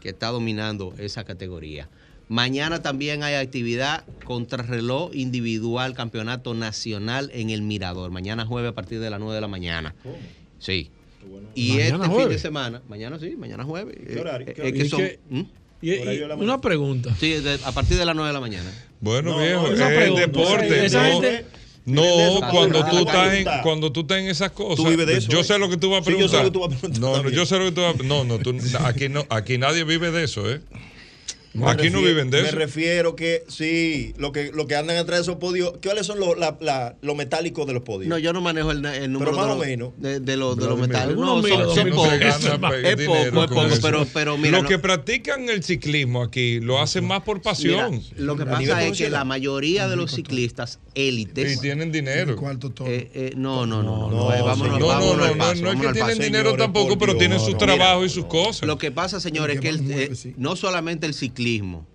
que 0.00 0.10
está 0.10 0.28
dominando 0.28 0.94
esa 0.98 1.24
categoría. 1.24 1.88
Mañana 2.28 2.82
también 2.82 3.22
hay 3.22 3.34
actividad 3.34 4.04
contrarreloj 4.24 5.14
individual, 5.14 5.94
campeonato 5.94 6.54
nacional 6.54 7.30
en 7.34 7.50
el 7.50 7.62
Mirador. 7.62 8.10
Mañana 8.10 8.46
jueves 8.46 8.70
a 8.70 8.74
partir 8.74 9.00
de 9.00 9.10
las 9.10 9.20
9 9.20 9.34
de 9.34 9.40
la 9.40 9.48
mañana. 9.48 9.94
Sí. 10.58 10.90
Y 11.54 11.72
Mañana 11.72 12.04
este 12.06 12.16
fin 12.18 12.28
de 12.30 12.38
semana, 12.38 12.82
mañana 12.88 13.18
sí, 13.18 13.36
mañana 13.36 13.64
jueves. 13.64 13.96
¿Qué 14.06 14.18
horario? 14.18 14.48
Eh, 14.48 14.54
¿Qué 14.54 14.68
eh, 14.68 14.72
que 14.72 14.84
horario? 14.84 14.88
son- 14.88 15.00
¿Y 15.00 15.04
qué- 15.04 15.20
¿Mm? 15.30 15.42
Y- 15.82 16.18
y 16.18 16.22
una 16.42 16.60
pregunta. 16.60 17.14
Sí, 17.18 17.32
de- 17.34 17.58
a 17.64 17.72
partir 17.72 17.96
de 17.98 18.04
las 18.04 18.14
9 18.16 18.28
de 18.28 18.32
la 18.34 18.40
mañana. 18.40 18.70
Bueno, 19.02 19.32
No, 19.32 19.38
viejo, 19.38 19.62
no, 19.66 19.88
es 19.88 20.08
el 20.08 20.14
deporte. 20.14 20.86
Esa 20.86 21.02
no, 21.02 21.20
gente- 21.20 21.44
cuando 22.52 22.84
tú, 22.86 22.98
estás 22.98 23.34
en, 23.34 23.46
cuando 23.64 23.90
tú 23.92 24.00
estás 24.02 24.18
en 24.18 24.28
esas 24.28 24.52
cosas. 24.52 24.76
Tú 24.76 24.88
vives 24.88 25.06
de 25.08 25.16
eso, 25.16 25.28
yo 25.28 25.42
sé 25.42 25.58
lo 25.58 25.68
que 25.68 25.76
tú 25.76 25.90
vas 25.90 26.02
a 26.02 26.04
preguntar. 26.04 26.52
No, 27.00 27.20
no, 27.20 27.28
yo 27.28 27.44
sé 27.44 27.58
lo 27.58 27.64
que 27.64 27.72
tú 27.72 27.80
vas 27.80 27.96
a 27.98 28.02
No, 28.04 28.22
no, 28.22 28.38
tú, 28.38 28.54
aquí, 28.84 29.08
no, 29.08 29.26
aquí 29.28 29.58
nadie 29.58 29.82
vive 29.82 30.12
de 30.12 30.22
eso, 30.22 30.48
¿eh? 30.48 30.60
Me 31.54 31.66
Aquí 31.70 31.90
no 31.90 31.98
refiero- 31.98 32.00
viven 32.08 32.30
de 32.30 32.42
Me 32.42 32.48
eso. 32.48 32.56
refiero 32.56 33.14
que 33.16 33.44
sí, 33.48 34.14
lo 34.16 34.32
que, 34.32 34.50
lo 34.54 34.66
que 34.66 34.74
andan 34.74 34.96
atrás 34.96 35.18
de 35.18 35.22
esos 35.24 35.36
podios, 35.36 35.74
¿cuáles 35.82 36.06
son 36.06 36.18
los 36.18 36.34
los 37.02 37.16
metálicos 37.16 37.66
de 37.66 37.74
los 37.74 37.82
podios? 37.82 38.08
No, 38.08 38.16
yo 38.16 38.32
no 38.32 38.40
manejo 38.40 38.70
el, 38.70 38.82
el 38.84 39.12
número 39.12 39.32
Pero 39.32 39.36
más 39.36 39.46
de, 39.48 39.52
o 39.52 39.56
los, 39.56 39.66
menos. 39.66 39.92
de, 39.98 40.20
de 40.20 40.36
los, 40.38 40.56
de 40.56 40.64
Vladimir. 40.66 40.68
los 40.70 40.88
metales. 40.88 41.16
No, 41.16 41.42
son, 41.42 41.74
son 41.74 41.90
no 41.90 41.96
pocos. 41.96 42.18
gana 42.18 42.76
Es 42.76 42.96
dinero 42.96 43.30
poco, 43.46 43.64
es 43.66 43.70
poco, 43.70 43.82
pero, 43.82 44.06
pero 44.14 44.38
mira. 44.38 44.52
Los 44.52 44.62
no- 44.62 44.68
que 44.70 44.78
practican 44.78 45.48
el 45.50 45.62
ciclismo 45.62 46.22
aquí 46.22 46.60
lo 46.60 46.80
hacen 46.80 47.04
más 47.04 47.20
por 47.22 47.42
pasión. 47.42 47.92
Mira, 47.96 48.04
lo 48.16 48.36
que 48.36 48.46
pasa 48.46 48.82
es 48.84 48.96
que 48.96 49.10
la 49.10 49.24
mayoría 49.24 49.88
de 49.88 49.96
los 49.96 50.12
ciclistas 50.12 50.78
élites. 50.94 51.58
Y 51.58 51.60
tienen 51.60 51.92
dinero. 51.92 52.34
Eh, 52.86 53.10
eh, 53.14 53.32
no, 53.36 53.66
no, 53.66 53.82
no, 53.82 54.08
no, 54.08 54.10
No, 54.10 54.24
no, 54.30 54.34
eh, 54.34 54.40
vámonos, 54.42 54.72
no, 54.72 54.78
no, 54.78 54.86
vámonos 54.86 55.16
no, 55.18 55.24
al 55.24 55.32
no, 55.32 55.38
paso, 55.38 55.62
no 55.62 55.72
es 55.72 55.80
que 55.80 55.92
tienen 55.92 56.18
dinero 56.18 56.54
tampoco, 56.56 56.96
pero 56.98 57.16
tienen 57.16 57.38
sus 57.40 57.58
trabajos 57.58 58.06
y 58.06 58.08
sus 58.08 58.24
cosas. 58.24 58.66
Lo 58.66 58.78
que 58.78 58.90
pasa, 58.90 59.20
señores, 59.20 59.56
es 59.56 59.60
que 59.60 59.68
eh, 59.68 60.34
no 60.38 60.56
solamente 60.56 61.06
el 61.06 61.12
ciclismo. 61.12 61.41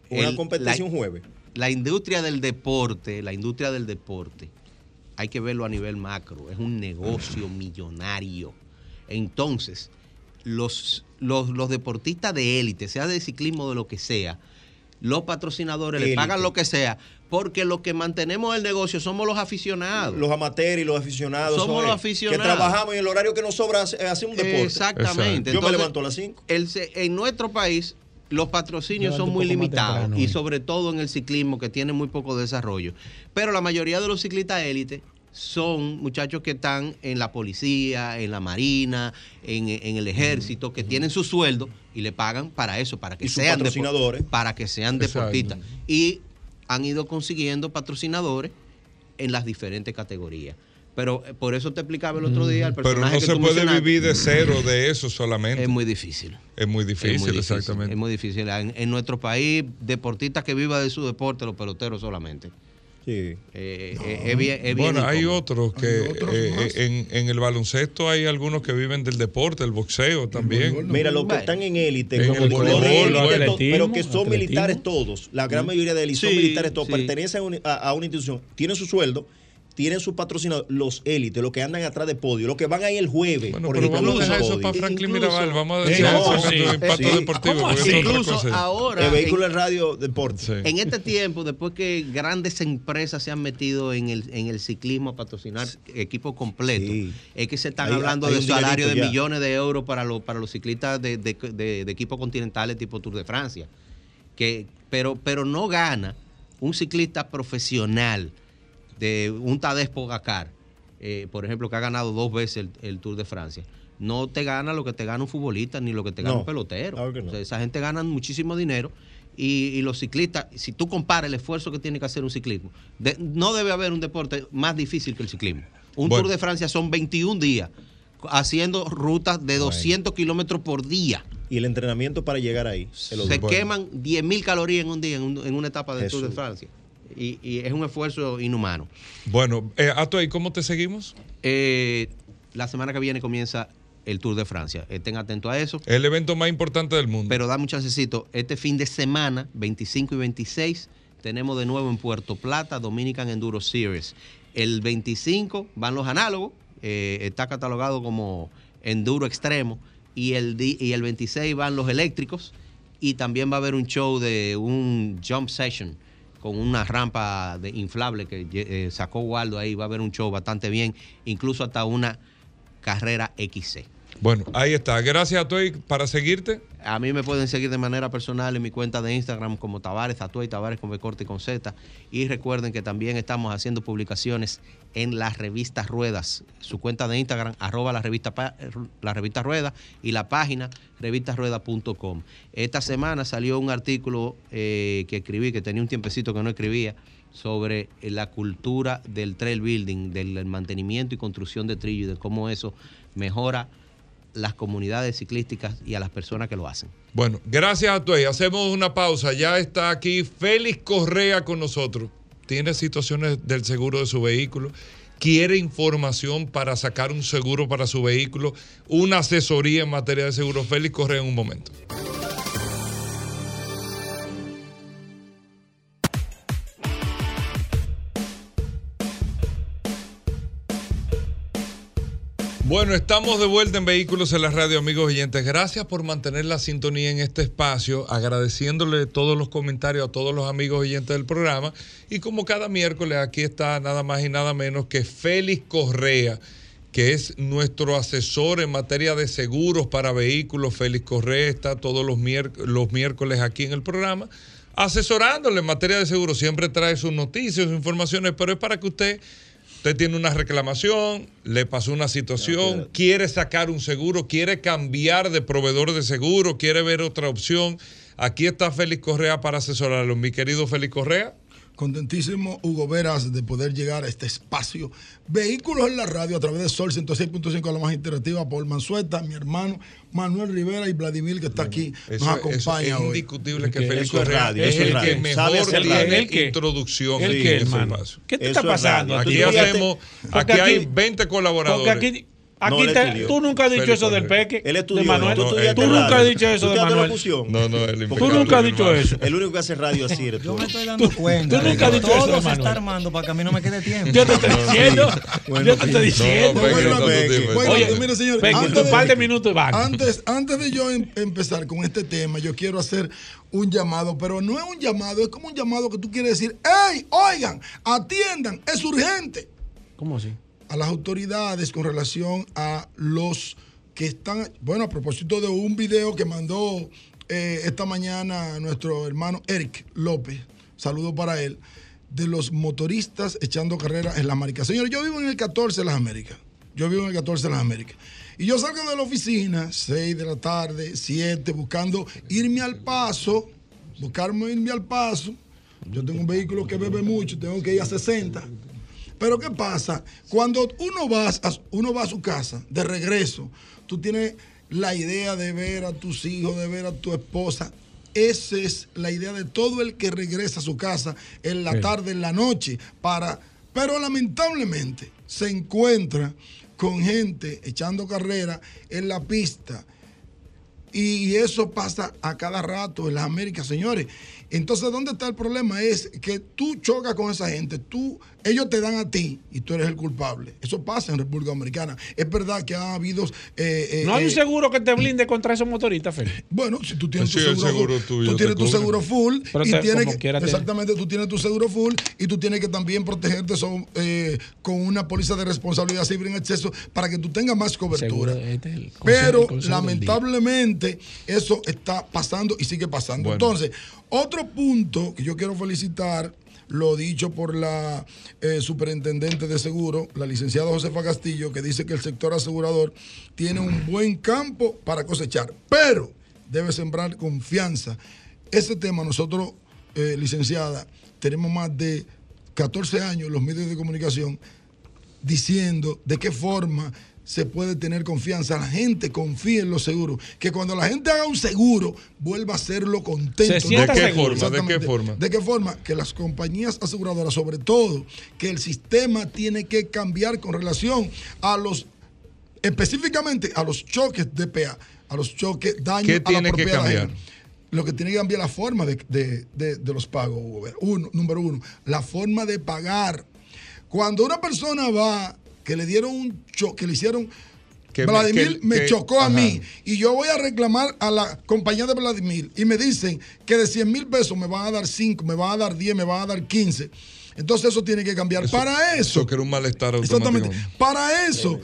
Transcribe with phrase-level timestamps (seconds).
[0.09, 0.35] Una el-
[0.79, 1.23] la- un jueves.
[1.55, 4.49] La industria del deporte, la industria del deporte,
[5.15, 6.51] hay que verlo a nivel macro.
[6.51, 8.53] Es un negocio millonario.
[9.07, 9.89] Entonces,
[10.43, 14.39] los, los, los deportistas de élite, sea de ciclismo o de lo que sea,
[15.01, 16.97] los patrocinadores le pagan lo que sea,
[17.29, 20.15] porque los que mantenemos el negocio somos los aficionados.
[20.17, 21.55] Los amateurs y los aficionados.
[21.59, 22.41] Somos los aficionados.
[22.45, 24.63] Que trabajamos y el horario que nos sobra hace- hace un deporte.
[24.63, 25.53] Exactamente.
[25.53, 26.43] Yo me levanto a las 5.
[26.47, 27.95] el se- en nuestro país
[28.29, 32.37] los patrocinios son muy limitados y sobre todo en el ciclismo que tiene muy poco
[32.37, 32.93] desarrollo.
[33.33, 35.01] Pero la mayoría de los ciclistas élite
[35.31, 39.13] son muchachos que están en la policía, en la marina,
[39.43, 43.25] en, en el ejército, que tienen su sueldo y le pagan para eso, para que
[43.25, 44.23] Y sean patrocinadores.
[44.23, 45.19] para que sean Exacto.
[45.19, 45.59] deportistas.
[45.87, 46.21] Y
[46.67, 48.51] han ido consiguiendo patrocinadores
[49.19, 50.55] en las diferentes categorías.
[50.97, 53.33] Pero eh, por eso te explicaba el otro día el Pero personaje no que se
[53.33, 55.61] tú puede vivir de cero de eso solamente.
[55.61, 56.35] Es muy difícil.
[56.55, 57.93] Es muy Es difícil, muy difícil, exactamente.
[57.93, 58.49] Es muy difícil.
[58.49, 62.49] En, en nuestro país, deportistas que vivan de su deporte, los peloteros solamente.
[63.05, 63.11] Sí.
[63.11, 65.85] Eh, eh, es bien, Bueno, hay otros que
[66.33, 70.87] eh, en, en el baloncesto hay algunos que viven del deporte, el boxeo también.
[70.91, 73.13] Mira, los que están en élite, En como el digo, voleibol,
[73.59, 74.25] pero que son atletismo.
[74.25, 76.93] militares todos, la gran mayoría de élite son Sí, militares todos, sí.
[76.93, 79.27] pertenecen a, un- a- a una institución, tienen su sueldo,
[79.77, 82.97] tienen su patrocinador, los élites, los que andan atrás de podio, los que van ahí
[82.97, 83.51] el jueves.
[83.51, 85.53] Bueno, por pero ejemplo, vamos a dejar eso para Franklin Incluso- Mirabal.
[85.53, 87.15] Vamos a no, eso sí, impacto sí.
[87.15, 87.71] deportivo.
[87.99, 90.67] Incluso ahora, El vehículo en radio deporte.
[90.67, 95.11] En este tiempo, después que grandes empresas se han metido en el, en el ciclismo
[95.11, 98.95] a patrocinar equipos completos, es que se están Hay- hablando hay de un salarios de
[98.95, 99.01] ya.
[99.05, 102.77] millones millones de euros para, los para los ciclistas de, de- de- de equipos continentales
[102.77, 103.67] tipo Tour de Francia.
[104.35, 106.15] Que, pero, pero no gana
[106.59, 108.31] un ciclista profesional
[108.99, 110.51] de un Tadej Pogacar
[110.99, 113.63] eh, por ejemplo, que ha ganado dos veces el, el Tour de Francia,
[113.99, 116.39] no te gana lo que te gana un futbolista ni lo que te gana No,
[116.41, 116.97] un pelotero.
[116.97, 117.27] claro no.
[117.27, 118.91] O sea, esa gente gana muchísimo dinero.
[119.39, 122.71] Y, y los ciclistas, si tú comparas el esfuerzo que tiene que hacer un ciclismo,
[122.97, 125.61] de- no debe haber un deporte más difícil que el ciclismo.
[125.95, 126.23] Un Bueno.
[126.23, 127.69] Tour de Francia son 21 días
[128.29, 131.23] haciendo rutas de 200 kilómetros por día.
[131.51, 132.89] Y el entrenamiento para llegar ahí.
[132.91, 133.47] Se otro.
[133.47, 136.31] queman 10.000 calorías en un día, en, un- en una etapa del Tour de.
[136.35, 136.67] Francia.
[137.15, 138.87] Y, y es un esfuerzo inhumano.
[139.25, 141.15] Bueno, eh, Atoy, ¿cómo te seguimos?
[141.43, 142.09] Eh,
[142.53, 143.69] la semana que viene comienza
[144.05, 144.85] el Tour de Francia.
[144.89, 145.81] Estén atentos a eso.
[145.85, 147.29] El evento más importante del mundo.
[147.29, 148.27] Pero dame un chancecito.
[148.33, 150.89] Este fin de semana, 25 y 26,
[151.21, 154.15] tenemos de nuevo en Puerto Plata Dominican Enduro Series.
[154.53, 158.49] El 25 van los análogos, eh, está catalogado como
[158.81, 159.77] enduro extremo.
[160.15, 162.53] Y el, y el 26 van los eléctricos.
[162.99, 165.95] Y también va a haber un show de un jump session
[166.39, 169.75] con una rampa de inflable que eh, sacó Waldo ahí.
[169.75, 172.19] Va a haber un show bastante bien, incluso hasta una
[172.79, 173.96] carrera XC.
[174.19, 174.99] Bueno, ahí está.
[175.01, 176.59] Gracias, Atoy, para seguirte.
[176.83, 180.17] A mí me pueden seguir de manera personal en mi cuenta de Instagram como Tavares,
[180.17, 181.75] Tatuay, Tavares con B corte y con Z.
[182.09, 184.59] Y recuerden que también estamos haciendo publicaciones
[184.95, 186.43] en las revistas Ruedas.
[186.59, 188.33] Su cuenta de Instagram, arroba la revista,
[189.01, 192.23] la Rueda y la página revistasrueda.com.
[192.53, 196.95] Esta semana salió un artículo eh, que escribí, que tenía un tiempecito que no escribía,
[197.31, 202.49] sobre la cultura del trail building, del mantenimiento y construcción de trillo y de cómo
[202.49, 202.73] eso
[203.13, 203.67] mejora
[204.33, 206.89] las comunidades ciclísticas y a las personas que lo hacen.
[207.13, 208.25] Bueno, gracias a Tuey.
[208.25, 209.33] Hacemos una pausa.
[209.33, 212.09] Ya está aquí Félix Correa con nosotros.
[212.45, 214.71] Tiene situaciones del seguro de su vehículo.
[215.19, 218.53] Quiere información para sacar un seguro para su vehículo.
[218.87, 220.63] Una asesoría en materia de seguro.
[220.63, 221.71] Félix Correa en un momento.
[232.67, 235.45] Bueno, estamos de vuelta en Vehículos en la Radio, amigos oyentes.
[235.45, 240.49] Gracias por mantener la sintonía en este espacio, agradeciéndole todos los comentarios a todos los
[240.49, 241.73] amigos oyentes del programa.
[242.09, 246.41] Y como cada miércoles, aquí está nada más y nada menos que Félix Correa,
[246.91, 250.75] que es nuestro asesor en materia de seguros para vehículos.
[250.75, 252.19] Félix Correa está todos los,
[252.57, 254.27] los miércoles aquí en el programa,
[254.75, 256.37] asesorándole en materia de seguros.
[256.37, 259.21] Siempre trae sus noticias, sus informaciones, pero es para que usted
[259.77, 265.43] Usted tiene una reclamación, le pasó una situación, quiere sacar un seguro, quiere cambiar de
[265.43, 267.77] proveedor de seguro, quiere ver otra opción.
[268.17, 270.15] Aquí está Félix Correa para asesorarlo.
[270.15, 271.35] Mi querido Félix Correa.
[271.77, 274.91] Contentísimo, Hugo Veras, de poder llegar a este espacio.
[275.27, 279.35] Vehículos en la radio a través de Sol 106.5, la más interactiva, Paul Mansueta, mi
[279.35, 279.79] hermano
[280.11, 283.05] Manuel Rivera y Vladimir, que está aquí, Eso, nos eso acompaña es hoy.
[283.07, 285.13] indiscutible que Eso Félix es radio, es eso es el radio.
[285.13, 285.81] que mejor radio.
[285.81, 286.45] tiene ¿El qué?
[286.47, 287.93] introducción ¿El en hermano?
[287.95, 288.19] espacio.
[288.25, 289.15] ¿Qué te está Eso es pasando?
[289.17, 289.97] Aquí hacemos,
[290.31, 292.25] porque aquí hay aquí- 20 colaboradores.
[292.59, 294.63] Aquí, No te- tú nunca has dicho eso del peque.
[294.65, 295.37] Él de estudió, Manuel.
[295.37, 295.45] ¿no?
[295.75, 297.11] Tú nunca has dicho eso ¿Tú de Manuel.
[297.49, 299.15] No, no, el Tú nunca has dicho eso.
[299.21, 300.47] El único que hace radio así eres tú.
[300.47, 301.59] Yo me estoy dando cuenta.
[301.61, 303.43] tú nunca has de dicho eso de Todo se está armando para que a mí
[303.43, 304.11] no me quede tiempo.
[304.11, 305.09] Yo te estoy diciendo.
[305.47, 306.61] yo te estoy diciendo.
[307.55, 309.75] Oye, mire, señor, Peque, antes un de- par de minutos van.
[309.75, 313.09] Antes, antes de yo em- empezar con este tema, yo quiero hacer
[313.51, 316.57] un llamado, pero no es un llamado, es como un llamado que tú quieres decir,
[316.91, 319.47] ¡Ey, oigan, atiendan, es urgente!
[319.95, 320.33] ¿Cómo así?
[320.69, 323.55] A las autoridades con relación a los
[323.95, 326.89] que están, bueno, a propósito de un video que mandó
[327.29, 330.41] eh, esta mañana nuestro hermano Eric López,
[330.75, 331.57] saludo para él,
[332.09, 334.67] de los motoristas echando carreras en las Américas.
[334.67, 336.37] Señores, yo vivo en el 14 de las Américas.
[336.75, 337.97] Yo vivo en el 14 de las Américas.
[338.37, 343.49] Y yo salgo de la oficina, 6 de la tarde, 7, buscando irme al paso,
[343.99, 345.33] buscarme irme al paso.
[345.89, 348.43] Yo tengo un vehículo que bebe mucho, tengo que ir a 60.
[349.19, 350.03] Pero ¿qué pasa?
[350.29, 353.49] Cuando uno va, a, uno va a su casa de regreso,
[353.87, 354.35] tú tienes
[354.69, 357.71] la idea de ver a tus hijos, de ver a tu esposa.
[358.13, 361.81] Esa es la idea de todo el que regresa a su casa en la Sí.
[361.81, 363.39] tarde, en la noche, para...
[363.73, 366.33] Pero lamentablemente se encuentra
[366.77, 368.59] con gente echando carrera
[368.89, 369.85] en la pista.
[370.91, 374.07] Y eso pasa a cada rato en las Américas, señores.
[374.49, 375.81] Entonces, ¿dónde está el problema?
[375.83, 379.73] Es que tú chocas con esa gente, tú, ellos te dan a ti y tú
[379.73, 380.53] eres el culpable.
[380.61, 381.95] Eso pasa en República Dominicana.
[382.15, 383.25] Es verdad que ha habido...
[383.25, 386.43] eh, eh, No hay un eh, seguro que te blinde contra esos motoristas, Félix.
[386.49, 389.37] bueno, si tú tienes Sí, tu seguro, seguro full, tuyo tú tienes tu seguro full
[389.51, 392.59] Pero y te- tienes como que, exactamente, tú tienes tu seguro full y tú tienes
[392.59, 397.17] que también protegerte son, eh, con una póliza de responsabilidad civil en exceso para que
[397.17, 398.07] tú tengas más cobertura.
[398.33, 403.29] Seguro, este es el consejo- Pero lamentablemente eso está pasando y sigue pasando.
[403.29, 403.33] Bueno.
[403.33, 403.71] Entonces,
[404.09, 406.33] otro punto que yo quiero felicitar
[406.67, 408.05] lo dicho por la
[408.41, 412.93] eh, superintendente de seguro, la licenciada Josefa Castillo, que dice que el sector asegurador
[413.35, 416.11] tiene un buen campo para cosechar, pero
[416.49, 417.97] debe sembrar confianza.
[418.51, 419.53] Ese tema nosotros,
[419.95, 420.87] eh, licenciada,
[421.19, 422.05] tenemos más de
[422.53, 424.39] 14 años los medios de comunicación
[425.21, 426.91] diciendo de qué forma
[427.27, 428.57] se puede tener confianza.
[428.57, 430.17] La gente confía en los seguros.
[430.39, 433.53] Que cuando la gente haga un seguro, vuelva a hacerlo contento.
[433.53, 434.37] ¿De qué seguro.
[434.37, 434.49] forma?
[434.49, 435.15] ¿De qué forma?
[435.15, 435.75] ¿De qué forma?
[435.83, 438.05] Que las compañías aseguradoras, sobre todo,
[438.37, 441.11] que el sistema tiene que cambiar con relación
[441.41, 441.85] a los,
[442.61, 444.77] específicamente a los choques de PA,
[445.09, 447.09] a los choques, daños ¿Qué a la tiene que propiedad cambiar?
[447.71, 450.71] Lo que tiene que cambiar la forma de, de- de- de los pagos.
[450.79, 453.25] Uno, número uno, la forma de pagar.
[453.89, 457.29] Cuando una persona va, que le dieron un choque, que le hicieron.
[457.91, 459.29] Que me- Vladimir que- me, que- chocó a ajá.
[459.35, 463.57] mí y yo voy a reclamar a la compañía de Vladimir y me dicen que
[463.57, 466.03] de 100 mil pesos me van a dar 5, me van a dar 10, me
[466.05, 466.89] van a dar 15.
[467.35, 468.49] Entonces eso tiene que cambiar.
[468.49, 470.47] Para eso, Eso que era un malestar Exactamente.
[470.47, 470.77] automático.
[470.77, 471.59] Para eso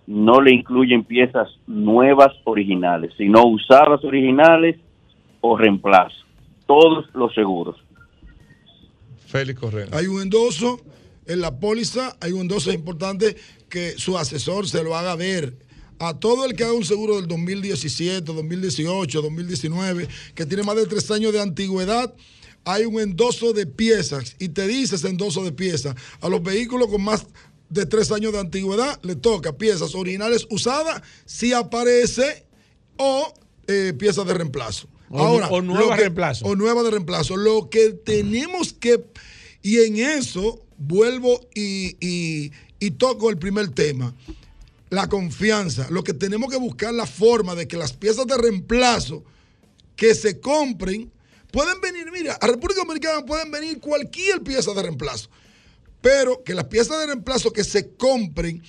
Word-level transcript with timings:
no 0.06 0.40
le 0.40 0.54
incluyen 0.54 1.02
piezas 1.04 1.48
nuevas 1.66 2.32
originales, 2.44 3.12
sino 3.16 3.44
usadas 3.46 4.04
originales 4.04 4.76
o 5.40 5.56
reemplazo. 5.56 6.14
Todos 6.66 7.06
los 7.14 7.32
seguros. 7.34 7.76
Félix 9.26 9.58
Correa. 9.60 9.86
Hay 9.92 10.06
un 10.06 10.20
endoso 10.22 10.80
en 11.26 11.40
la 11.40 11.58
póliza, 11.58 12.16
hay 12.20 12.32
un 12.32 12.42
endoso 12.42 12.72
importante 12.72 13.36
que 13.68 13.92
su 13.92 14.16
asesor 14.18 14.68
se 14.68 14.84
lo 14.84 14.94
haga 14.96 15.16
ver. 15.16 15.54
A 16.00 16.18
todo 16.18 16.44
el 16.44 16.54
que 16.54 16.64
haga 16.64 16.72
un 16.74 16.84
seguro 16.84 17.16
del 17.16 17.28
2017, 17.28 18.20
2018, 18.32 19.22
2019, 19.22 20.08
que 20.34 20.44
tiene 20.44 20.62
más 20.64 20.76
de 20.76 20.86
tres 20.86 21.08
años 21.10 21.32
de 21.32 21.40
antigüedad, 21.40 22.12
hay 22.64 22.84
un 22.84 23.00
endoso 23.00 23.52
de 23.52 23.66
piezas 23.66 24.36
y 24.38 24.48
te 24.50 24.66
dice 24.66 24.96
ese 24.96 25.08
endoso 25.08 25.44
de 25.44 25.52
piezas. 25.52 25.94
A 26.20 26.28
los 26.28 26.42
vehículos 26.42 26.88
con 26.88 27.02
más 27.02 27.26
de 27.70 27.86
tres 27.86 28.10
años 28.12 28.32
de 28.32 28.38
antigüedad 28.40 28.98
le 29.02 29.16
toca 29.16 29.56
piezas 29.56 29.94
originales 29.94 30.46
usadas 30.50 31.02
si 31.24 31.52
aparece 31.52 32.44
o 32.96 33.32
eh, 33.66 33.92
piezas 33.98 34.26
de 34.26 34.34
reemplazo. 34.34 34.88
O 35.10 35.18
Ahora, 35.18 35.48
o 35.48 35.60
nueva 35.62 35.94
que- 35.96 36.02
reemplazo. 36.02 36.44
O 36.46 36.56
nueva 36.56 36.82
de 36.82 36.90
reemplazo. 36.90 37.36
Lo 37.36 37.68
que 37.70 37.90
tenemos 37.90 38.72
que, 38.72 39.04
y 39.62 39.78
en 39.80 39.96
eso 39.98 40.60
vuelvo 40.78 41.40
y, 41.54 41.96
y- 42.00 42.52
y 42.80 42.90
toco 42.92 43.30
el 43.30 43.38
primer 43.38 43.68
tema, 43.70 44.14
la 44.90 45.08
confianza. 45.08 45.86
Lo 45.90 46.02
que 46.04 46.12
tenemos 46.14 46.50
que 46.50 46.56
buscar 46.58 46.92
la 46.94 47.06
forma 47.06 47.54
de 47.54 47.66
que 47.68 47.76
las 47.76 47.92
piezas 47.92 48.26
de 48.26 48.36
reemplazo 48.36 49.24
que 49.96 50.14
se 50.14 50.40
compren, 50.40 51.10
Pueden 51.54 51.80
venir, 51.80 52.10
mira, 52.10 52.36
a 52.40 52.48
República 52.48 52.80
Dominicana 52.80 53.24
pueden 53.24 53.48
venir 53.48 53.78
cualquier 53.78 54.42
pieza 54.42 54.74
de 54.74 54.82
reemplazo, 54.82 55.30
pero 56.00 56.42
que 56.42 56.52
las 56.52 56.64
piezas 56.64 56.98
de 56.98 57.06
reemplazo 57.06 57.52
que 57.52 57.62
se 57.62 57.94
compren 57.94 58.60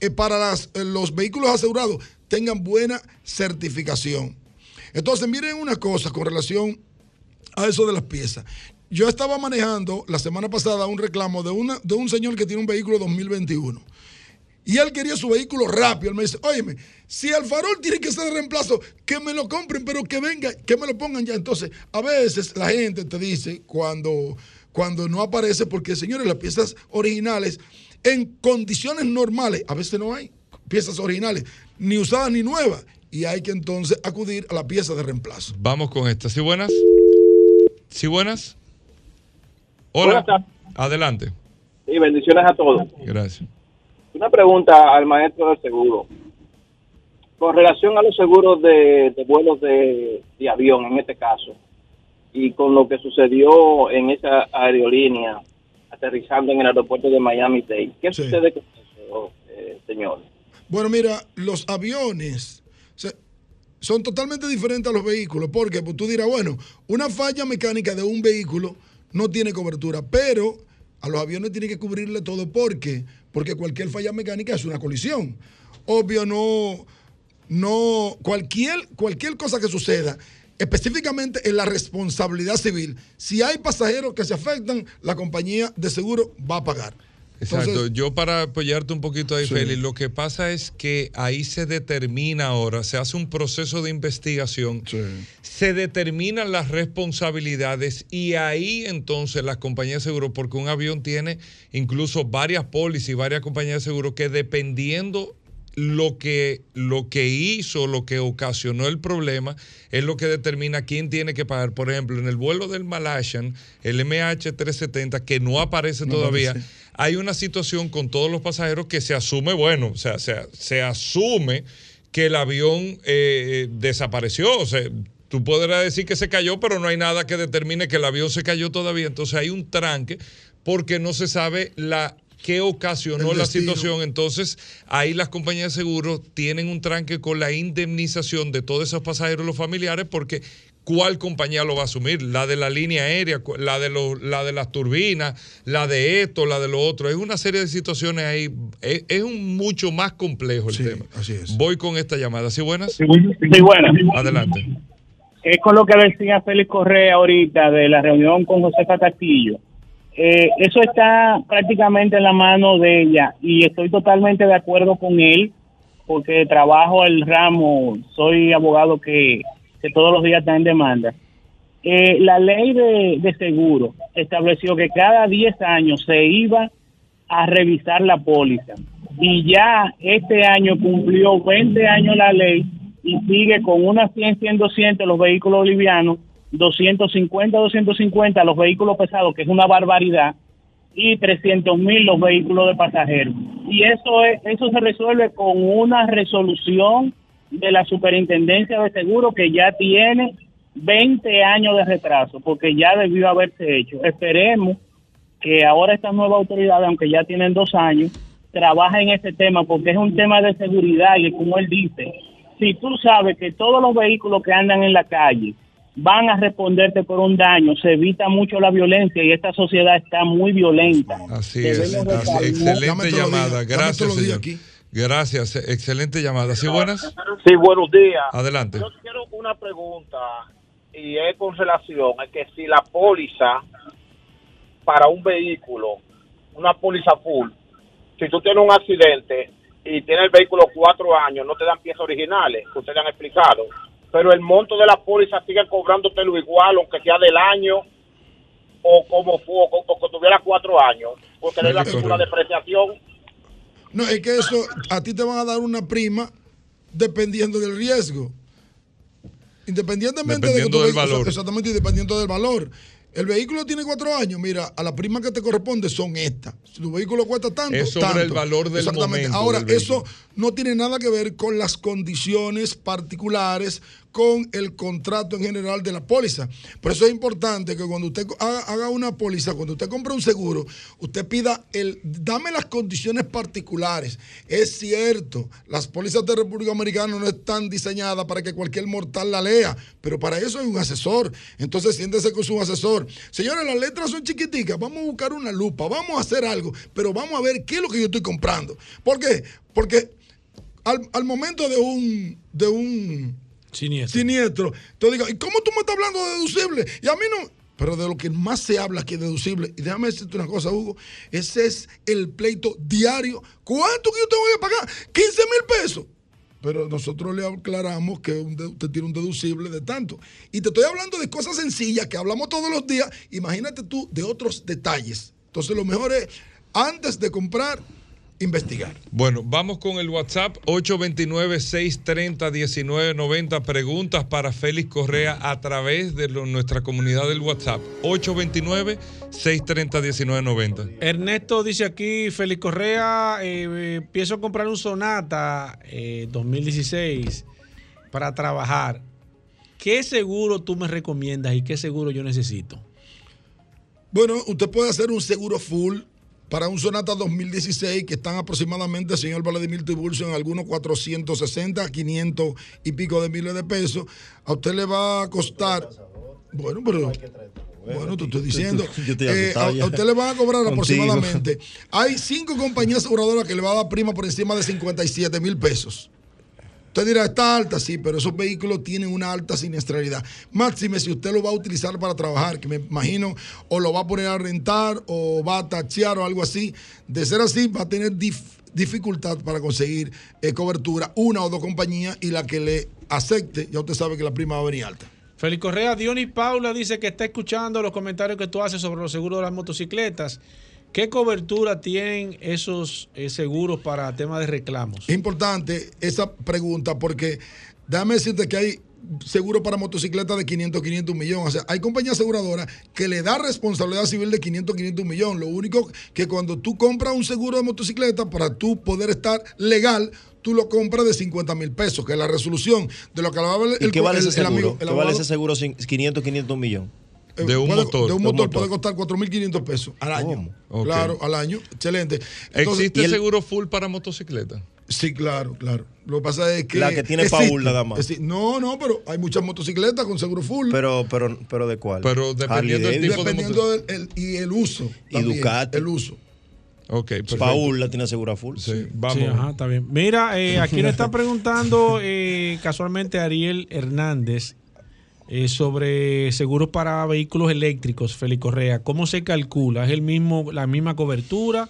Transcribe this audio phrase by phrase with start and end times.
[0.00, 1.96] eh, para eh, los vehículos asegurados
[2.28, 4.36] tengan buena certificación.
[4.92, 6.78] Entonces, miren una cosa con relación
[7.56, 8.44] a eso de las piezas.
[8.90, 12.66] Yo estaba manejando la semana pasada un reclamo de, de un señor que tiene un
[12.66, 13.82] vehículo 2021.
[14.66, 16.10] Y él quería su vehículo rápido.
[16.10, 16.74] Él me dice, óyeme,
[17.06, 20.52] si el farol tiene que ser de reemplazo, que me lo compren, pero que venga,
[20.52, 21.34] que me lo pongan ya.
[21.34, 24.36] Entonces, a veces la gente te dice cuando,
[24.72, 27.60] cuando no aparece, porque señores, las piezas originales,
[28.02, 30.32] en condiciones normales, a veces no hay
[30.68, 31.44] piezas originales,
[31.78, 32.84] ni usadas ni nuevas.
[33.12, 35.54] Y hay que entonces acudir a la pieza de reemplazo.
[35.60, 36.28] Vamos con esta.
[36.28, 36.72] ¿Sí buenas?
[37.88, 38.56] ¿Sí buenas?
[39.92, 40.22] Hola.
[40.22, 40.44] Buenas.
[40.74, 41.32] Adelante.
[41.86, 42.82] Y bendiciones a todos.
[43.06, 43.48] Gracias.
[44.16, 46.06] Una pregunta al maestro del seguro.
[47.38, 51.54] Con relación a los seguros de, de vuelos de, de avión, en este caso,
[52.32, 55.40] y con lo que sucedió en esa aerolínea
[55.90, 58.22] aterrizando en el aeropuerto de Miami-Dade, ¿qué Sí.
[58.24, 60.18] sucede con eso, eh, señor?
[60.68, 62.62] Bueno, mira, los aviones
[63.80, 65.50] son totalmente diferentes a los vehículos.
[65.52, 66.56] Porque pues, tú dirás, bueno,
[66.88, 68.74] una falla mecánica de un vehículo
[69.12, 70.56] no tiene cobertura, pero
[71.02, 72.50] a los aviones tiene que cubrirle todo.
[72.50, 73.04] ¿Por qué?
[73.36, 75.36] Porque cualquier falla mecánica es una colisión.
[75.84, 76.86] Obvio, no,
[77.50, 80.16] no, cualquier, cualquier cosa que suceda,
[80.58, 86.34] específicamente en la responsabilidad civil, si hay pasajeros que se afectan, la compañía de seguro
[86.50, 86.96] va a pagar.
[87.40, 87.70] Exacto.
[87.70, 89.54] Entonces- Yo para apoyarte un poquito ahí, Sí.
[89.54, 93.90] Félix, lo que pasa es que ahí se determina ahora, se hace un proceso de
[93.90, 94.82] investigación,
[95.42, 101.38] se determinan las responsabilidades y ahí entonces las compañías de seguro, porque un avión tiene
[101.72, 105.36] incluso varias pólizas y varias compañías de seguro que dependiendo
[105.78, 109.56] lo que, lo que hizo, lo que ocasionó el problema,
[109.90, 111.72] es lo que determina quién tiene que pagar.
[111.74, 116.54] Por ejemplo, en el vuelo del Malaysian, el MH370, que no aparece No todavía.
[116.98, 120.82] Hay una situación con todos los pasajeros que se asume, bueno, o sea, se, se
[120.82, 121.64] asume
[122.16, 124.58] que el avión eh, desapareció.
[124.58, 124.80] O sea,
[125.28, 128.30] tú podrás decir que se cayó, pero no hay nada que determine que el avión
[128.30, 129.06] se cayó todavía.
[129.06, 130.18] Entonces hay un tranque
[130.64, 134.02] porque no se sabe la qué ocasionó la situación.
[134.02, 134.56] Entonces,
[134.86, 139.44] ahí las compañías de seguros tienen un tranque con la indemnización de todos esos pasajeros
[139.44, 140.42] y los familiares porque
[140.86, 142.22] ¿cuál compañía lo va a asumir?
[142.22, 145.34] La de la línea aérea, la de, los- la de las turbinas,
[145.66, 147.10] la de esto, la de lo otro.
[147.10, 148.48] Es una serie de situaciones ahí.
[148.80, 151.04] Es, es un mucho más complejo el tema.
[151.14, 151.58] Así es.
[151.58, 152.48] Voy con esta llamada.
[152.50, 152.92] ¿Sí buenas?
[152.94, 153.04] Sí,
[153.60, 153.92] buenas.
[154.14, 154.64] Adelante.
[155.42, 159.58] es con lo que decía Félix Correa ahorita de la reunión con Josefa Castillo.
[160.16, 165.20] Eh, eso está prácticamente en la mano de ella y estoy totalmente de acuerdo con
[165.20, 165.52] él
[166.06, 169.42] porque trabajo el ramo, soy abogado que,
[169.86, 171.14] que todos los días está en demanda.
[171.82, 176.70] Eh, la ley de, de seguro estableció que cada 10 años se iba
[177.28, 178.74] a revisar la póliza
[179.18, 182.64] y ya este año cumplió 20 años la ley
[183.02, 186.18] y sigue con unas 100, 100, 200 los vehículos livianos,
[186.50, 190.34] 250, 250 los vehículos pesados, que es una barbaridad,
[190.92, 193.34] y 300 mil los vehículos de pasajeros.
[193.68, 197.14] Y eso es, eso se resuelve con una resolución
[197.50, 200.34] de la Superintendencia de Seguro que ya tiene
[200.74, 204.04] 20 años de retraso, porque ya debió haberse hecho.
[204.04, 204.76] Esperemos
[205.40, 208.10] que ahora estas nuevas autoridades, aunque ya tienen dos años,
[208.52, 212.12] trabajen en ese tema, porque es un tema de seguridad y como él dice,
[212.58, 215.54] si tú sabes que todos los vehículos que andan en la calle
[215.94, 220.24] van a responderte por un daño, se evita mucho la violencia y esta sociedad está
[220.24, 221.16] muy violenta.
[221.30, 221.90] Así es.
[221.92, 223.64] Debemos así- calmar- excelente llamada.
[223.64, 224.40] Gracias, señor.
[225.02, 225.56] Gracias.
[225.56, 226.54] Excelente llamada.
[226.54, 227.14] ¿Sí buenas?
[227.44, 228.24] Sí, buenos días.
[228.32, 228.78] Adelante.
[228.78, 230.18] Yo quiero una pregunta
[230.92, 233.60] y es con relación a que si la póliza
[234.84, 235.98] para un vehículo,
[236.54, 237.50] una póliza full,
[238.18, 239.50] si tú tienes un accidente
[239.84, 243.66] y tienes el vehículo cuatro años, no te dan piezas originales, que ustedes han explicado,
[244.10, 247.82] pero el monto de la póliza sigue cobrándote lo igual, aunque sea del año
[248.82, 252.06] o como fue, o, o tuviera cuatro años, porque le dan Correcto.
[252.06, 252.98] una depreciación.
[253.96, 256.30] No, es que eso, a ti te van a dar una prima
[256.92, 258.30] dependiendo del riesgo.
[259.66, 261.28] Independientemente Dependiendo de que tu del vehículo- valor.
[261.28, 262.70] Exactamente, dependiendo del valor.
[263.16, 266.54] El vehículo tiene cuatro años, mira, a la prima que te corresponde son estas.
[266.70, 268.20] Si tu vehículo cuesta tanto, Es sobre tanto.
[268.20, 269.28] el valor del Exactamente.
[269.28, 273.80] momento Ahora, del eso no tiene nada que ver con las condiciones particulares,
[274.12, 276.48] con el contrato en general de la póliza.
[276.80, 280.22] Por eso es importante que cuando usted haga, haga una póliza, cuando usted compra un
[280.22, 280.66] seguro,
[280.98, 284.18] usted pida el, dame las condiciones particulares.
[284.48, 289.40] Es cierto, las pólizas de República Americana no están diseñadas para que cualquier mortal la
[289.42, 291.30] lea, pero para eso hay un asesor.
[291.58, 293.05] Entonces siéntese con su asesor.
[293.30, 297.12] Señores, las letras son chiquiticas, vamos a buscar una lupa, vamos a hacer algo, pero
[297.12, 298.76] vamos a ver qué es lo que yo estoy comprando.
[299.02, 299.44] ¿Por qué?
[299.74, 300.10] Porque
[300.84, 303.36] al, al momento de un, de un
[303.72, 304.20] Siniestro.
[304.20, 306.86] siniestro, tú digas, ¿y cómo tú me estás hablando de deducible?
[307.02, 307.50] Y a mí no.
[307.76, 309.74] Pero de lo que más se habla aquí es deducible.
[309.76, 310.96] Y déjame decirte una cosa, Hugo.
[311.30, 313.42] Ese es el pleito diario.
[313.64, 315.12] ¿Cuánto que yo tengo que pagar?
[315.12, 316.06] 15 mil pesos.
[316.60, 320.18] Pero nosotros le aclaramos que usted tiene un deducible de tanto.
[320.52, 323.08] Y te estoy hablando de cosas sencillas que hablamos todos los días.
[323.30, 325.32] Imagínate tú de otros detalles.
[325.46, 326.28] Entonces lo mejor es,
[326.72, 327.80] antes de comprar,
[328.38, 328.94] investigar.
[329.10, 333.62] Bueno, vamos con el WhatsApp 829-630-1990.
[333.62, 337.80] Preguntas para Félix Correa a través de lo- nuestra comunidad del WhatsApp.
[338.02, 340.90] 829-630-1990.
[341.00, 347.44] Ernesto dice aquí, Félix Correa, eh, eh, pienso comprar un Sonata eh, 2016
[348.10, 349.02] para trabajar.
[349.78, 352.80] ¿Qué seguro tú me recomiendas y qué seguro yo necesito?
[354.10, 356.00] Bueno, usted puede hacer un seguro full
[356.48, 362.54] para un Sonata 2016 que están aproximadamente, señor Vladimir Tiburcio, en algunos 460, 500
[362.84, 364.04] y pico de miles de pesos.
[364.44, 365.88] A usted le va a costar.
[366.52, 367.12] Bueno, pero.
[367.84, 368.84] Bueno, te estoy diciendo.
[369.18, 370.82] Eh, a, usted le van a cobrar Contigo.
[370.82, 371.58] aproximadamente.
[371.90, 375.56] Hay cinco compañías aseguradoras que le van a dar prima por encima de 57 mil
[375.56, 376.10] pesos.
[376.96, 380.24] Usted dirá, está alta, sí, pero esos vehículos tienen una alta siniestralidad.
[380.50, 383.34] Máxime si usted lo va a utilizar para trabajar, que me imagino
[383.68, 386.74] o lo va a poner a rentar o va a tachear o algo así.
[387.06, 388.40] De ser así, va a tener dif-
[388.72, 390.10] dificultad para conseguir
[390.40, 394.24] eh, cobertura, una o dos compañías, y la que le acepte, ya usted sabe que
[394.24, 395.04] la prima va a venir alta.
[395.36, 399.12] Félix Correa, Dionis Paula dice que está escuchando los comentarios que tú haces sobre los
[399.12, 400.40] seguros de las motocicletas.
[400.96, 405.00] ¿Qué cobertura tienen esos eh, seguros para temas de reclamos?
[405.06, 407.38] Es importante esa pregunta porque
[407.86, 408.80] déjame decirte que hay
[409.22, 411.48] seguro para motocicletas de 500, 500 millones.
[411.48, 415.38] O sea, hay compañías aseguradoras que le da responsabilidad civil de 500, 500 millones.
[415.38, 420.10] Lo único que cuando tú compras un seguro de motocicleta, para tú poder estar legal,
[420.40, 423.66] tú lo compras de 50 mil pesos, que es la resolución de lo que hablaba
[423.66, 424.48] el, ¿Y qué vale el- ese el seguro?
[424.68, 426.88] amigo, el ¿Qué vale ese seguro sin 500, 500 millones?
[427.38, 430.48] Eh, puede- De un motor, puede costar 4.500 pesos al año.
[430.84, 431.58] Claro, al año.
[431.72, 432.20] Excelente.
[432.54, 434.62] ¿Existe y el- seguro full para motocicleta?
[434.88, 435.84] Sí, claro, claro.
[436.06, 436.78] Lo que pasa es que.
[436.78, 437.48] La que tiene existe.
[437.48, 437.98] Paul nada más.
[437.98, 438.22] Existe.
[438.22, 440.68] No, no, pero hay muchas motocicletas con seguro full.
[440.70, 442.02] Pero, pero, pero ¿de cuál?
[442.02, 444.88] Pero dependiendo del tipo de Dependiendo del el- y el uso.
[445.10, 445.78] Y también, Ducati.
[445.78, 446.16] El uso.
[446.88, 447.36] Ok, perfecto.
[447.38, 448.58] Paul la tiene asegura full.
[448.58, 449.18] Sí, vamos.
[449.18, 449.88] Sí, ajá, está bien.
[449.92, 454.54] Mira, eh, aquí nos está preguntando eh, casualmente Ariel Hernández
[455.28, 458.82] eh, sobre seguros para vehículos eléctricos, Félix Correa.
[458.82, 459.84] ¿Cómo se calcula?
[459.84, 461.68] ¿Es el mismo, la misma cobertura?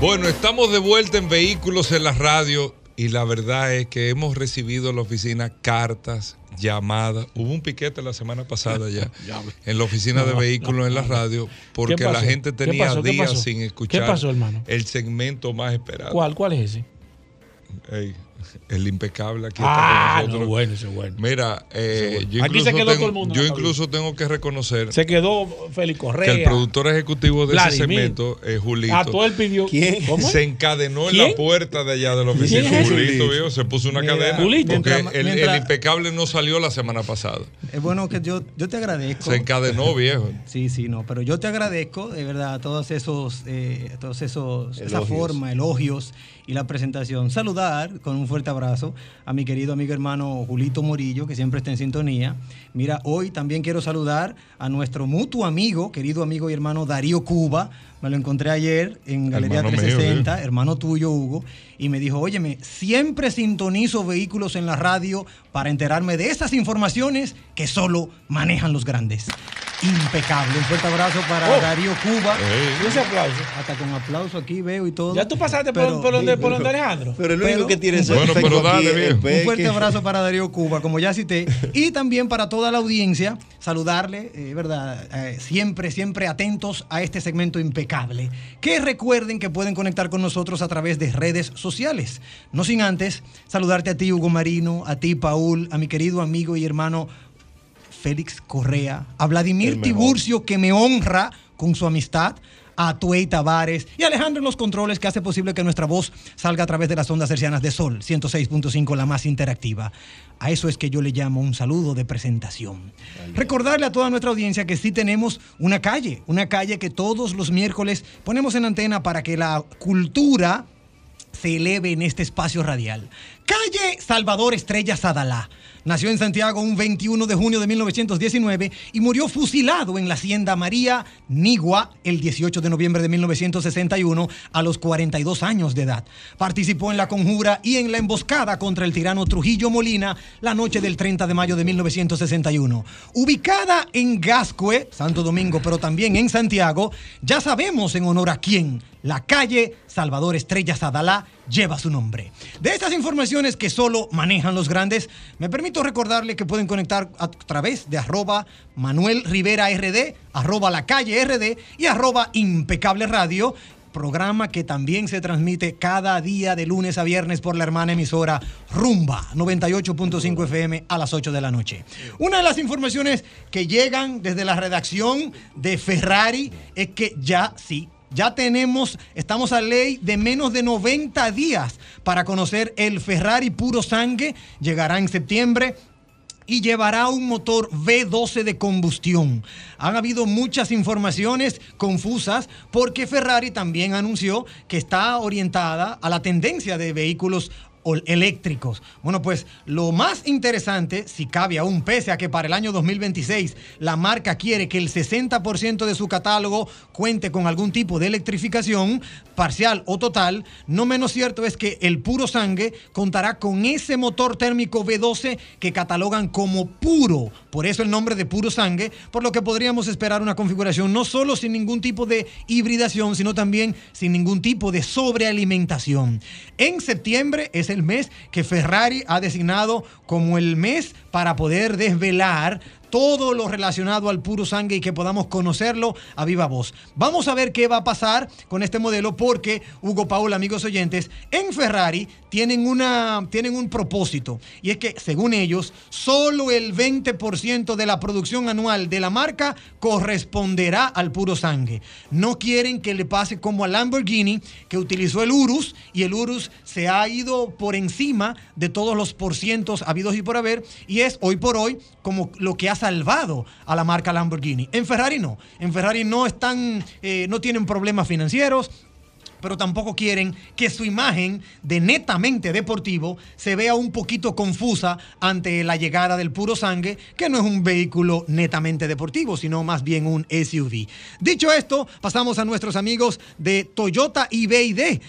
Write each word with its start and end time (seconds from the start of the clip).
Bueno, 0.00 0.28
estamos 0.28 0.72
de 0.72 0.78
vuelta 0.78 1.18
en 1.18 1.28
Vehículos 1.28 1.92
en 1.92 2.04
la 2.04 2.12
Radio 2.12 2.74
y 2.96 3.08
la 3.08 3.22
verdad 3.24 3.74
es 3.74 3.86
que 3.88 4.08
hemos 4.08 4.34
recibido 4.34 4.88
en 4.88 4.96
la 4.96 5.02
oficina 5.02 5.50
cartas, 5.60 6.38
llamadas. 6.56 7.26
Hubo 7.34 7.52
un 7.52 7.60
piquete 7.60 8.00
la 8.00 8.14
semana 8.14 8.48
pasada 8.48 8.88
ya 8.88 9.10
en 9.66 9.76
la 9.76 9.84
oficina 9.84 10.24
de 10.24 10.32
Vehículos 10.32 10.86
en 10.86 10.94
la. 10.94 11.02
Radio 11.02 11.50
porque 11.74 11.96
¿Qué 11.96 12.04
la 12.04 12.22
gente 12.22 12.52
¿Qué 12.52 12.64
tenía 12.64 12.86
pasó? 12.86 13.02
¿Qué 13.02 13.10
días 13.10 13.30
pasó? 13.30 13.42
sin 13.42 13.60
escuchar 13.60 14.00
¿Qué 14.00 14.06
pasó, 14.06 14.30
hermano? 14.30 14.62
el 14.68 14.86
segmento 14.86 15.52
más 15.52 15.74
esperado. 15.74 16.12
¿Cuál? 16.12 16.34
¿Cuál 16.34 16.54
es 16.54 16.70
ese? 16.70 16.84
Ey, 17.92 18.14
el 18.68 18.86
impecable 18.88 19.46
aquí 19.48 19.62
Ah, 19.64 20.20
está 20.20 20.20
con 20.22 20.26
nosotros. 20.30 20.40
no, 20.40 20.46
bueno, 20.48 20.72
ese 20.74 20.86
es 20.88 20.94
bueno. 20.94 21.16
Mira, 21.18 21.66
eh, 21.72 22.12
bueno. 22.16 22.30
yo, 22.30 22.44
Aquí 22.44 22.48
incluso 22.58 22.64
se 22.64 22.72
quedó 22.72 22.84
tengo, 22.86 22.96
todo 22.98 23.06
el 23.06 23.12
mundo 23.12 23.34
en 23.34 23.40
yo 23.40 23.42
la 23.42 23.48
incluso 23.48 23.88
tengo 23.90 24.14
que 24.16 24.28
reconocer 24.28 24.92
Se 24.92 25.06
quedó 25.06 25.46
Félix 25.72 25.98
Correa. 25.98 26.34
que 26.34 26.42
el 26.42 26.48
productor 26.48 26.88
ejecutivo 26.88 27.46
de 27.46 27.56
ese 27.56 27.70
segmento, 27.72 28.40
eh, 28.44 28.58
Julito, 28.62 28.94
A 28.96 29.04
todo 29.04 29.24
él 29.24 29.32
pidió. 29.32 29.66
¿Cómo? 30.08 30.26
se 30.28 30.42
encadenó 30.42 31.04
en 31.04 31.10
¿Quién? 31.10 31.30
la 31.30 31.36
puerta 31.36 31.84
de 31.84 31.92
allá 31.92 32.16
de 32.16 32.24
la 32.24 32.30
oficina. 32.32 32.68
¿Quién? 32.68 32.84
Julito, 32.84 33.28
viejo, 33.28 33.50
se 33.50 33.64
puso 33.64 33.88
una 33.88 34.00
Mira, 34.00 34.16
cadena. 34.16 34.38
Julito. 34.38 34.72
Porque 34.74 34.90
Mientras- 35.02 35.14
el, 35.54 35.56
impecable 35.60 36.12
no 36.12 36.26
salió 36.26 36.58
la 36.60 36.70
semana 36.70 37.02
pasada. 37.02 37.40
Es 37.72 37.82
bueno 37.82 38.08
que 38.08 38.20
yo, 38.20 38.42
yo 38.56 38.68
te 38.68 38.76
agradezco. 38.76 39.30
Se 39.30 39.36
encadenó, 39.36 39.94
viejo. 39.94 40.30
Sí, 40.46 40.68
sí, 40.68 40.88
no, 40.88 41.04
pero 41.06 41.22
yo 41.22 41.38
te 41.38 41.46
agradezco, 41.48 42.08
de 42.08 42.24
verdad, 42.24 42.60
todos 42.60 42.90
esos, 42.90 43.42
eh, 43.46 43.96
todos 44.00 44.22
esos, 44.22 44.78
esa 44.78 45.02
forma, 45.02 45.52
elogios 45.52 46.14
y 46.46 46.54
la 46.54 46.66
presentación. 46.66 47.30
Saludar 47.30 48.00
con 48.00 48.16
un 48.16 48.26
fuerte 48.26 48.39
abrazo 48.48 48.94
a 49.26 49.34
mi 49.34 49.44
querido 49.44 49.74
amigo 49.74 49.92
hermano 49.92 50.44
Julito 50.46 50.82
Morillo, 50.82 51.26
que 51.26 51.36
siempre 51.36 51.58
está 51.58 51.70
en 51.70 51.76
sintonía. 51.76 52.36
Mira, 52.72 53.00
hoy 53.04 53.30
también 53.30 53.60
quiero 53.60 53.82
saludar 53.82 54.36
a 54.58 54.68
nuestro 54.70 55.06
mutuo 55.06 55.44
amigo, 55.44 55.92
querido 55.92 56.22
amigo 56.22 56.48
y 56.48 56.54
hermano 56.54 56.86
Darío 56.86 57.24
Cuba. 57.24 57.70
Me 58.02 58.08
lo 58.08 58.16
encontré 58.16 58.50
ayer 58.50 58.98
en 59.06 59.28
Galería 59.30 59.58
Hermano 59.58 59.76
mío, 59.76 59.80
360, 59.96 60.42
hermano 60.42 60.76
tuyo, 60.76 61.10
Hugo, 61.10 61.44
y 61.76 61.90
me 61.90 61.98
dijo, 61.98 62.18
óyeme, 62.18 62.56
siempre 62.62 63.30
sintonizo 63.30 64.04
vehículos 64.04 64.56
en 64.56 64.64
la 64.64 64.74
radio 64.76 65.26
para 65.52 65.68
enterarme 65.68 66.16
de 66.16 66.30
esas 66.30 66.52
informaciones 66.54 67.36
que 67.54 67.66
solo 67.66 68.08
manejan 68.28 68.72
los 68.72 68.84
grandes. 68.86 69.26
Impecable. 69.82 70.58
Un 70.58 70.64
fuerte 70.64 70.86
abrazo 70.88 71.20
para 71.26 71.48
Oh. 71.56 71.58
Darío 71.60 71.92
Cuba. 72.02 72.36
¿Y 72.82 72.86
ese 72.86 73.00
aplauso? 73.00 73.34
Hasta 73.58 73.74
con 73.76 73.88
aplauso 73.94 74.36
aquí 74.36 74.60
veo 74.60 74.86
y 74.86 74.92
todo. 74.92 75.14
Ya 75.14 75.26
tú 75.26 75.38
pasaste 75.38 75.72
por, 75.72 75.82
Pero- 75.82 76.00
por 76.02 76.12
donde, 76.12 76.36
por 76.36 76.52
donde 76.52 76.68
Alejandro. 76.68 77.14
Pero 77.16 77.32
el 77.32 77.42
único 77.42 77.66
que 77.66 77.78
tiene 77.78 78.00
ese 78.00 78.14
Bueno, 78.14 78.34
pero 78.34 78.60
dale, 78.60 78.92
viejo. 78.92 79.26
Un 79.26 79.44
fuerte 79.44 79.66
abrazo 79.66 80.02
para 80.02 80.20
Darío 80.20 80.52
Cuba, 80.52 80.80
como 80.82 80.98
ya 80.98 81.14
cité. 81.14 81.46
Y 81.72 81.92
también 81.92 82.28
para 82.28 82.50
toda 82.50 82.70
la 82.70 82.76
audiencia, 82.78 83.38
saludarle, 83.58 84.30
eh, 84.34 84.52
¿verdad? 84.54 85.08
Eh, 85.14 85.38
siempre, 85.40 85.90
siempre 85.90 86.28
atentos 86.28 86.84
a 86.90 87.00
este 87.02 87.22
segmento 87.22 87.58
impecable. 87.58 87.89
Que 88.60 88.80
recuerden 88.80 89.38
que 89.38 89.50
pueden 89.50 89.74
conectar 89.74 90.10
con 90.10 90.22
nosotros 90.22 90.62
a 90.62 90.68
través 90.68 90.98
de 90.98 91.12
redes 91.12 91.52
sociales. 91.54 92.20
No 92.52 92.64
sin 92.64 92.82
antes 92.82 93.22
saludarte 93.48 93.90
a 93.90 93.96
ti, 93.96 94.12
Hugo 94.12 94.28
Marino, 94.28 94.84
a 94.86 94.96
ti, 94.96 95.14
Paul, 95.14 95.68
a 95.70 95.78
mi 95.78 95.88
querido 95.88 96.22
amigo 96.22 96.56
y 96.56 96.64
hermano 96.64 97.08
Félix 97.90 98.40
Correa, 98.40 99.06
a 99.18 99.26
Vladimir. 99.26 99.82
Tiburcio, 99.82 100.44
que 100.44 100.58
me 100.58 100.72
honra 100.72 101.30
con 101.56 101.74
su 101.74 101.86
amistad, 101.86 102.36
a 102.82 102.98
Tuey 102.98 103.26
Tavares 103.26 103.86
y 103.98 104.04
Alejandro 104.04 104.38
en 104.38 104.44
los 104.44 104.56
controles, 104.56 104.98
que 104.98 105.06
hace 105.06 105.20
posible 105.20 105.52
que 105.52 105.62
nuestra 105.62 105.84
voz 105.84 106.14
salga 106.34 106.64
a 106.64 106.66
través 106.66 106.88
de 106.88 106.96
las 106.96 107.10
ondas 107.10 107.30
hercianas 107.30 107.60
de 107.60 107.70
Sol 107.70 107.98
106.5, 107.98 108.96
la 108.96 109.04
más 109.04 109.26
interactiva. 109.26 109.92
A 110.38 110.50
eso 110.50 110.66
es 110.66 110.78
que 110.78 110.88
yo 110.88 111.02
le 111.02 111.10
llamo 111.10 111.42
un 111.42 111.52
saludo 111.52 111.94
de 111.94 112.06
presentación. 112.06 112.92
Recordarle 113.34 113.84
a 113.84 113.92
toda 113.92 114.08
nuestra 114.08 114.30
audiencia 114.30 114.64
que 114.64 114.78
sí 114.78 114.92
tenemos 114.92 115.42
una 115.58 115.82
calle, 115.82 116.22
una 116.26 116.48
calle 116.48 116.78
que 116.78 116.88
todos 116.88 117.34
los 117.34 117.50
miércoles 117.50 118.02
ponemos 118.24 118.54
en 118.54 118.64
antena 118.64 119.02
para 119.02 119.22
que 119.22 119.36
la 119.36 119.62
cultura 119.78 120.64
se 121.32 121.56
eleve 121.56 121.92
en 121.92 122.00
este 122.00 122.22
espacio 122.22 122.62
radial. 122.62 123.10
Calle 123.44 124.00
Salvador 124.00 124.54
Estrella 124.54 124.96
Sadalá. 124.96 125.50
Nació 125.84 126.10
en 126.10 126.18
Santiago 126.18 126.60
un 126.60 126.76
21 126.76 127.26
de 127.26 127.34
junio 127.34 127.58
de 127.58 127.66
1919 127.66 128.70
y 128.92 129.00
murió 129.00 129.28
fusilado 129.28 129.98
en 129.98 130.08
la 130.08 130.14
hacienda 130.14 130.54
María 130.54 131.06
Nigua 131.28 131.90
el 132.04 132.20
18 132.20 132.60
de 132.60 132.68
noviembre 132.68 133.00
de 133.00 133.08
1961 133.08 134.28
a 134.52 134.62
los 134.62 134.76
42 134.76 135.42
años 135.42 135.74
de 135.74 135.82
edad. 135.82 136.04
Participó 136.36 136.90
en 136.90 136.98
la 136.98 137.08
conjura 137.08 137.60
y 137.62 137.76
en 137.76 137.92
la 137.92 137.98
emboscada 137.98 138.58
contra 138.58 138.84
el 138.84 138.92
tirano 138.92 139.24
Trujillo 139.24 139.70
Molina 139.70 140.16
la 140.42 140.54
noche 140.54 140.82
del 140.82 140.98
30 140.98 141.26
de 141.26 141.34
mayo 141.34 141.56
de 141.56 141.64
1961. 141.64 142.84
Ubicada 143.14 143.88
en 143.94 144.20
Gascue, 144.20 144.88
Santo 144.92 145.22
Domingo, 145.22 145.60
pero 145.62 145.78
también 145.78 146.14
en 146.16 146.28
Santiago, 146.28 146.92
ya 147.22 147.40
sabemos 147.40 147.94
en 147.94 148.04
honor 148.04 148.28
a 148.28 148.36
quién. 148.36 148.82
La 149.02 149.24
calle 149.24 149.76
Salvador 149.86 150.36
Estrella 150.36 150.76
Sadalá 150.76 151.24
lleva 151.50 151.78
su 151.78 151.90
nombre. 151.90 152.32
De 152.60 152.70
estas 152.70 152.92
informaciones 152.92 153.56
que 153.56 153.68
solo 153.68 154.08
manejan 154.12 154.54
los 154.54 154.68
grandes, 154.68 155.10
me 155.38 155.50
permito 155.50 155.82
recordarle 155.82 156.36
que 156.36 156.46
pueden 156.46 156.66
conectar 156.66 157.10
a 157.18 157.28
través 157.28 157.90
de 157.90 157.98
arroba 157.98 158.46
Manuel 158.76 159.24
Rivera 159.24 159.68
RD, 159.68 160.14
arroba 160.32 160.70
la 160.70 160.86
calle 160.86 161.22
RD 161.24 161.58
y 161.78 161.86
arroba 161.86 162.30
impecable 162.32 163.06
radio. 163.06 163.54
Programa 163.92 164.46
que 164.46 164.62
también 164.62 165.08
se 165.08 165.20
transmite 165.20 165.74
cada 165.74 166.20
día 166.20 166.54
de 166.54 166.64
lunes 166.64 166.96
a 166.96 167.02
viernes 167.02 167.40
por 167.40 167.56
la 167.56 167.64
hermana 167.64 167.94
emisora 167.94 168.40
Rumba 168.72 169.26
98.5 169.34 170.44
FM 170.44 170.84
a 170.86 170.96
las 170.96 171.12
8 171.12 171.32
de 171.32 171.40
la 171.40 171.50
noche. 171.50 171.84
Una 172.20 172.36
de 172.36 172.44
las 172.44 172.58
informaciones 172.58 173.24
que 173.50 173.66
llegan 173.66 174.22
desde 174.22 174.44
la 174.44 174.54
redacción 174.54 175.32
de 175.56 175.76
Ferrari 175.76 176.52
es 176.76 176.90
que 176.90 177.16
ya 177.18 177.52
sí, 177.56 177.88
ya 178.12 178.34
tenemos, 178.34 178.98
estamos 179.14 179.52
a 179.52 179.60
ley 179.60 179.98
de 180.02 180.16
menos 180.16 180.52
de 180.52 180.62
90 180.62 181.30
días 181.30 181.78
para 182.02 182.24
conocer 182.24 182.74
el 182.76 183.00
Ferrari 183.00 183.50
puro 183.50 183.82
sangue. 183.82 184.34
Llegará 184.60 184.98
en 184.98 185.08
septiembre 185.08 185.76
y 186.50 186.60
llevará 186.60 187.08
un 187.08 187.26
motor 187.26 187.70
V12 187.70 188.42
de 188.42 188.58
combustión. 188.58 189.44
Han 189.78 189.94
habido 189.94 190.26
muchas 190.26 190.72
informaciones 190.72 191.60
confusas 191.76 192.48
porque 192.72 193.06
Ferrari 193.06 193.52
también 193.52 193.94
anunció 193.94 194.44
que 194.66 194.76
está 194.76 195.16
orientada 195.18 195.98
a 196.02 196.10
la 196.10 196.22
tendencia 196.22 196.76
de 196.76 196.92
vehículos 196.92 197.52
ol- 197.82 198.02
eléctricos. 198.06 198.82
Bueno, 199.02 199.22
pues 199.22 199.46
lo 199.66 199.92
más 199.92 200.26
interesante, 200.26 201.06
si 201.08 201.26
cabe 201.26 201.58
aún, 201.58 201.82
pese 201.82 202.10
a 202.10 202.16
que 202.18 202.28
para 202.28 202.46
el 202.46 202.52
año 202.52 202.72
2026 202.72 203.56
la 203.78 203.96
marca 203.96 204.36
quiere 204.36 204.68
que 204.68 204.78
el 204.78 204.88
60% 204.90 205.86
de 205.86 205.94
su 205.94 206.08
catálogo 206.08 206.68
cuente 206.92 207.30
con 207.30 207.46
algún 207.46 207.72
tipo 207.72 207.98
de 207.98 208.06
electrificación, 208.08 209.02
parcial 209.34 209.82
o 209.86 209.98
total, 209.98 210.44
no 210.66 210.84
menos 210.86 211.12
cierto 211.12 211.46
es 211.46 211.56
que 211.56 211.78
el 211.80 212.00
puro 212.00 212.26
sangue 212.26 212.74
contará 212.92 213.38
con 213.38 213.64
ese 213.64 213.96
motor 213.96 214.36
térmico 214.36 214.84
V12 214.84 215.38
que 215.58 215.72
catalogan 215.72 216.28
como 216.28 216.66
puro, 216.66 217.30
por 217.50 217.66
eso 217.66 217.82
el 217.82 217.90
nombre 217.90 218.14
de 218.14 218.26
puro 218.26 218.50
sangue, 218.50 218.92
por 219.10 219.22
lo 219.22 219.32
que 219.32 219.40
podríamos 219.42 219.88
esperar 219.88 220.20
una 220.22 220.34
configuración 220.36 220.92
no 220.92 221.04
solo 221.04 221.36
sin 221.36 221.52
ningún 221.52 221.80
tipo 221.80 222.06
de 222.06 222.26
hibridación, 222.46 223.16
sino 223.16 223.34
también 223.34 223.74
sin 223.92 224.12
ningún 224.12 224.42
tipo 224.42 224.70
de 224.72 224.82
sobrealimentación. 224.82 226.20
En 226.60 226.82
septiembre 226.82 227.48
es 227.54 227.70
el 227.70 227.82
mes 227.82 228.10
que 228.30 228.44
Ferrari 228.44 229.02
ha 229.06 229.18
designado 229.18 229.82
como 230.04 230.36
el 230.36 230.56
mes 230.56 230.94
para 231.10 231.34
poder 231.34 231.78
desvelar 231.78 232.60
todo 232.90 233.34
lo 233.34 233.48
relacionado 233.48 234.08
al 234.08 234.20
puro 234.20 234.44
sangue 234.44 234.76
y 234.76 234.80
que 234.80 234.92
podamos 234.92 235.26
conocerlo 235.28 235.94
a 236.16 236.24
viva 236.24 236.46
voz. 236.46 236.74
Vamos 236.94 237.28
a 237.28 237.34
ver 237.34 237.52
qué 237.52 237.68
va 237.68 237.78
a 237.78 237.84
pasar 237.84 238.28
con 238.48 238.62
este 238.62 238.78
modelo 238.78 239.16
porque, 239.16 239.62
Hugo 239.82 240.08
Paul, 240.08 240.32
amigos 240.32 240.64
oyentes, 240.64 241.10
en 241.30 241.52
Ferrari 241.52 242.08
tienen, 242.28 242.66
una, 242.66 243.26
tienen 243.30 243.56
un 243.56 243.68
propósito 243.68 244.40
y 244.62 244.70
es 244.70 244.76
que, 244.78 244.94
según 244.98 245.34
ellos, 245.34 245.72
solo 245.88 246.50
el 246.50 246.74
20% 246.74 247.76
de 247.76 247.86
la 247.86 248.00
producción 248.00 248.48
anual 248.48 248.88
de 248.88 249.00
la 249.00 249.10
marca 249.10 249.56
corresponderá 249.78 250.86
al 250.86 251.12
puro 251.12 251.36
sangue. 251.36 251.82
No 252.10 252.38
quieren 252.38 252.80
que 252.80 252.94
le 252.94 253.04
pase 253.04 253.40
como 253.40 253.64
a 253.64 253.68
Lamborghini, 253.68 254.40
que 254.68 254.78
utilizó 254.78 255.22
el 255.22 255.30
Urus 255.30 255.74
y 255.92 256.02
el 256.02 256.14
Urus 256.14 256.50
se 256.64 256.88
ha 256.88 257.08
ido 257.08 257.50
por 257.56 257.74
encima 257.74 258.36
de 258.56 258.68
todos 258.68 258.96
los 258.96 259.14
porcientos 259.14 259.82
habidos 259.86 260.16
y 260.16 260.22
por 260.22 260.36
haber 260.36 260.64
y 260.86 261.00
es 261.00 261.18
hoy 261.20 261.36
por 261.36 261.56
hoy 261.56 261.78
como 262.02 262.30
lo 262.38 262.56
que 262.56 262.68
ha 262.68 262.74
salvado 262.80 263.46
a 263.66 263.76
la 263.76 263.84
marca 263.84 264.12
Lamborghini. 264.12 264.68
En 264.72 264.86
Ferrari 264.86 265.18
no. 265.18 265.38
En 265.58 265.72
Ferrari 265.72 266.02
no 266.04 266.26
están, 266.26 266.82
eh, 267.02 267.26
no 267.28 267.40
tienen 267.40 267.66
problemas 267.66 268.08
financieros 268.08 268.70
pero 269.40 269.56
tampoco 269.56 269.96
quieren 269.96 270.36
que 270.54 270.70
su 270.70 270.84
imagen 270.84 271.42
de 271.62 271.80
netamente 271.80 272.52
deportivo 272.52 273.16
se 273.36 273.56
vea 273.56 273.74
un 273.74 273.90
poquito 273.90 274.36
confusa 274.36 274.98
ante 275.18 275.64
la 275.64 275.76
llegada 275.76 276.16
del 276.16 276.30
puro 276.30 276.54
sangue, 276.56 276.98
que 277.16 277.28
no 277.28 277.38
es 277.38 277.44
un 277.44 277.62
vehículo 277.64 278.24
netamente 278.28 278.86
deportivo, 278.86 279.36
sino 279.36 279.64
más 279.64 279.82
bien 279.82 280.06
un 280.06 280.26
SUV. 280.30 280.86
Dicho 281.20 281.50
esto, 281.52 281.88
pasamos 282.00 282.38
a 282.38 282.44
nuestros 282.44 282.76
amigos 282.76 283.18
de 283.38 283.64
Toyota 283.64 284.28
y 284.30 284.46
BID. 284.46 285.00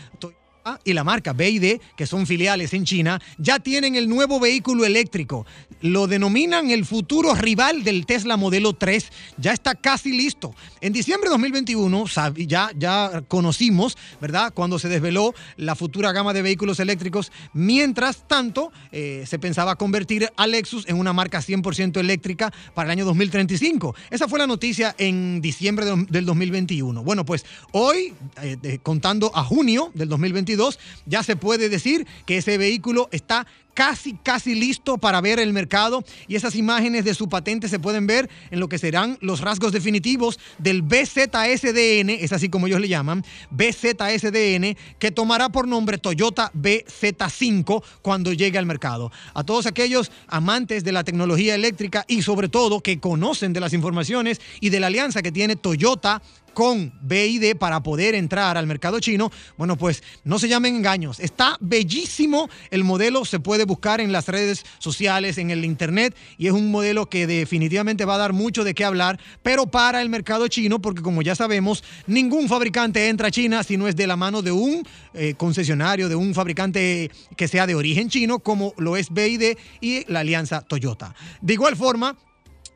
Y 0.83 0.93
la 0.93 1.03
marca 1.03 1.33
BID, 1.33 1.79
que 1.95 2.05
son 2.05 2.27
filiales 2.27 2.73
en 2.73 2.85
China, 2.85 3.19
ya 3.37 3.59
tienen 3.59 3.95
el 3.95 4.07
nuevo 4.07 4.39
vehículo 4.39 4.85
eléctrico. 4.85 5.45
Lo 5.81 6.07
denominan 6.07 6.69
el 6.69 6.85
futuro 6.85 7.33
rival 7.33 7.83
del 7.83 8.05
Tesla 8.05 8.37
Modelo 8.37 8.73
3. 8.73 9.09
Ya 9.37 9.53
está 9.53 9.73
casi 9.75 10.11
listo. 10.15 10.53
En 10.79 10.93
diciembre 10.93 11.29
de 11.29 11.33
2021 11.33 12.03
sab- 12.05 12.35
ya, 12.47 12.71
ya 12.77 13.23
conocimos, 13.27 13.97
¿verdad? 14.21 14.53
Cuando 14.53 14.77
se 14.77 14.89
desveló 14.89 15.33
la 15.57 15.75
futura 15.75 16.11
gama 16.11 16.33
de 16.33 16.41
vehículos 16.43 16.79
eléctricos. 16.79 17.31
Mientras 17.53 18.27
tanto, 18.27 18.71
eh, 18.91 19.23
se 19.27 19.39
pensaba 19.39 19.75
convertir 19.75 20.29
a 20.37 20.45
Lexus 20.47 20.87
en 20.87 20.97
una 20.97 21.13
marca 21.13 21.41
100% 21.41 21.99
eléctrica 21.99 22.51
para 22.75 22.87
el 22.87 22.91
año 22.91 23.05
2035. 23.05 23.95
Esa 24.11 24.27
fue 24.27 24.37
la 24.39 24.47
noticia 24.47 24.93
en 24.99 25.41
diciembre 25.41 25.85
de- 25.85 26.05
del 26.09 26.25
2021. 26.25 27.03
Bueno, 27.03 27.25
pues 27.25 27.45
hoy, 27.71 28.13
eh, 28.41 28.79
contando 28.83 29.31
a 29.33 29.43
junio 29.43 29.91
del 29.95 30.09
2022, 30.55 30.79
ya 31.05 31.23
se 31.23 31.35
puede 31.35 31.69
decir 31.69 32.07
que 32.25 32.37
ese 32.37 32.57
vehículo 32.57 33.09
está 33.11 33.47
casi, 33.73 34.13
casi 34.13 34.55
listo 34.55 34.97
para 34.97 35.21
ver 35.21 35.39
el 35.39 35.53
mercado 35.53 36.03
y 36.27 36.35
esas 36.35 36.55
imágenes 36.55 37.05
de 37.05 37.13
su 37.13 37.29
patente 37.29 37.67
se 37.67 37.79
pueden 37.79 38.07
ver 38.07 38.29
en 38.51 38.59
lo 38.59 38.69
que 38.69 38.77
serán 38.77 39.17
los 39.21 39.41
rasgos 39.41 39.71
definitivos 39.71 40.39
del 40.57 40.81
BZSDN, 40.81 42.09
es 42.09 42.33
así 42.33 42.49
como 42.49 42.67
ellos 42.67 42.81
le 42.81 42.87
llaman, 42.87 43.23
BZSDN, 43.49 44.77
que 44.99 45.11
tomará 45.11 45.49
por 45.49 45.67
nombre 45.67 45.97
Toyota 45.97 46.51
BZ5 46.53 47.83
cuando 48.01 48.33
llegue 48.33 48.57
al 48.57 48.65
mercado. 48.65 49.11
A 49.33 49.43
todos 49.43 49.65
aquellos 49.65 50.11
amantes 50.27 50.83
de 50.83 50.91
la 50.91 51.03
tecnología 51.03 51.55
eléctrica 51.55 52.05
y 52.07 52.21
sobre 52.21 52.49
todo 52.49 52.81
que 52.81 52.99
conocen 52.99 53.53
de 53.53 53.59
las 53.59 53.73
informaciones 53.73 54.41
y 54.59 54.69
de 54.69 54.79
la 54.79 54.87
alianza 54.87 55.21
que 55.21 55.31
tiene 55.31 55.55
Toyota 55.55 56.21
con 56.53 56.93
BID 57.01 57.55
para 57.55 57.81
poder 57.81 58.15
entrar 58.15 58.57
al 58.57 58.67
mercado 58.67 58.99
chino, 58.99 59.31
bueno, 59.57 59.77
pues 59.77 60.03
no 60.23 60.39
se 60.39 60.47
llamen 60.47 60.75
engaños. 60.75 61.19
Está 61.19 61.57
bellísimo 61.59 62.49
el 62.69 62.83
modelo, 62.83 63.25
se 63.25 63.39
puede 63.39 63.60
buscar 63.63 64.01
en 64.01 64.11
las 64.11 64.27
redes 64.27 64.65
sociales, 64.79 65.37
en 65.37 65.51
el 65.51 65.65
internet, 65.65 66.15
y 66.37 66.47
es 66.47 66.53
un 66.53 66.71
modelo 66.71 67.07
que 67.07 67.27
definitivamente 67.27 68.05
va 68.05 68.15
a 68.15 68.19
dar 68.19 68.33
mucho 68.33 68.63
de 68.63 68.73
qué 68.73 68.85
hablar, 68.85 69.19
pero 69.43 69.67
para 69.67 70.01
el 70.01 70.09
mercado 70.09 70.47
chino, 70.47 70.81
porque 70.81 71.01
como 71.01 71.21
ya 71.21 71.35
sabemos, 71.35 71.83
ningún 72.07 72.47
fabricante 72.47 73.07
entra 73.09 73.27
a 73.27 73.31
China 73.31 73.63
si 73.63 73.77
no 73.77 73.87
es 73.87 73.95
de 73.95 74.07
la 74.07 74.15
mano 74.15 74.41
de 74.41 74.51
un 74.51 74.87
eh, 75.13 75.33
concesionario, 75.37 76.09
de 76.09 76.15
un 76.15 76.33
fabricante 76.33 77.11
que 77.35 77.47
sea 77.47 77.67
de 77.67 77.75
origen 77.75 78.09
chino, 78.09 78.39
como 78.39 78.73
lo 78.77 78.97
es 78.97 79.09
BID 79.09 79.57
y 79.81 80.11
la 80.11 80.21
alianza 80.21 80.61
Toyota. 80.61 81.15
De 81.41 81.53
igual 81.53 81.75
forma, 81.75 82.15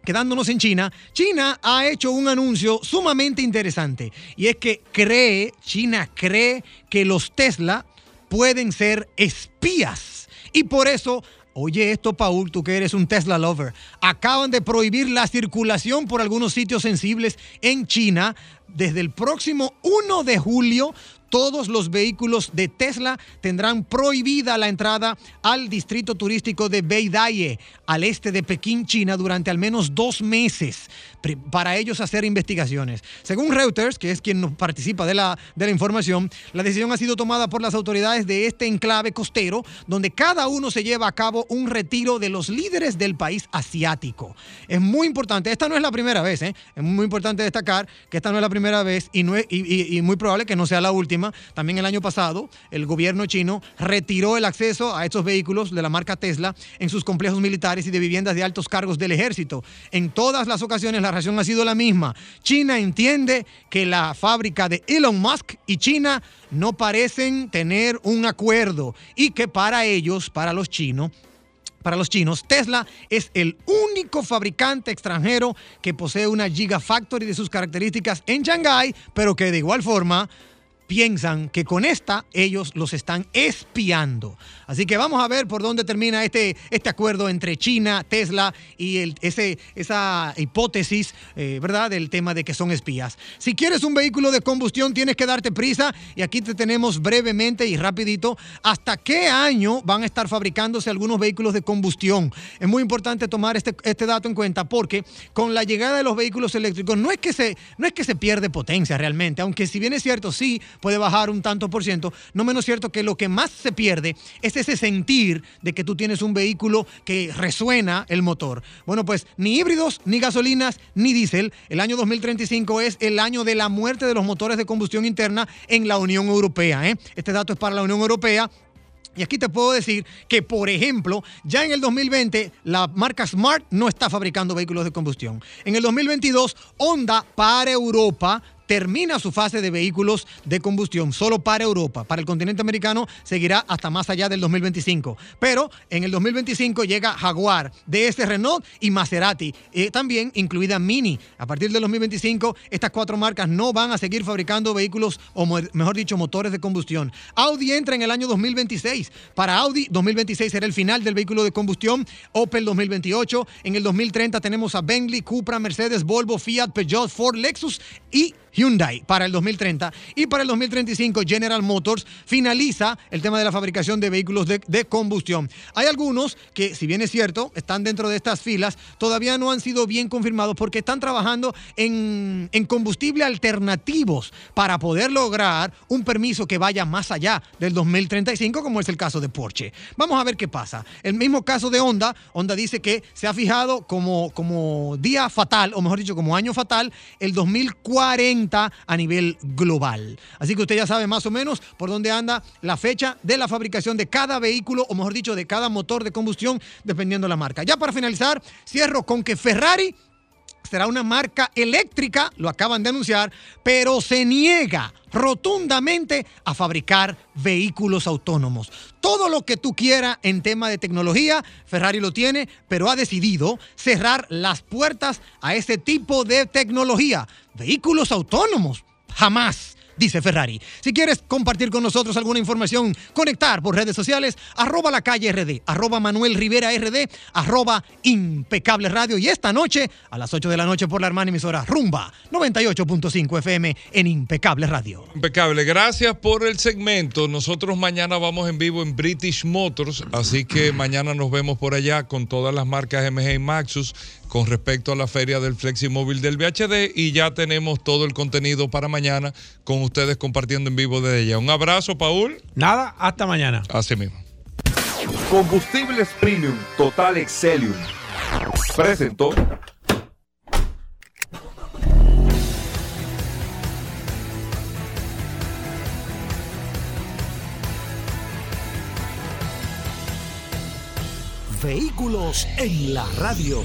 Quedándonos 0.06 0.49
en 0.49 0.60
China, 0.60 0.94
China 1.14 1.60
ha 1.64 1.88
hecho 1.88 2.12
un 2.12 2.28
anuncio 2.28 2.80
sumamente 2.84 3.41
interesante 3.41 4.14
y 4.38 4.45
es 4.45 4.57
que 4.57 4.84
cree, 4.91 5.52
China 5.64 6.07
cree 6.14 6.64
que 6.91 7.06
los 7.06 7.36
Tesla 7.36 7.88
pueden 8.30 8.72
ser 8.72 9.10
espías 9.18 10.24
y 10.56 10.64
por 10.64 10.88
eso 10.88 11.22
Oye 11.57 11.94
esto, 11.94 12.11
Paul, 12.11 12.52
tú 12.52 12.65
que 12.65 12.76
eres 12.76 12.94
un 12.94 13.07
Tesla 13.07 13.38
lover. 13.38 13.73
Acaban 14.02 14.52
de 14.52 14.61
prohibir 14.61 15.10
la 15.10 15.26
circulación 15.26 16.06
por 16.06 16.19
algunos 16.19 16.52
sitios 16.52 16.82
sensibles 16.82 17.40
en 17.61 17.88
China. 17.88 18.36
Desde 18.68 18.99
el 18.99 19.10
próximo 19.10 19.73
1 19.82 20.26
de 20.26 20.38
julio, 20.38 20.94
todos 21.30 21.69
los 21.69 21.91
vehículos 21.91 22.52
de 22.52 22.68
Tesla 22.68 23.18
tendrán 23.40 23.86
prohibida 23.86 24.57
la 24.57 24.68
entrada 24.68 25.18
al 25.44 25.69
distrito 25.69 26.15
turístico 26.15 26.68
de 26.68 26.82
Beidaye, 26.82 27.57
al 27.88 28.03
este 28.03 28.32
de 28.32 28.44
Pekín, 28.44 28.86
China, 28.86 29.18
durante 29.18 29.49
al 29.52 29.57
menos 29.57 29.94
dos 29.95 30.22
meses, 30.22 30.90
para 31.52 31.76
ellos 31.78 31.99
hacer 32.02 32.24
investigaciones. 32.24 33.03
Según 33.24 33.52
Reuters, 33.52 33.98
que 33.98 34.12
es 34.12 34.22
quien 34.22 34.41
nos 34.41 34.52
participa 34.53 35.06
de 35.06 35.14
la, 35.16 35.38
de 35.56 35.66
la 35.66 35.72
información, 35.72 36.30
la 36.53 36.64
decisión 36.64 36.91
ha 36.91 36.98
sido 36.98 37.16
tomada 37.16 37.48
por 37.49 37.62
las 37.62 37.74
autoridades 37.74 38.28
de 38.28 38.45
este 38.48 38.68
enclave 38.68 39.12
costero, 39.12 39.64
donde 39.88 40.12
cada 40.12 40.48
uno 40.48 40.70
se 40.72 40.84
lleva 40.84 41.07
a 41.07 41.12
cabo 41.12 41.45
un 41.49 41.68
retiro 41.70 42.20
de 42.20 42.30
los 42.30 42.49
líderes 42.49 42.98
del 42.98 43.16
país 43.16 43.48
asiático. 43.52 44.36
Es 44.68 44.80
muy 44.82 45.07
importante, 45.07 45.52
esta 45.52 45.68
no 45.68 45.76
es 45.76 45.82
la 45.82 45.91
primera 45.91 46.22
vez, 46.22 46.41
¿eh? 46.44 46.56
es 46.76 46.84
muy 46.84 47.03
importante 47.06 47.44
destacar 47.44 47.88
que 48.10 48.18
esta 48.18 48.32
no 48.32 48.38
es 48.38 48.41
la 48.41 48.49
primera 48.49 48.84
vez 48.84 49.10
y- 49.12 49.98
y 49.98 50.02
muy 50.02 50.16
probable 50.16 50.45
que 50.45 50.56
no 50.56 50.66
sea 50.68 50.82
la 50.82 50.91
última. 50.91 51.34
También 51.53 51.78
el 51.80 51.86
año 51.86 52.02
pasado, 52.02 52.49
el 52.72 52.86
gobierno 52.86 53.26
chino 53.26 53.62
retiró 53.80 54.38
el 54.38 54.45
acceso 54.45 54.95
a 54.95 55.06
estos 55.06 55.24
vehículos 55.24 55.72
de 55.72 55.82
la 55.82 55.90
marca 55.90 56.16
Tesla 56.16 56.56
en 56.80 56.90
sus 56.90 57.03
complejos 57.03 57.40
militares 57.41 57.74
y 57.84 57.91
de 57.91 57.99
viviendas 57.99 58.35
de 58.35 58.43
altos 58.43 58.69
cargos 58.69 58.97
del 58.97 59.11
ejército. 59.11 59.64
En 59.91 60.10
todas 60.10 60.47
las 60.47 60.61
ocasiones 60.61 61.02
la 61.02 61.11
razón 61.11 61.38
ha 61.38 61.43
sido 61.43 61.65
la 61.65 61.76
misma. 61.76 62.15
China 62.41 62.80
entiende 62.80 63.45
que 63.69 63.85
la 63.85 64.14
fábrica 64.14 64.69
de 64.69 64.84
Elon 64.88 65.19
Musk 65.19 65.56
y 65.68 65.77
China 65.77 66.23
no 66.52 66.73
parecen 66.73 67.49
tener 67.49 67.99
un 68.03 68.26
acuerdo 68.26 68.95
y 69.15 69.31
que 69.31 69.47
para 69.47 69.85
ellos, 69.85 70.30
para 70.30 70.53
los 70.53 70.69
chinos, 70.69 71.11
para 71.84 71.97
los 71.97 72.10
chinos, 72.10 72.45
Tesla 72.47 72.88
es 73.10 73.30
el 73.35 73.57
único 73.65 74.23
fabricante 74.23 74.89
extranjero 74.89 75.56
que 75.81 75.93
posee 75.93 76.26
una 76.26 76.49
Gigafactory 76.49 77.27
de 77.27 77.35
sus 77.35 77.49
características 77.49 78.23
en 78.26 78.41
Shanghái, 78.41 78.95
pero 79.14 79.35
que 79.35 79.52
de 79.52 79.60
igual 79.60 79.84
forma 79.84 80.27
piensan 80.88 81.49
que 81.49 81.64
con 81.65 81.85
esta 81.85 82.26
ellos 82.34 82.72
los 82.76 82.93
están 82.93 83.27
espiando. 83.34 84.38
Así 84.67 84.85
que 84.85 84.97
vamos 84.97 85.23
a 85.23 85.27
ver 85.27 85.47
por 85.47 85.61
dónde 85.61 85.83
termina 85.83 86.23
este, 86.23 86.55
este 86.69 86.89
acuerdo 86.89 87.29
entre 87.29 87.57
China, 87.57 88.03
Tesla 88.07 88.53
y 88.77 89.13
ese, 89.21 89.57
esa 89.75 90.33
hipótesis, 90.37 91.13
eh, 91.35 91.59
¿verdad?, 91.61 91.89
del 91.89 92.09
tema 92.09 92.33
de 92.33 92.43
que 92.43 92.53
son 92.53 92.71
espías. 92.71 93.17
Si 93.37 93.53
quieres 93.53 93.83
un 93.83 93.93
vehículo 93.93 94.31
de 94.31 94.41
combustión, 94.41 94.93
tienes 94.93 95.15
que 95.15 95.25
darte 95.25 95.51
prisa 95.51 95.93
y 96.15 96.21
aquí 96.21 96.41
te 96.41 96.55
tenemos 96.55 97.01
brevemente 97.01 97.67
y 97.67 97.77
rapidito 97.77 98.37
hasta 98.63 98.97
qué 98.97 99.27
año 99.27 99.81
van 99.83 100.03
a 100.03 100.05
estar 100.05 100.27
fabricándose 100.27 100.89
algunos 100.89 101.19
vehículos 101.19 101.53
de 101.53 101.61
combustión. 101.61 102.33
Es 102.59 102.67
muy 102.67 102.81
importante 102.81 103.27
tomar 103.27 103.57
este, 103.57 103.75
este 103.83 104.05
dato 104.05 104.27
en 104.27 104.35
cuenta 104.35 104.65
porque 104.65 105.03
con 105.33 105.53
la 105.53 105.63
llegada 105.63 105.97
de 105.97 106.03
los 106.03 106.15
vehículos 106.15 106.55
eléctricos 106.55 106.97
no 106.97 107.11
es 107.11 107.17
que 107.17 107.33
se, 107.33 107.57
no 107.77 107.87
es 107.87 107.93
que 107.93 108.03
se 108.03 108.15
pierde 108.15 108.49
potencia 108.49 108.97
realmente, 108.97 109.41
aunque 109.41 109.67
si 109.67 109.79
bien 109.79 109.93
es 109.93 110.03
cierto, 110.03 110.31
sí 110.31 110.61
puede 110.79 110.97
bajar 110.97 111.29
un 111.29 111.41
tanto 111.41 111.69
por 111.69 111.83
ciento, 111.83 112.13
no 112.33 112.43
menos 112.43 112.65
cierto 112.65 112.91
que 112.91 113.03
lo 113.03 113.15
que 113.15 113.27
más 113.27 113.51
se 113.51 113.71
pierde 113.71 114.15
es 114.41 114.55
ese 114.56 114.77
sentir 114.77 115.44
de 115.61 115.73
que 115.73 115.84
tú 115.84 115.95
tienes 115.95 116.22
un 116.22 116.34
vehículo 116.34 116.88
que 117.03 117.32
resuena 117.36 118.06
el 118.10 118.22
motor. 118.22 118.64
Bueno, 118.86 119.06
pues 119.06 119.27
ni 119.38 119.57
híbridos, 119.57 120.02
ni 120.06 120.19
gasolinas, 120.19 120.80
ni 120.94 121.14
diésel. 121.14 121.53
El 121.69 121.80
año 121.80 121.98
2035 121.98 122.82
es 122.82 122.98
el 122.99 123.19
año 123.19 123.44
de 123.44 123.56
la 123.56 123.69
muerte 123.69 124.06
de 124.06 124.14
los 124.14 124.26
motores 124.26 124.57
de 124.57 124.65
combustión 124.65 125.06
interna 125.06 125.48
en 125.68 125.88
la 125.88 125.98
Unión 125.98 126.27
Europea. 126.27 126.90
¿eh? 126.90 126.95
Este 127.15 127.32
dato 127.32 127.53
es 127.53 127.60
para 127.60 127.76
la 127.76 127.84
Unión 127.84 127.99
Europea. 127.99 128.49
Y 129.18 129.23
aquí 129.23 129.38
te 129.38 129.48
puedo 129.48 129.72
decir 129.72 130.06
que, 130.27 130.41
por 130.41 130.69
ejemplo, 130.69 131.23
ya 131.45 131.64
en 131.64 131.72
el 131.72 131.80
2020 131.80 132.52
la 132.65 132.88
marca 132.88 133.26
Smart 133.26 133.65
no 133.69 133.88
está 133.88 134.10
fabricando 134.10 134.53
vehículos 134.53 134.84
de 134.84 134.91
combustión. 134.91 135.41
En 135.64 135.76
el 135.76 135.82
2022, 135.84 136.56
Honda 136.77 137.26
para 137.36 137.72
Europa 137.72 138.44
termina 138.65 139.19
su 139.19 139.31
fase 139.31 139.61
de 139.61 139.71
vehículos 139.71 140.27
de 140.45 140.59
combustión 140.59 141.13
solo 141.13 141.39
para 141.39 141.63
Europa. 141.63 142.03
Para 142.03 142.19
el 142.19 142.25
continente 142.25 142.61
americano 142.61 143.07
seguirá 143.23 143.65
hasta 143.67 143.89
más 143.89 144.09
allá 144.09 144.29
del 144.29 144.39
2025. 144.41 145.17
Pero 145.39 145.69
en 145.89 146.03
el 146.03 146.11
2025 146.11 146.83
llega 146.83 147.13
Jaguar, 147.13 147.71
DS 147.85 148.17
Renault 148.17 148.65
y 148.79 148.91
Maserati, 148.91 149.53
eh, 149.71 149.91
también 149.91 150.31
incluida 150.35 150.79
Mini. 150.79 151.19
A 151.37 151.45
partir 151.45 151.71
del 151.71 151.81
2025, 151.81 152.55
estas 152.69 152.91
cuatro 152.91 153.17
marcas 153.17 153.47
no 153.47 153.73
van 153.73 153.91
a 153.91 153.97
seguir 153.97 154.23
fabricando 154.23 154.73
vehículos, 154.73 155.19
o 155.33 155.45
mejor 155.45 155.95
dicho, 155.95 156.17
motores 156.17 156.51
de 156.51 156.59
combustión. 156.59 157.11
Audi 157.35 157.71
entra 157.71 157.95
en 157.95 158.01
el 158.01 158.11
año 158.11 158.27
2026. 158.27 159.11
Para 159.33 159.57
Audi, 159.57 159.87
2026 159.89 160.51
será 160.51 160.65
el 160.65 160.73
final 160.73 161.03
del 161.03 161.13
vehículo 161.13 161.43
de 161.43 161.51
combustión. 161.51 162.05
Opel 162.31 162.65
2028. 162.65 163.47
En 163.63 163.75
el 163.75 163.83
2030 163.83 164.39
tenemos 164.41 164.75
a 164.75 164.81
Bentley, 164.81 165.21
Cupra, 165.21 165.59
Mercedes, 165.59 166.03
Volvo, 166.03 166.37
Fiat, 166.37 166.71
Peugeot, 166.71 167.09
Ford, 167.09 167.35
Lexus 167.35 167.81
y 168.11 168.33
Hyundai 168.56 169.03
para 169.06 169.26
el 169.26 169.32
2030 169.32 169.94
y 170.15 170.27
para 170.27 170.44
el 170.44 170.48
2035 170.48 171.22
General 171.27 171.61
Motors 171.61 172.06
finaliza 172.26 172.98
el 173.11 173.22
tema 173.22 173.38
de 173.38 173.44
la 173.44 173.52
fabricación 173.52 173.99
de 173.99 174.10
vehículos 174.10 174.48
de, 174.48 174.86
combustión. 174.86 175.49
Hay 175.73 175.88
algunos 175.88 176.38
que, 176.53 176.76
si 176.76 176.88
bien 176.88 177.02
es 177.02 177.11
cierto, 177.11 177.52
están 177.56 177.84
dentro 177.84 178.07
de 178.07 178.15
estas 178.15 178.41
filas, 178.41 178.77
todavía 178.98 179.38
no 179.38 179.52
han 179.52 179.60
sido 179.60 179.88
bien 179.88 180.07
confirmados 180.07 180.56
porque 180.56 180.80
están 180.80 180.99
trabajando 180.99 181.53
en, 181.76 182.49
en 182.52 182.65
combustible 182.65 183.23
alternativos 183.23 184.32
para 184.53 184.80
poder 184.80 185.11
lograr 185.11 185.73
un 185.88 186.03
permiso 186.03 186.48
que 186.48 186.57
vaya 186.57 186.86
más 186.86 187.11
allá 187.11 187.41
del 187.60 187.73
2035, 187.73 188.64
como 188.64 188.80
es 188.80 188.90
el 188.90 188.98
caso 188.98 189.19
de 189.19 189.30
Porsche. 189.30 189.73
Vamos 189.98 190.19
a 190.19 190.23
ver 190.23 190.38
qué 190.38 190.48
pasa. 190.48 190.86
El 191.03 191.15
mismo 191.15 191.44
caso 191.44 191.69
de 191.69 191.80
Honda, 191.80 192.15
Honda 192.34 192.56
dice 192.56 192.82
que 192.82 193.03
se 193.14 193.27
ha 193.27 193.34
fijado 193.34 193.88
como, 193.88 194.32
como 194.32 194.98
día 194.98 195.30
fatal, 195.30 195.73
o 195.76 195.82
mejor 195.82 195.99
dicho, 195.99 196.15
como 196.15 196.36
año 196.36 196.53
fatal, 196.53 196.94
el 197.19 197.34
2040 197.34 198.44
a 198.51 198.97
nivel 198.97 199.38
global. 199.41 200.19
Así 200.39 200.55
que 200.55 200.61
usted 200.61 200.76
ya 200.76 200.88
sabe 200.88 201.07
más 201.07 201.26
o 201.26 201.31
menos 201.31 201.61
por 201.77 201.89
dónde 201.89 202.11
anda 202.11 202.43
la 202.61 202.77
fecha 202.77 203.17
de 203.23 203.38
la 203.38 203.47
fabricación 203.47 203.97
de 203.97 204.07
cada 204.07 204.39
vehículo, 204.39 204.85
o 204.89 204.95
mejor 204.95 205.13
dicho, 205.13 205.35
de 205.35 205.45
cada 205.45 205.69
motor 205.69 206.03
de 206.03 206.11
combustión, 206.11 206.61
dependiendo 206.84 207.26
de 207.26 207.30
la 207.30 207.38
marca. 207.38 207.63
Ya 207.63 207.77
para 207.77 207.93
finalizar, 207.93 208.41
cierro 208.65 209.03
con 209.03 209.23
que 209.23 209.35
Ferrari 209.35 209.95
será 210.65 210.87
una 210.87 211.03
marca 211.03 211.51
eléctrica, 211.55 212.31
lo 212.37 212.49
acaban 212.49 212.83
de 212.83 212.89
anunciar, 212.89 213.31
pero 213.63 214.01
se 214.01 214.25
niega 214.25 214.93
rotundamente 215.11 216.25
a 216.43 216.53
fabricar 216.53 217.17
vehículos 217.35 218.07
autónomos. 218.07 218.71
Todo 218.99 219.29
lo 219.29 219.45
que 219.45 219.57
tú 219.57 219.73
quieras 219.73 220.17
en 220.23 220.41
tema 220.41 220.69
de 220.69 220.77
tecnología, 220.77 221.43
Ferrari 221.65 221.99
lo 221.99 222.11
tiene, 222.11 222.49
pero 222.67 222.89
ha 222.89 222.95
decidido 222.95 223.59
cerrar 223.75 224.25
las 224.29 224.61
puertas 224.61 225.21
a 225.41 225.55
ese 225.55 225.77
tipo 225.77 226.23
de 226.23 226.45
tecnología. 226.45 227.27
Vehículos 227.53 228.11
autónomos, 228.11 228.83
jamás. 229.13 229.74
Dice 229.97 230.22
Ferrari. 230.22 230.61
Si 230.81 230.93
quieres 230.93 231.23
compartir 231.27 231.69
con 231.69 231.84
nosotros 231.84 232.17
alguna 232.17 232.39
información, 232.39 232.95
conectar 233.13 233.61
por 233.61 233.76
redes 233.76 233.95
sociales, 233.95 234.38
arroba 234.55 234.91
la 234.91 235.01
calle 235.01 235.31
RD, 235.31 235.61
arroba 235.65 235.99
Manuel 235.99 236.35
Rivera 236.35 236.72
RD, 236.77 237.09
arroba 237.34 237.84
impecable 238.03 238.89
radio. 238.89 239.17
Y 239.17 239.27
esta 239.27 239.53
noche, 239.53 239.89
a 240.09 240.17
las 240.17 240.34
8 240.34 240.49
de 240.49 240.57
la 240.57 240.65
noche 240.65 240.88
por 240.88 241.01
la 241.01 241.07
hermana 241.07 241.30
emisora 241.30 241.63
Rumba 241.65 242.11
98.5 242.31 243.39
FM 243.39 243.76
en 243.93 244.07
Impecable 244.07 244.67
Radio. 244.67 245.05
Impecable, 245.15 245.63
gracias 245.63 246.15
por 246.17 246.45
el 246.45 246.59
segmento. 246.59 247.27
Nosotros 247.27 247.77
mañana 247.77 248.17
vamos 248.17 248.49
en 248.49 248.57
vivo 248.57 248.81
en 248.81 248.95
British 248.95 249.45
Motors, 249.45 250.03
así 250.11 250.45
que 250.45 250.72
mañana 250.72 251.13
nos 251.13 251.31
vemos 251.31 251.57
por 251.57 251.73
allá 251.73 252.03
con 252.07 252.27
todas 252.27 252.53
las 252.53 252.65
marcas 252.65 253.09
MG 253.11 253.34
y 253.34 253.39
Maxus 253.39 253.93
con 254.36 254.48
respecto 254.48 254.91
a 254.91 254.98
la 254.98 255.07
feria 255.07 255.40
del 255.40 255.56
Fleximóvil 255.56 256.20
del 256.20 256.36
VHD 256.36 256.91
y 256.94 257.14
ya 257.14 257.34
tenemos 257.34 257.82
todo 257.82 258.03
el 258.03 258.14
contenido 258.14 258.70
para 258.70 258.90
mañana 258.90 259.34
con 259.64 259.82
ustedes 259.82 260.18
compartiendo 260.18 260.70
en 260.70 260.76
vivo 260.76 260.99
desde 260.99 261.20
allá. 261.20 261.38
Un 261.38 261.49
abrazo, 261.49 261.98
Paul. 261.98 262.41
Nada, 262.53 262.94
hasta 262.99 263.26
mañana. 263.26 263.64
Así 263.70 263.95
mismo. 263.95 264.22
Combustibles 265.30 266.10
Premium 266.20 266.57
Total 266.76 267.16
Excelium. 267.16 267.72
Presentó. 268.76 269.30
Vehículos 281.64 282.45
en 282.57 282.94
la 282.94 283.06
radio. 283.18 283.64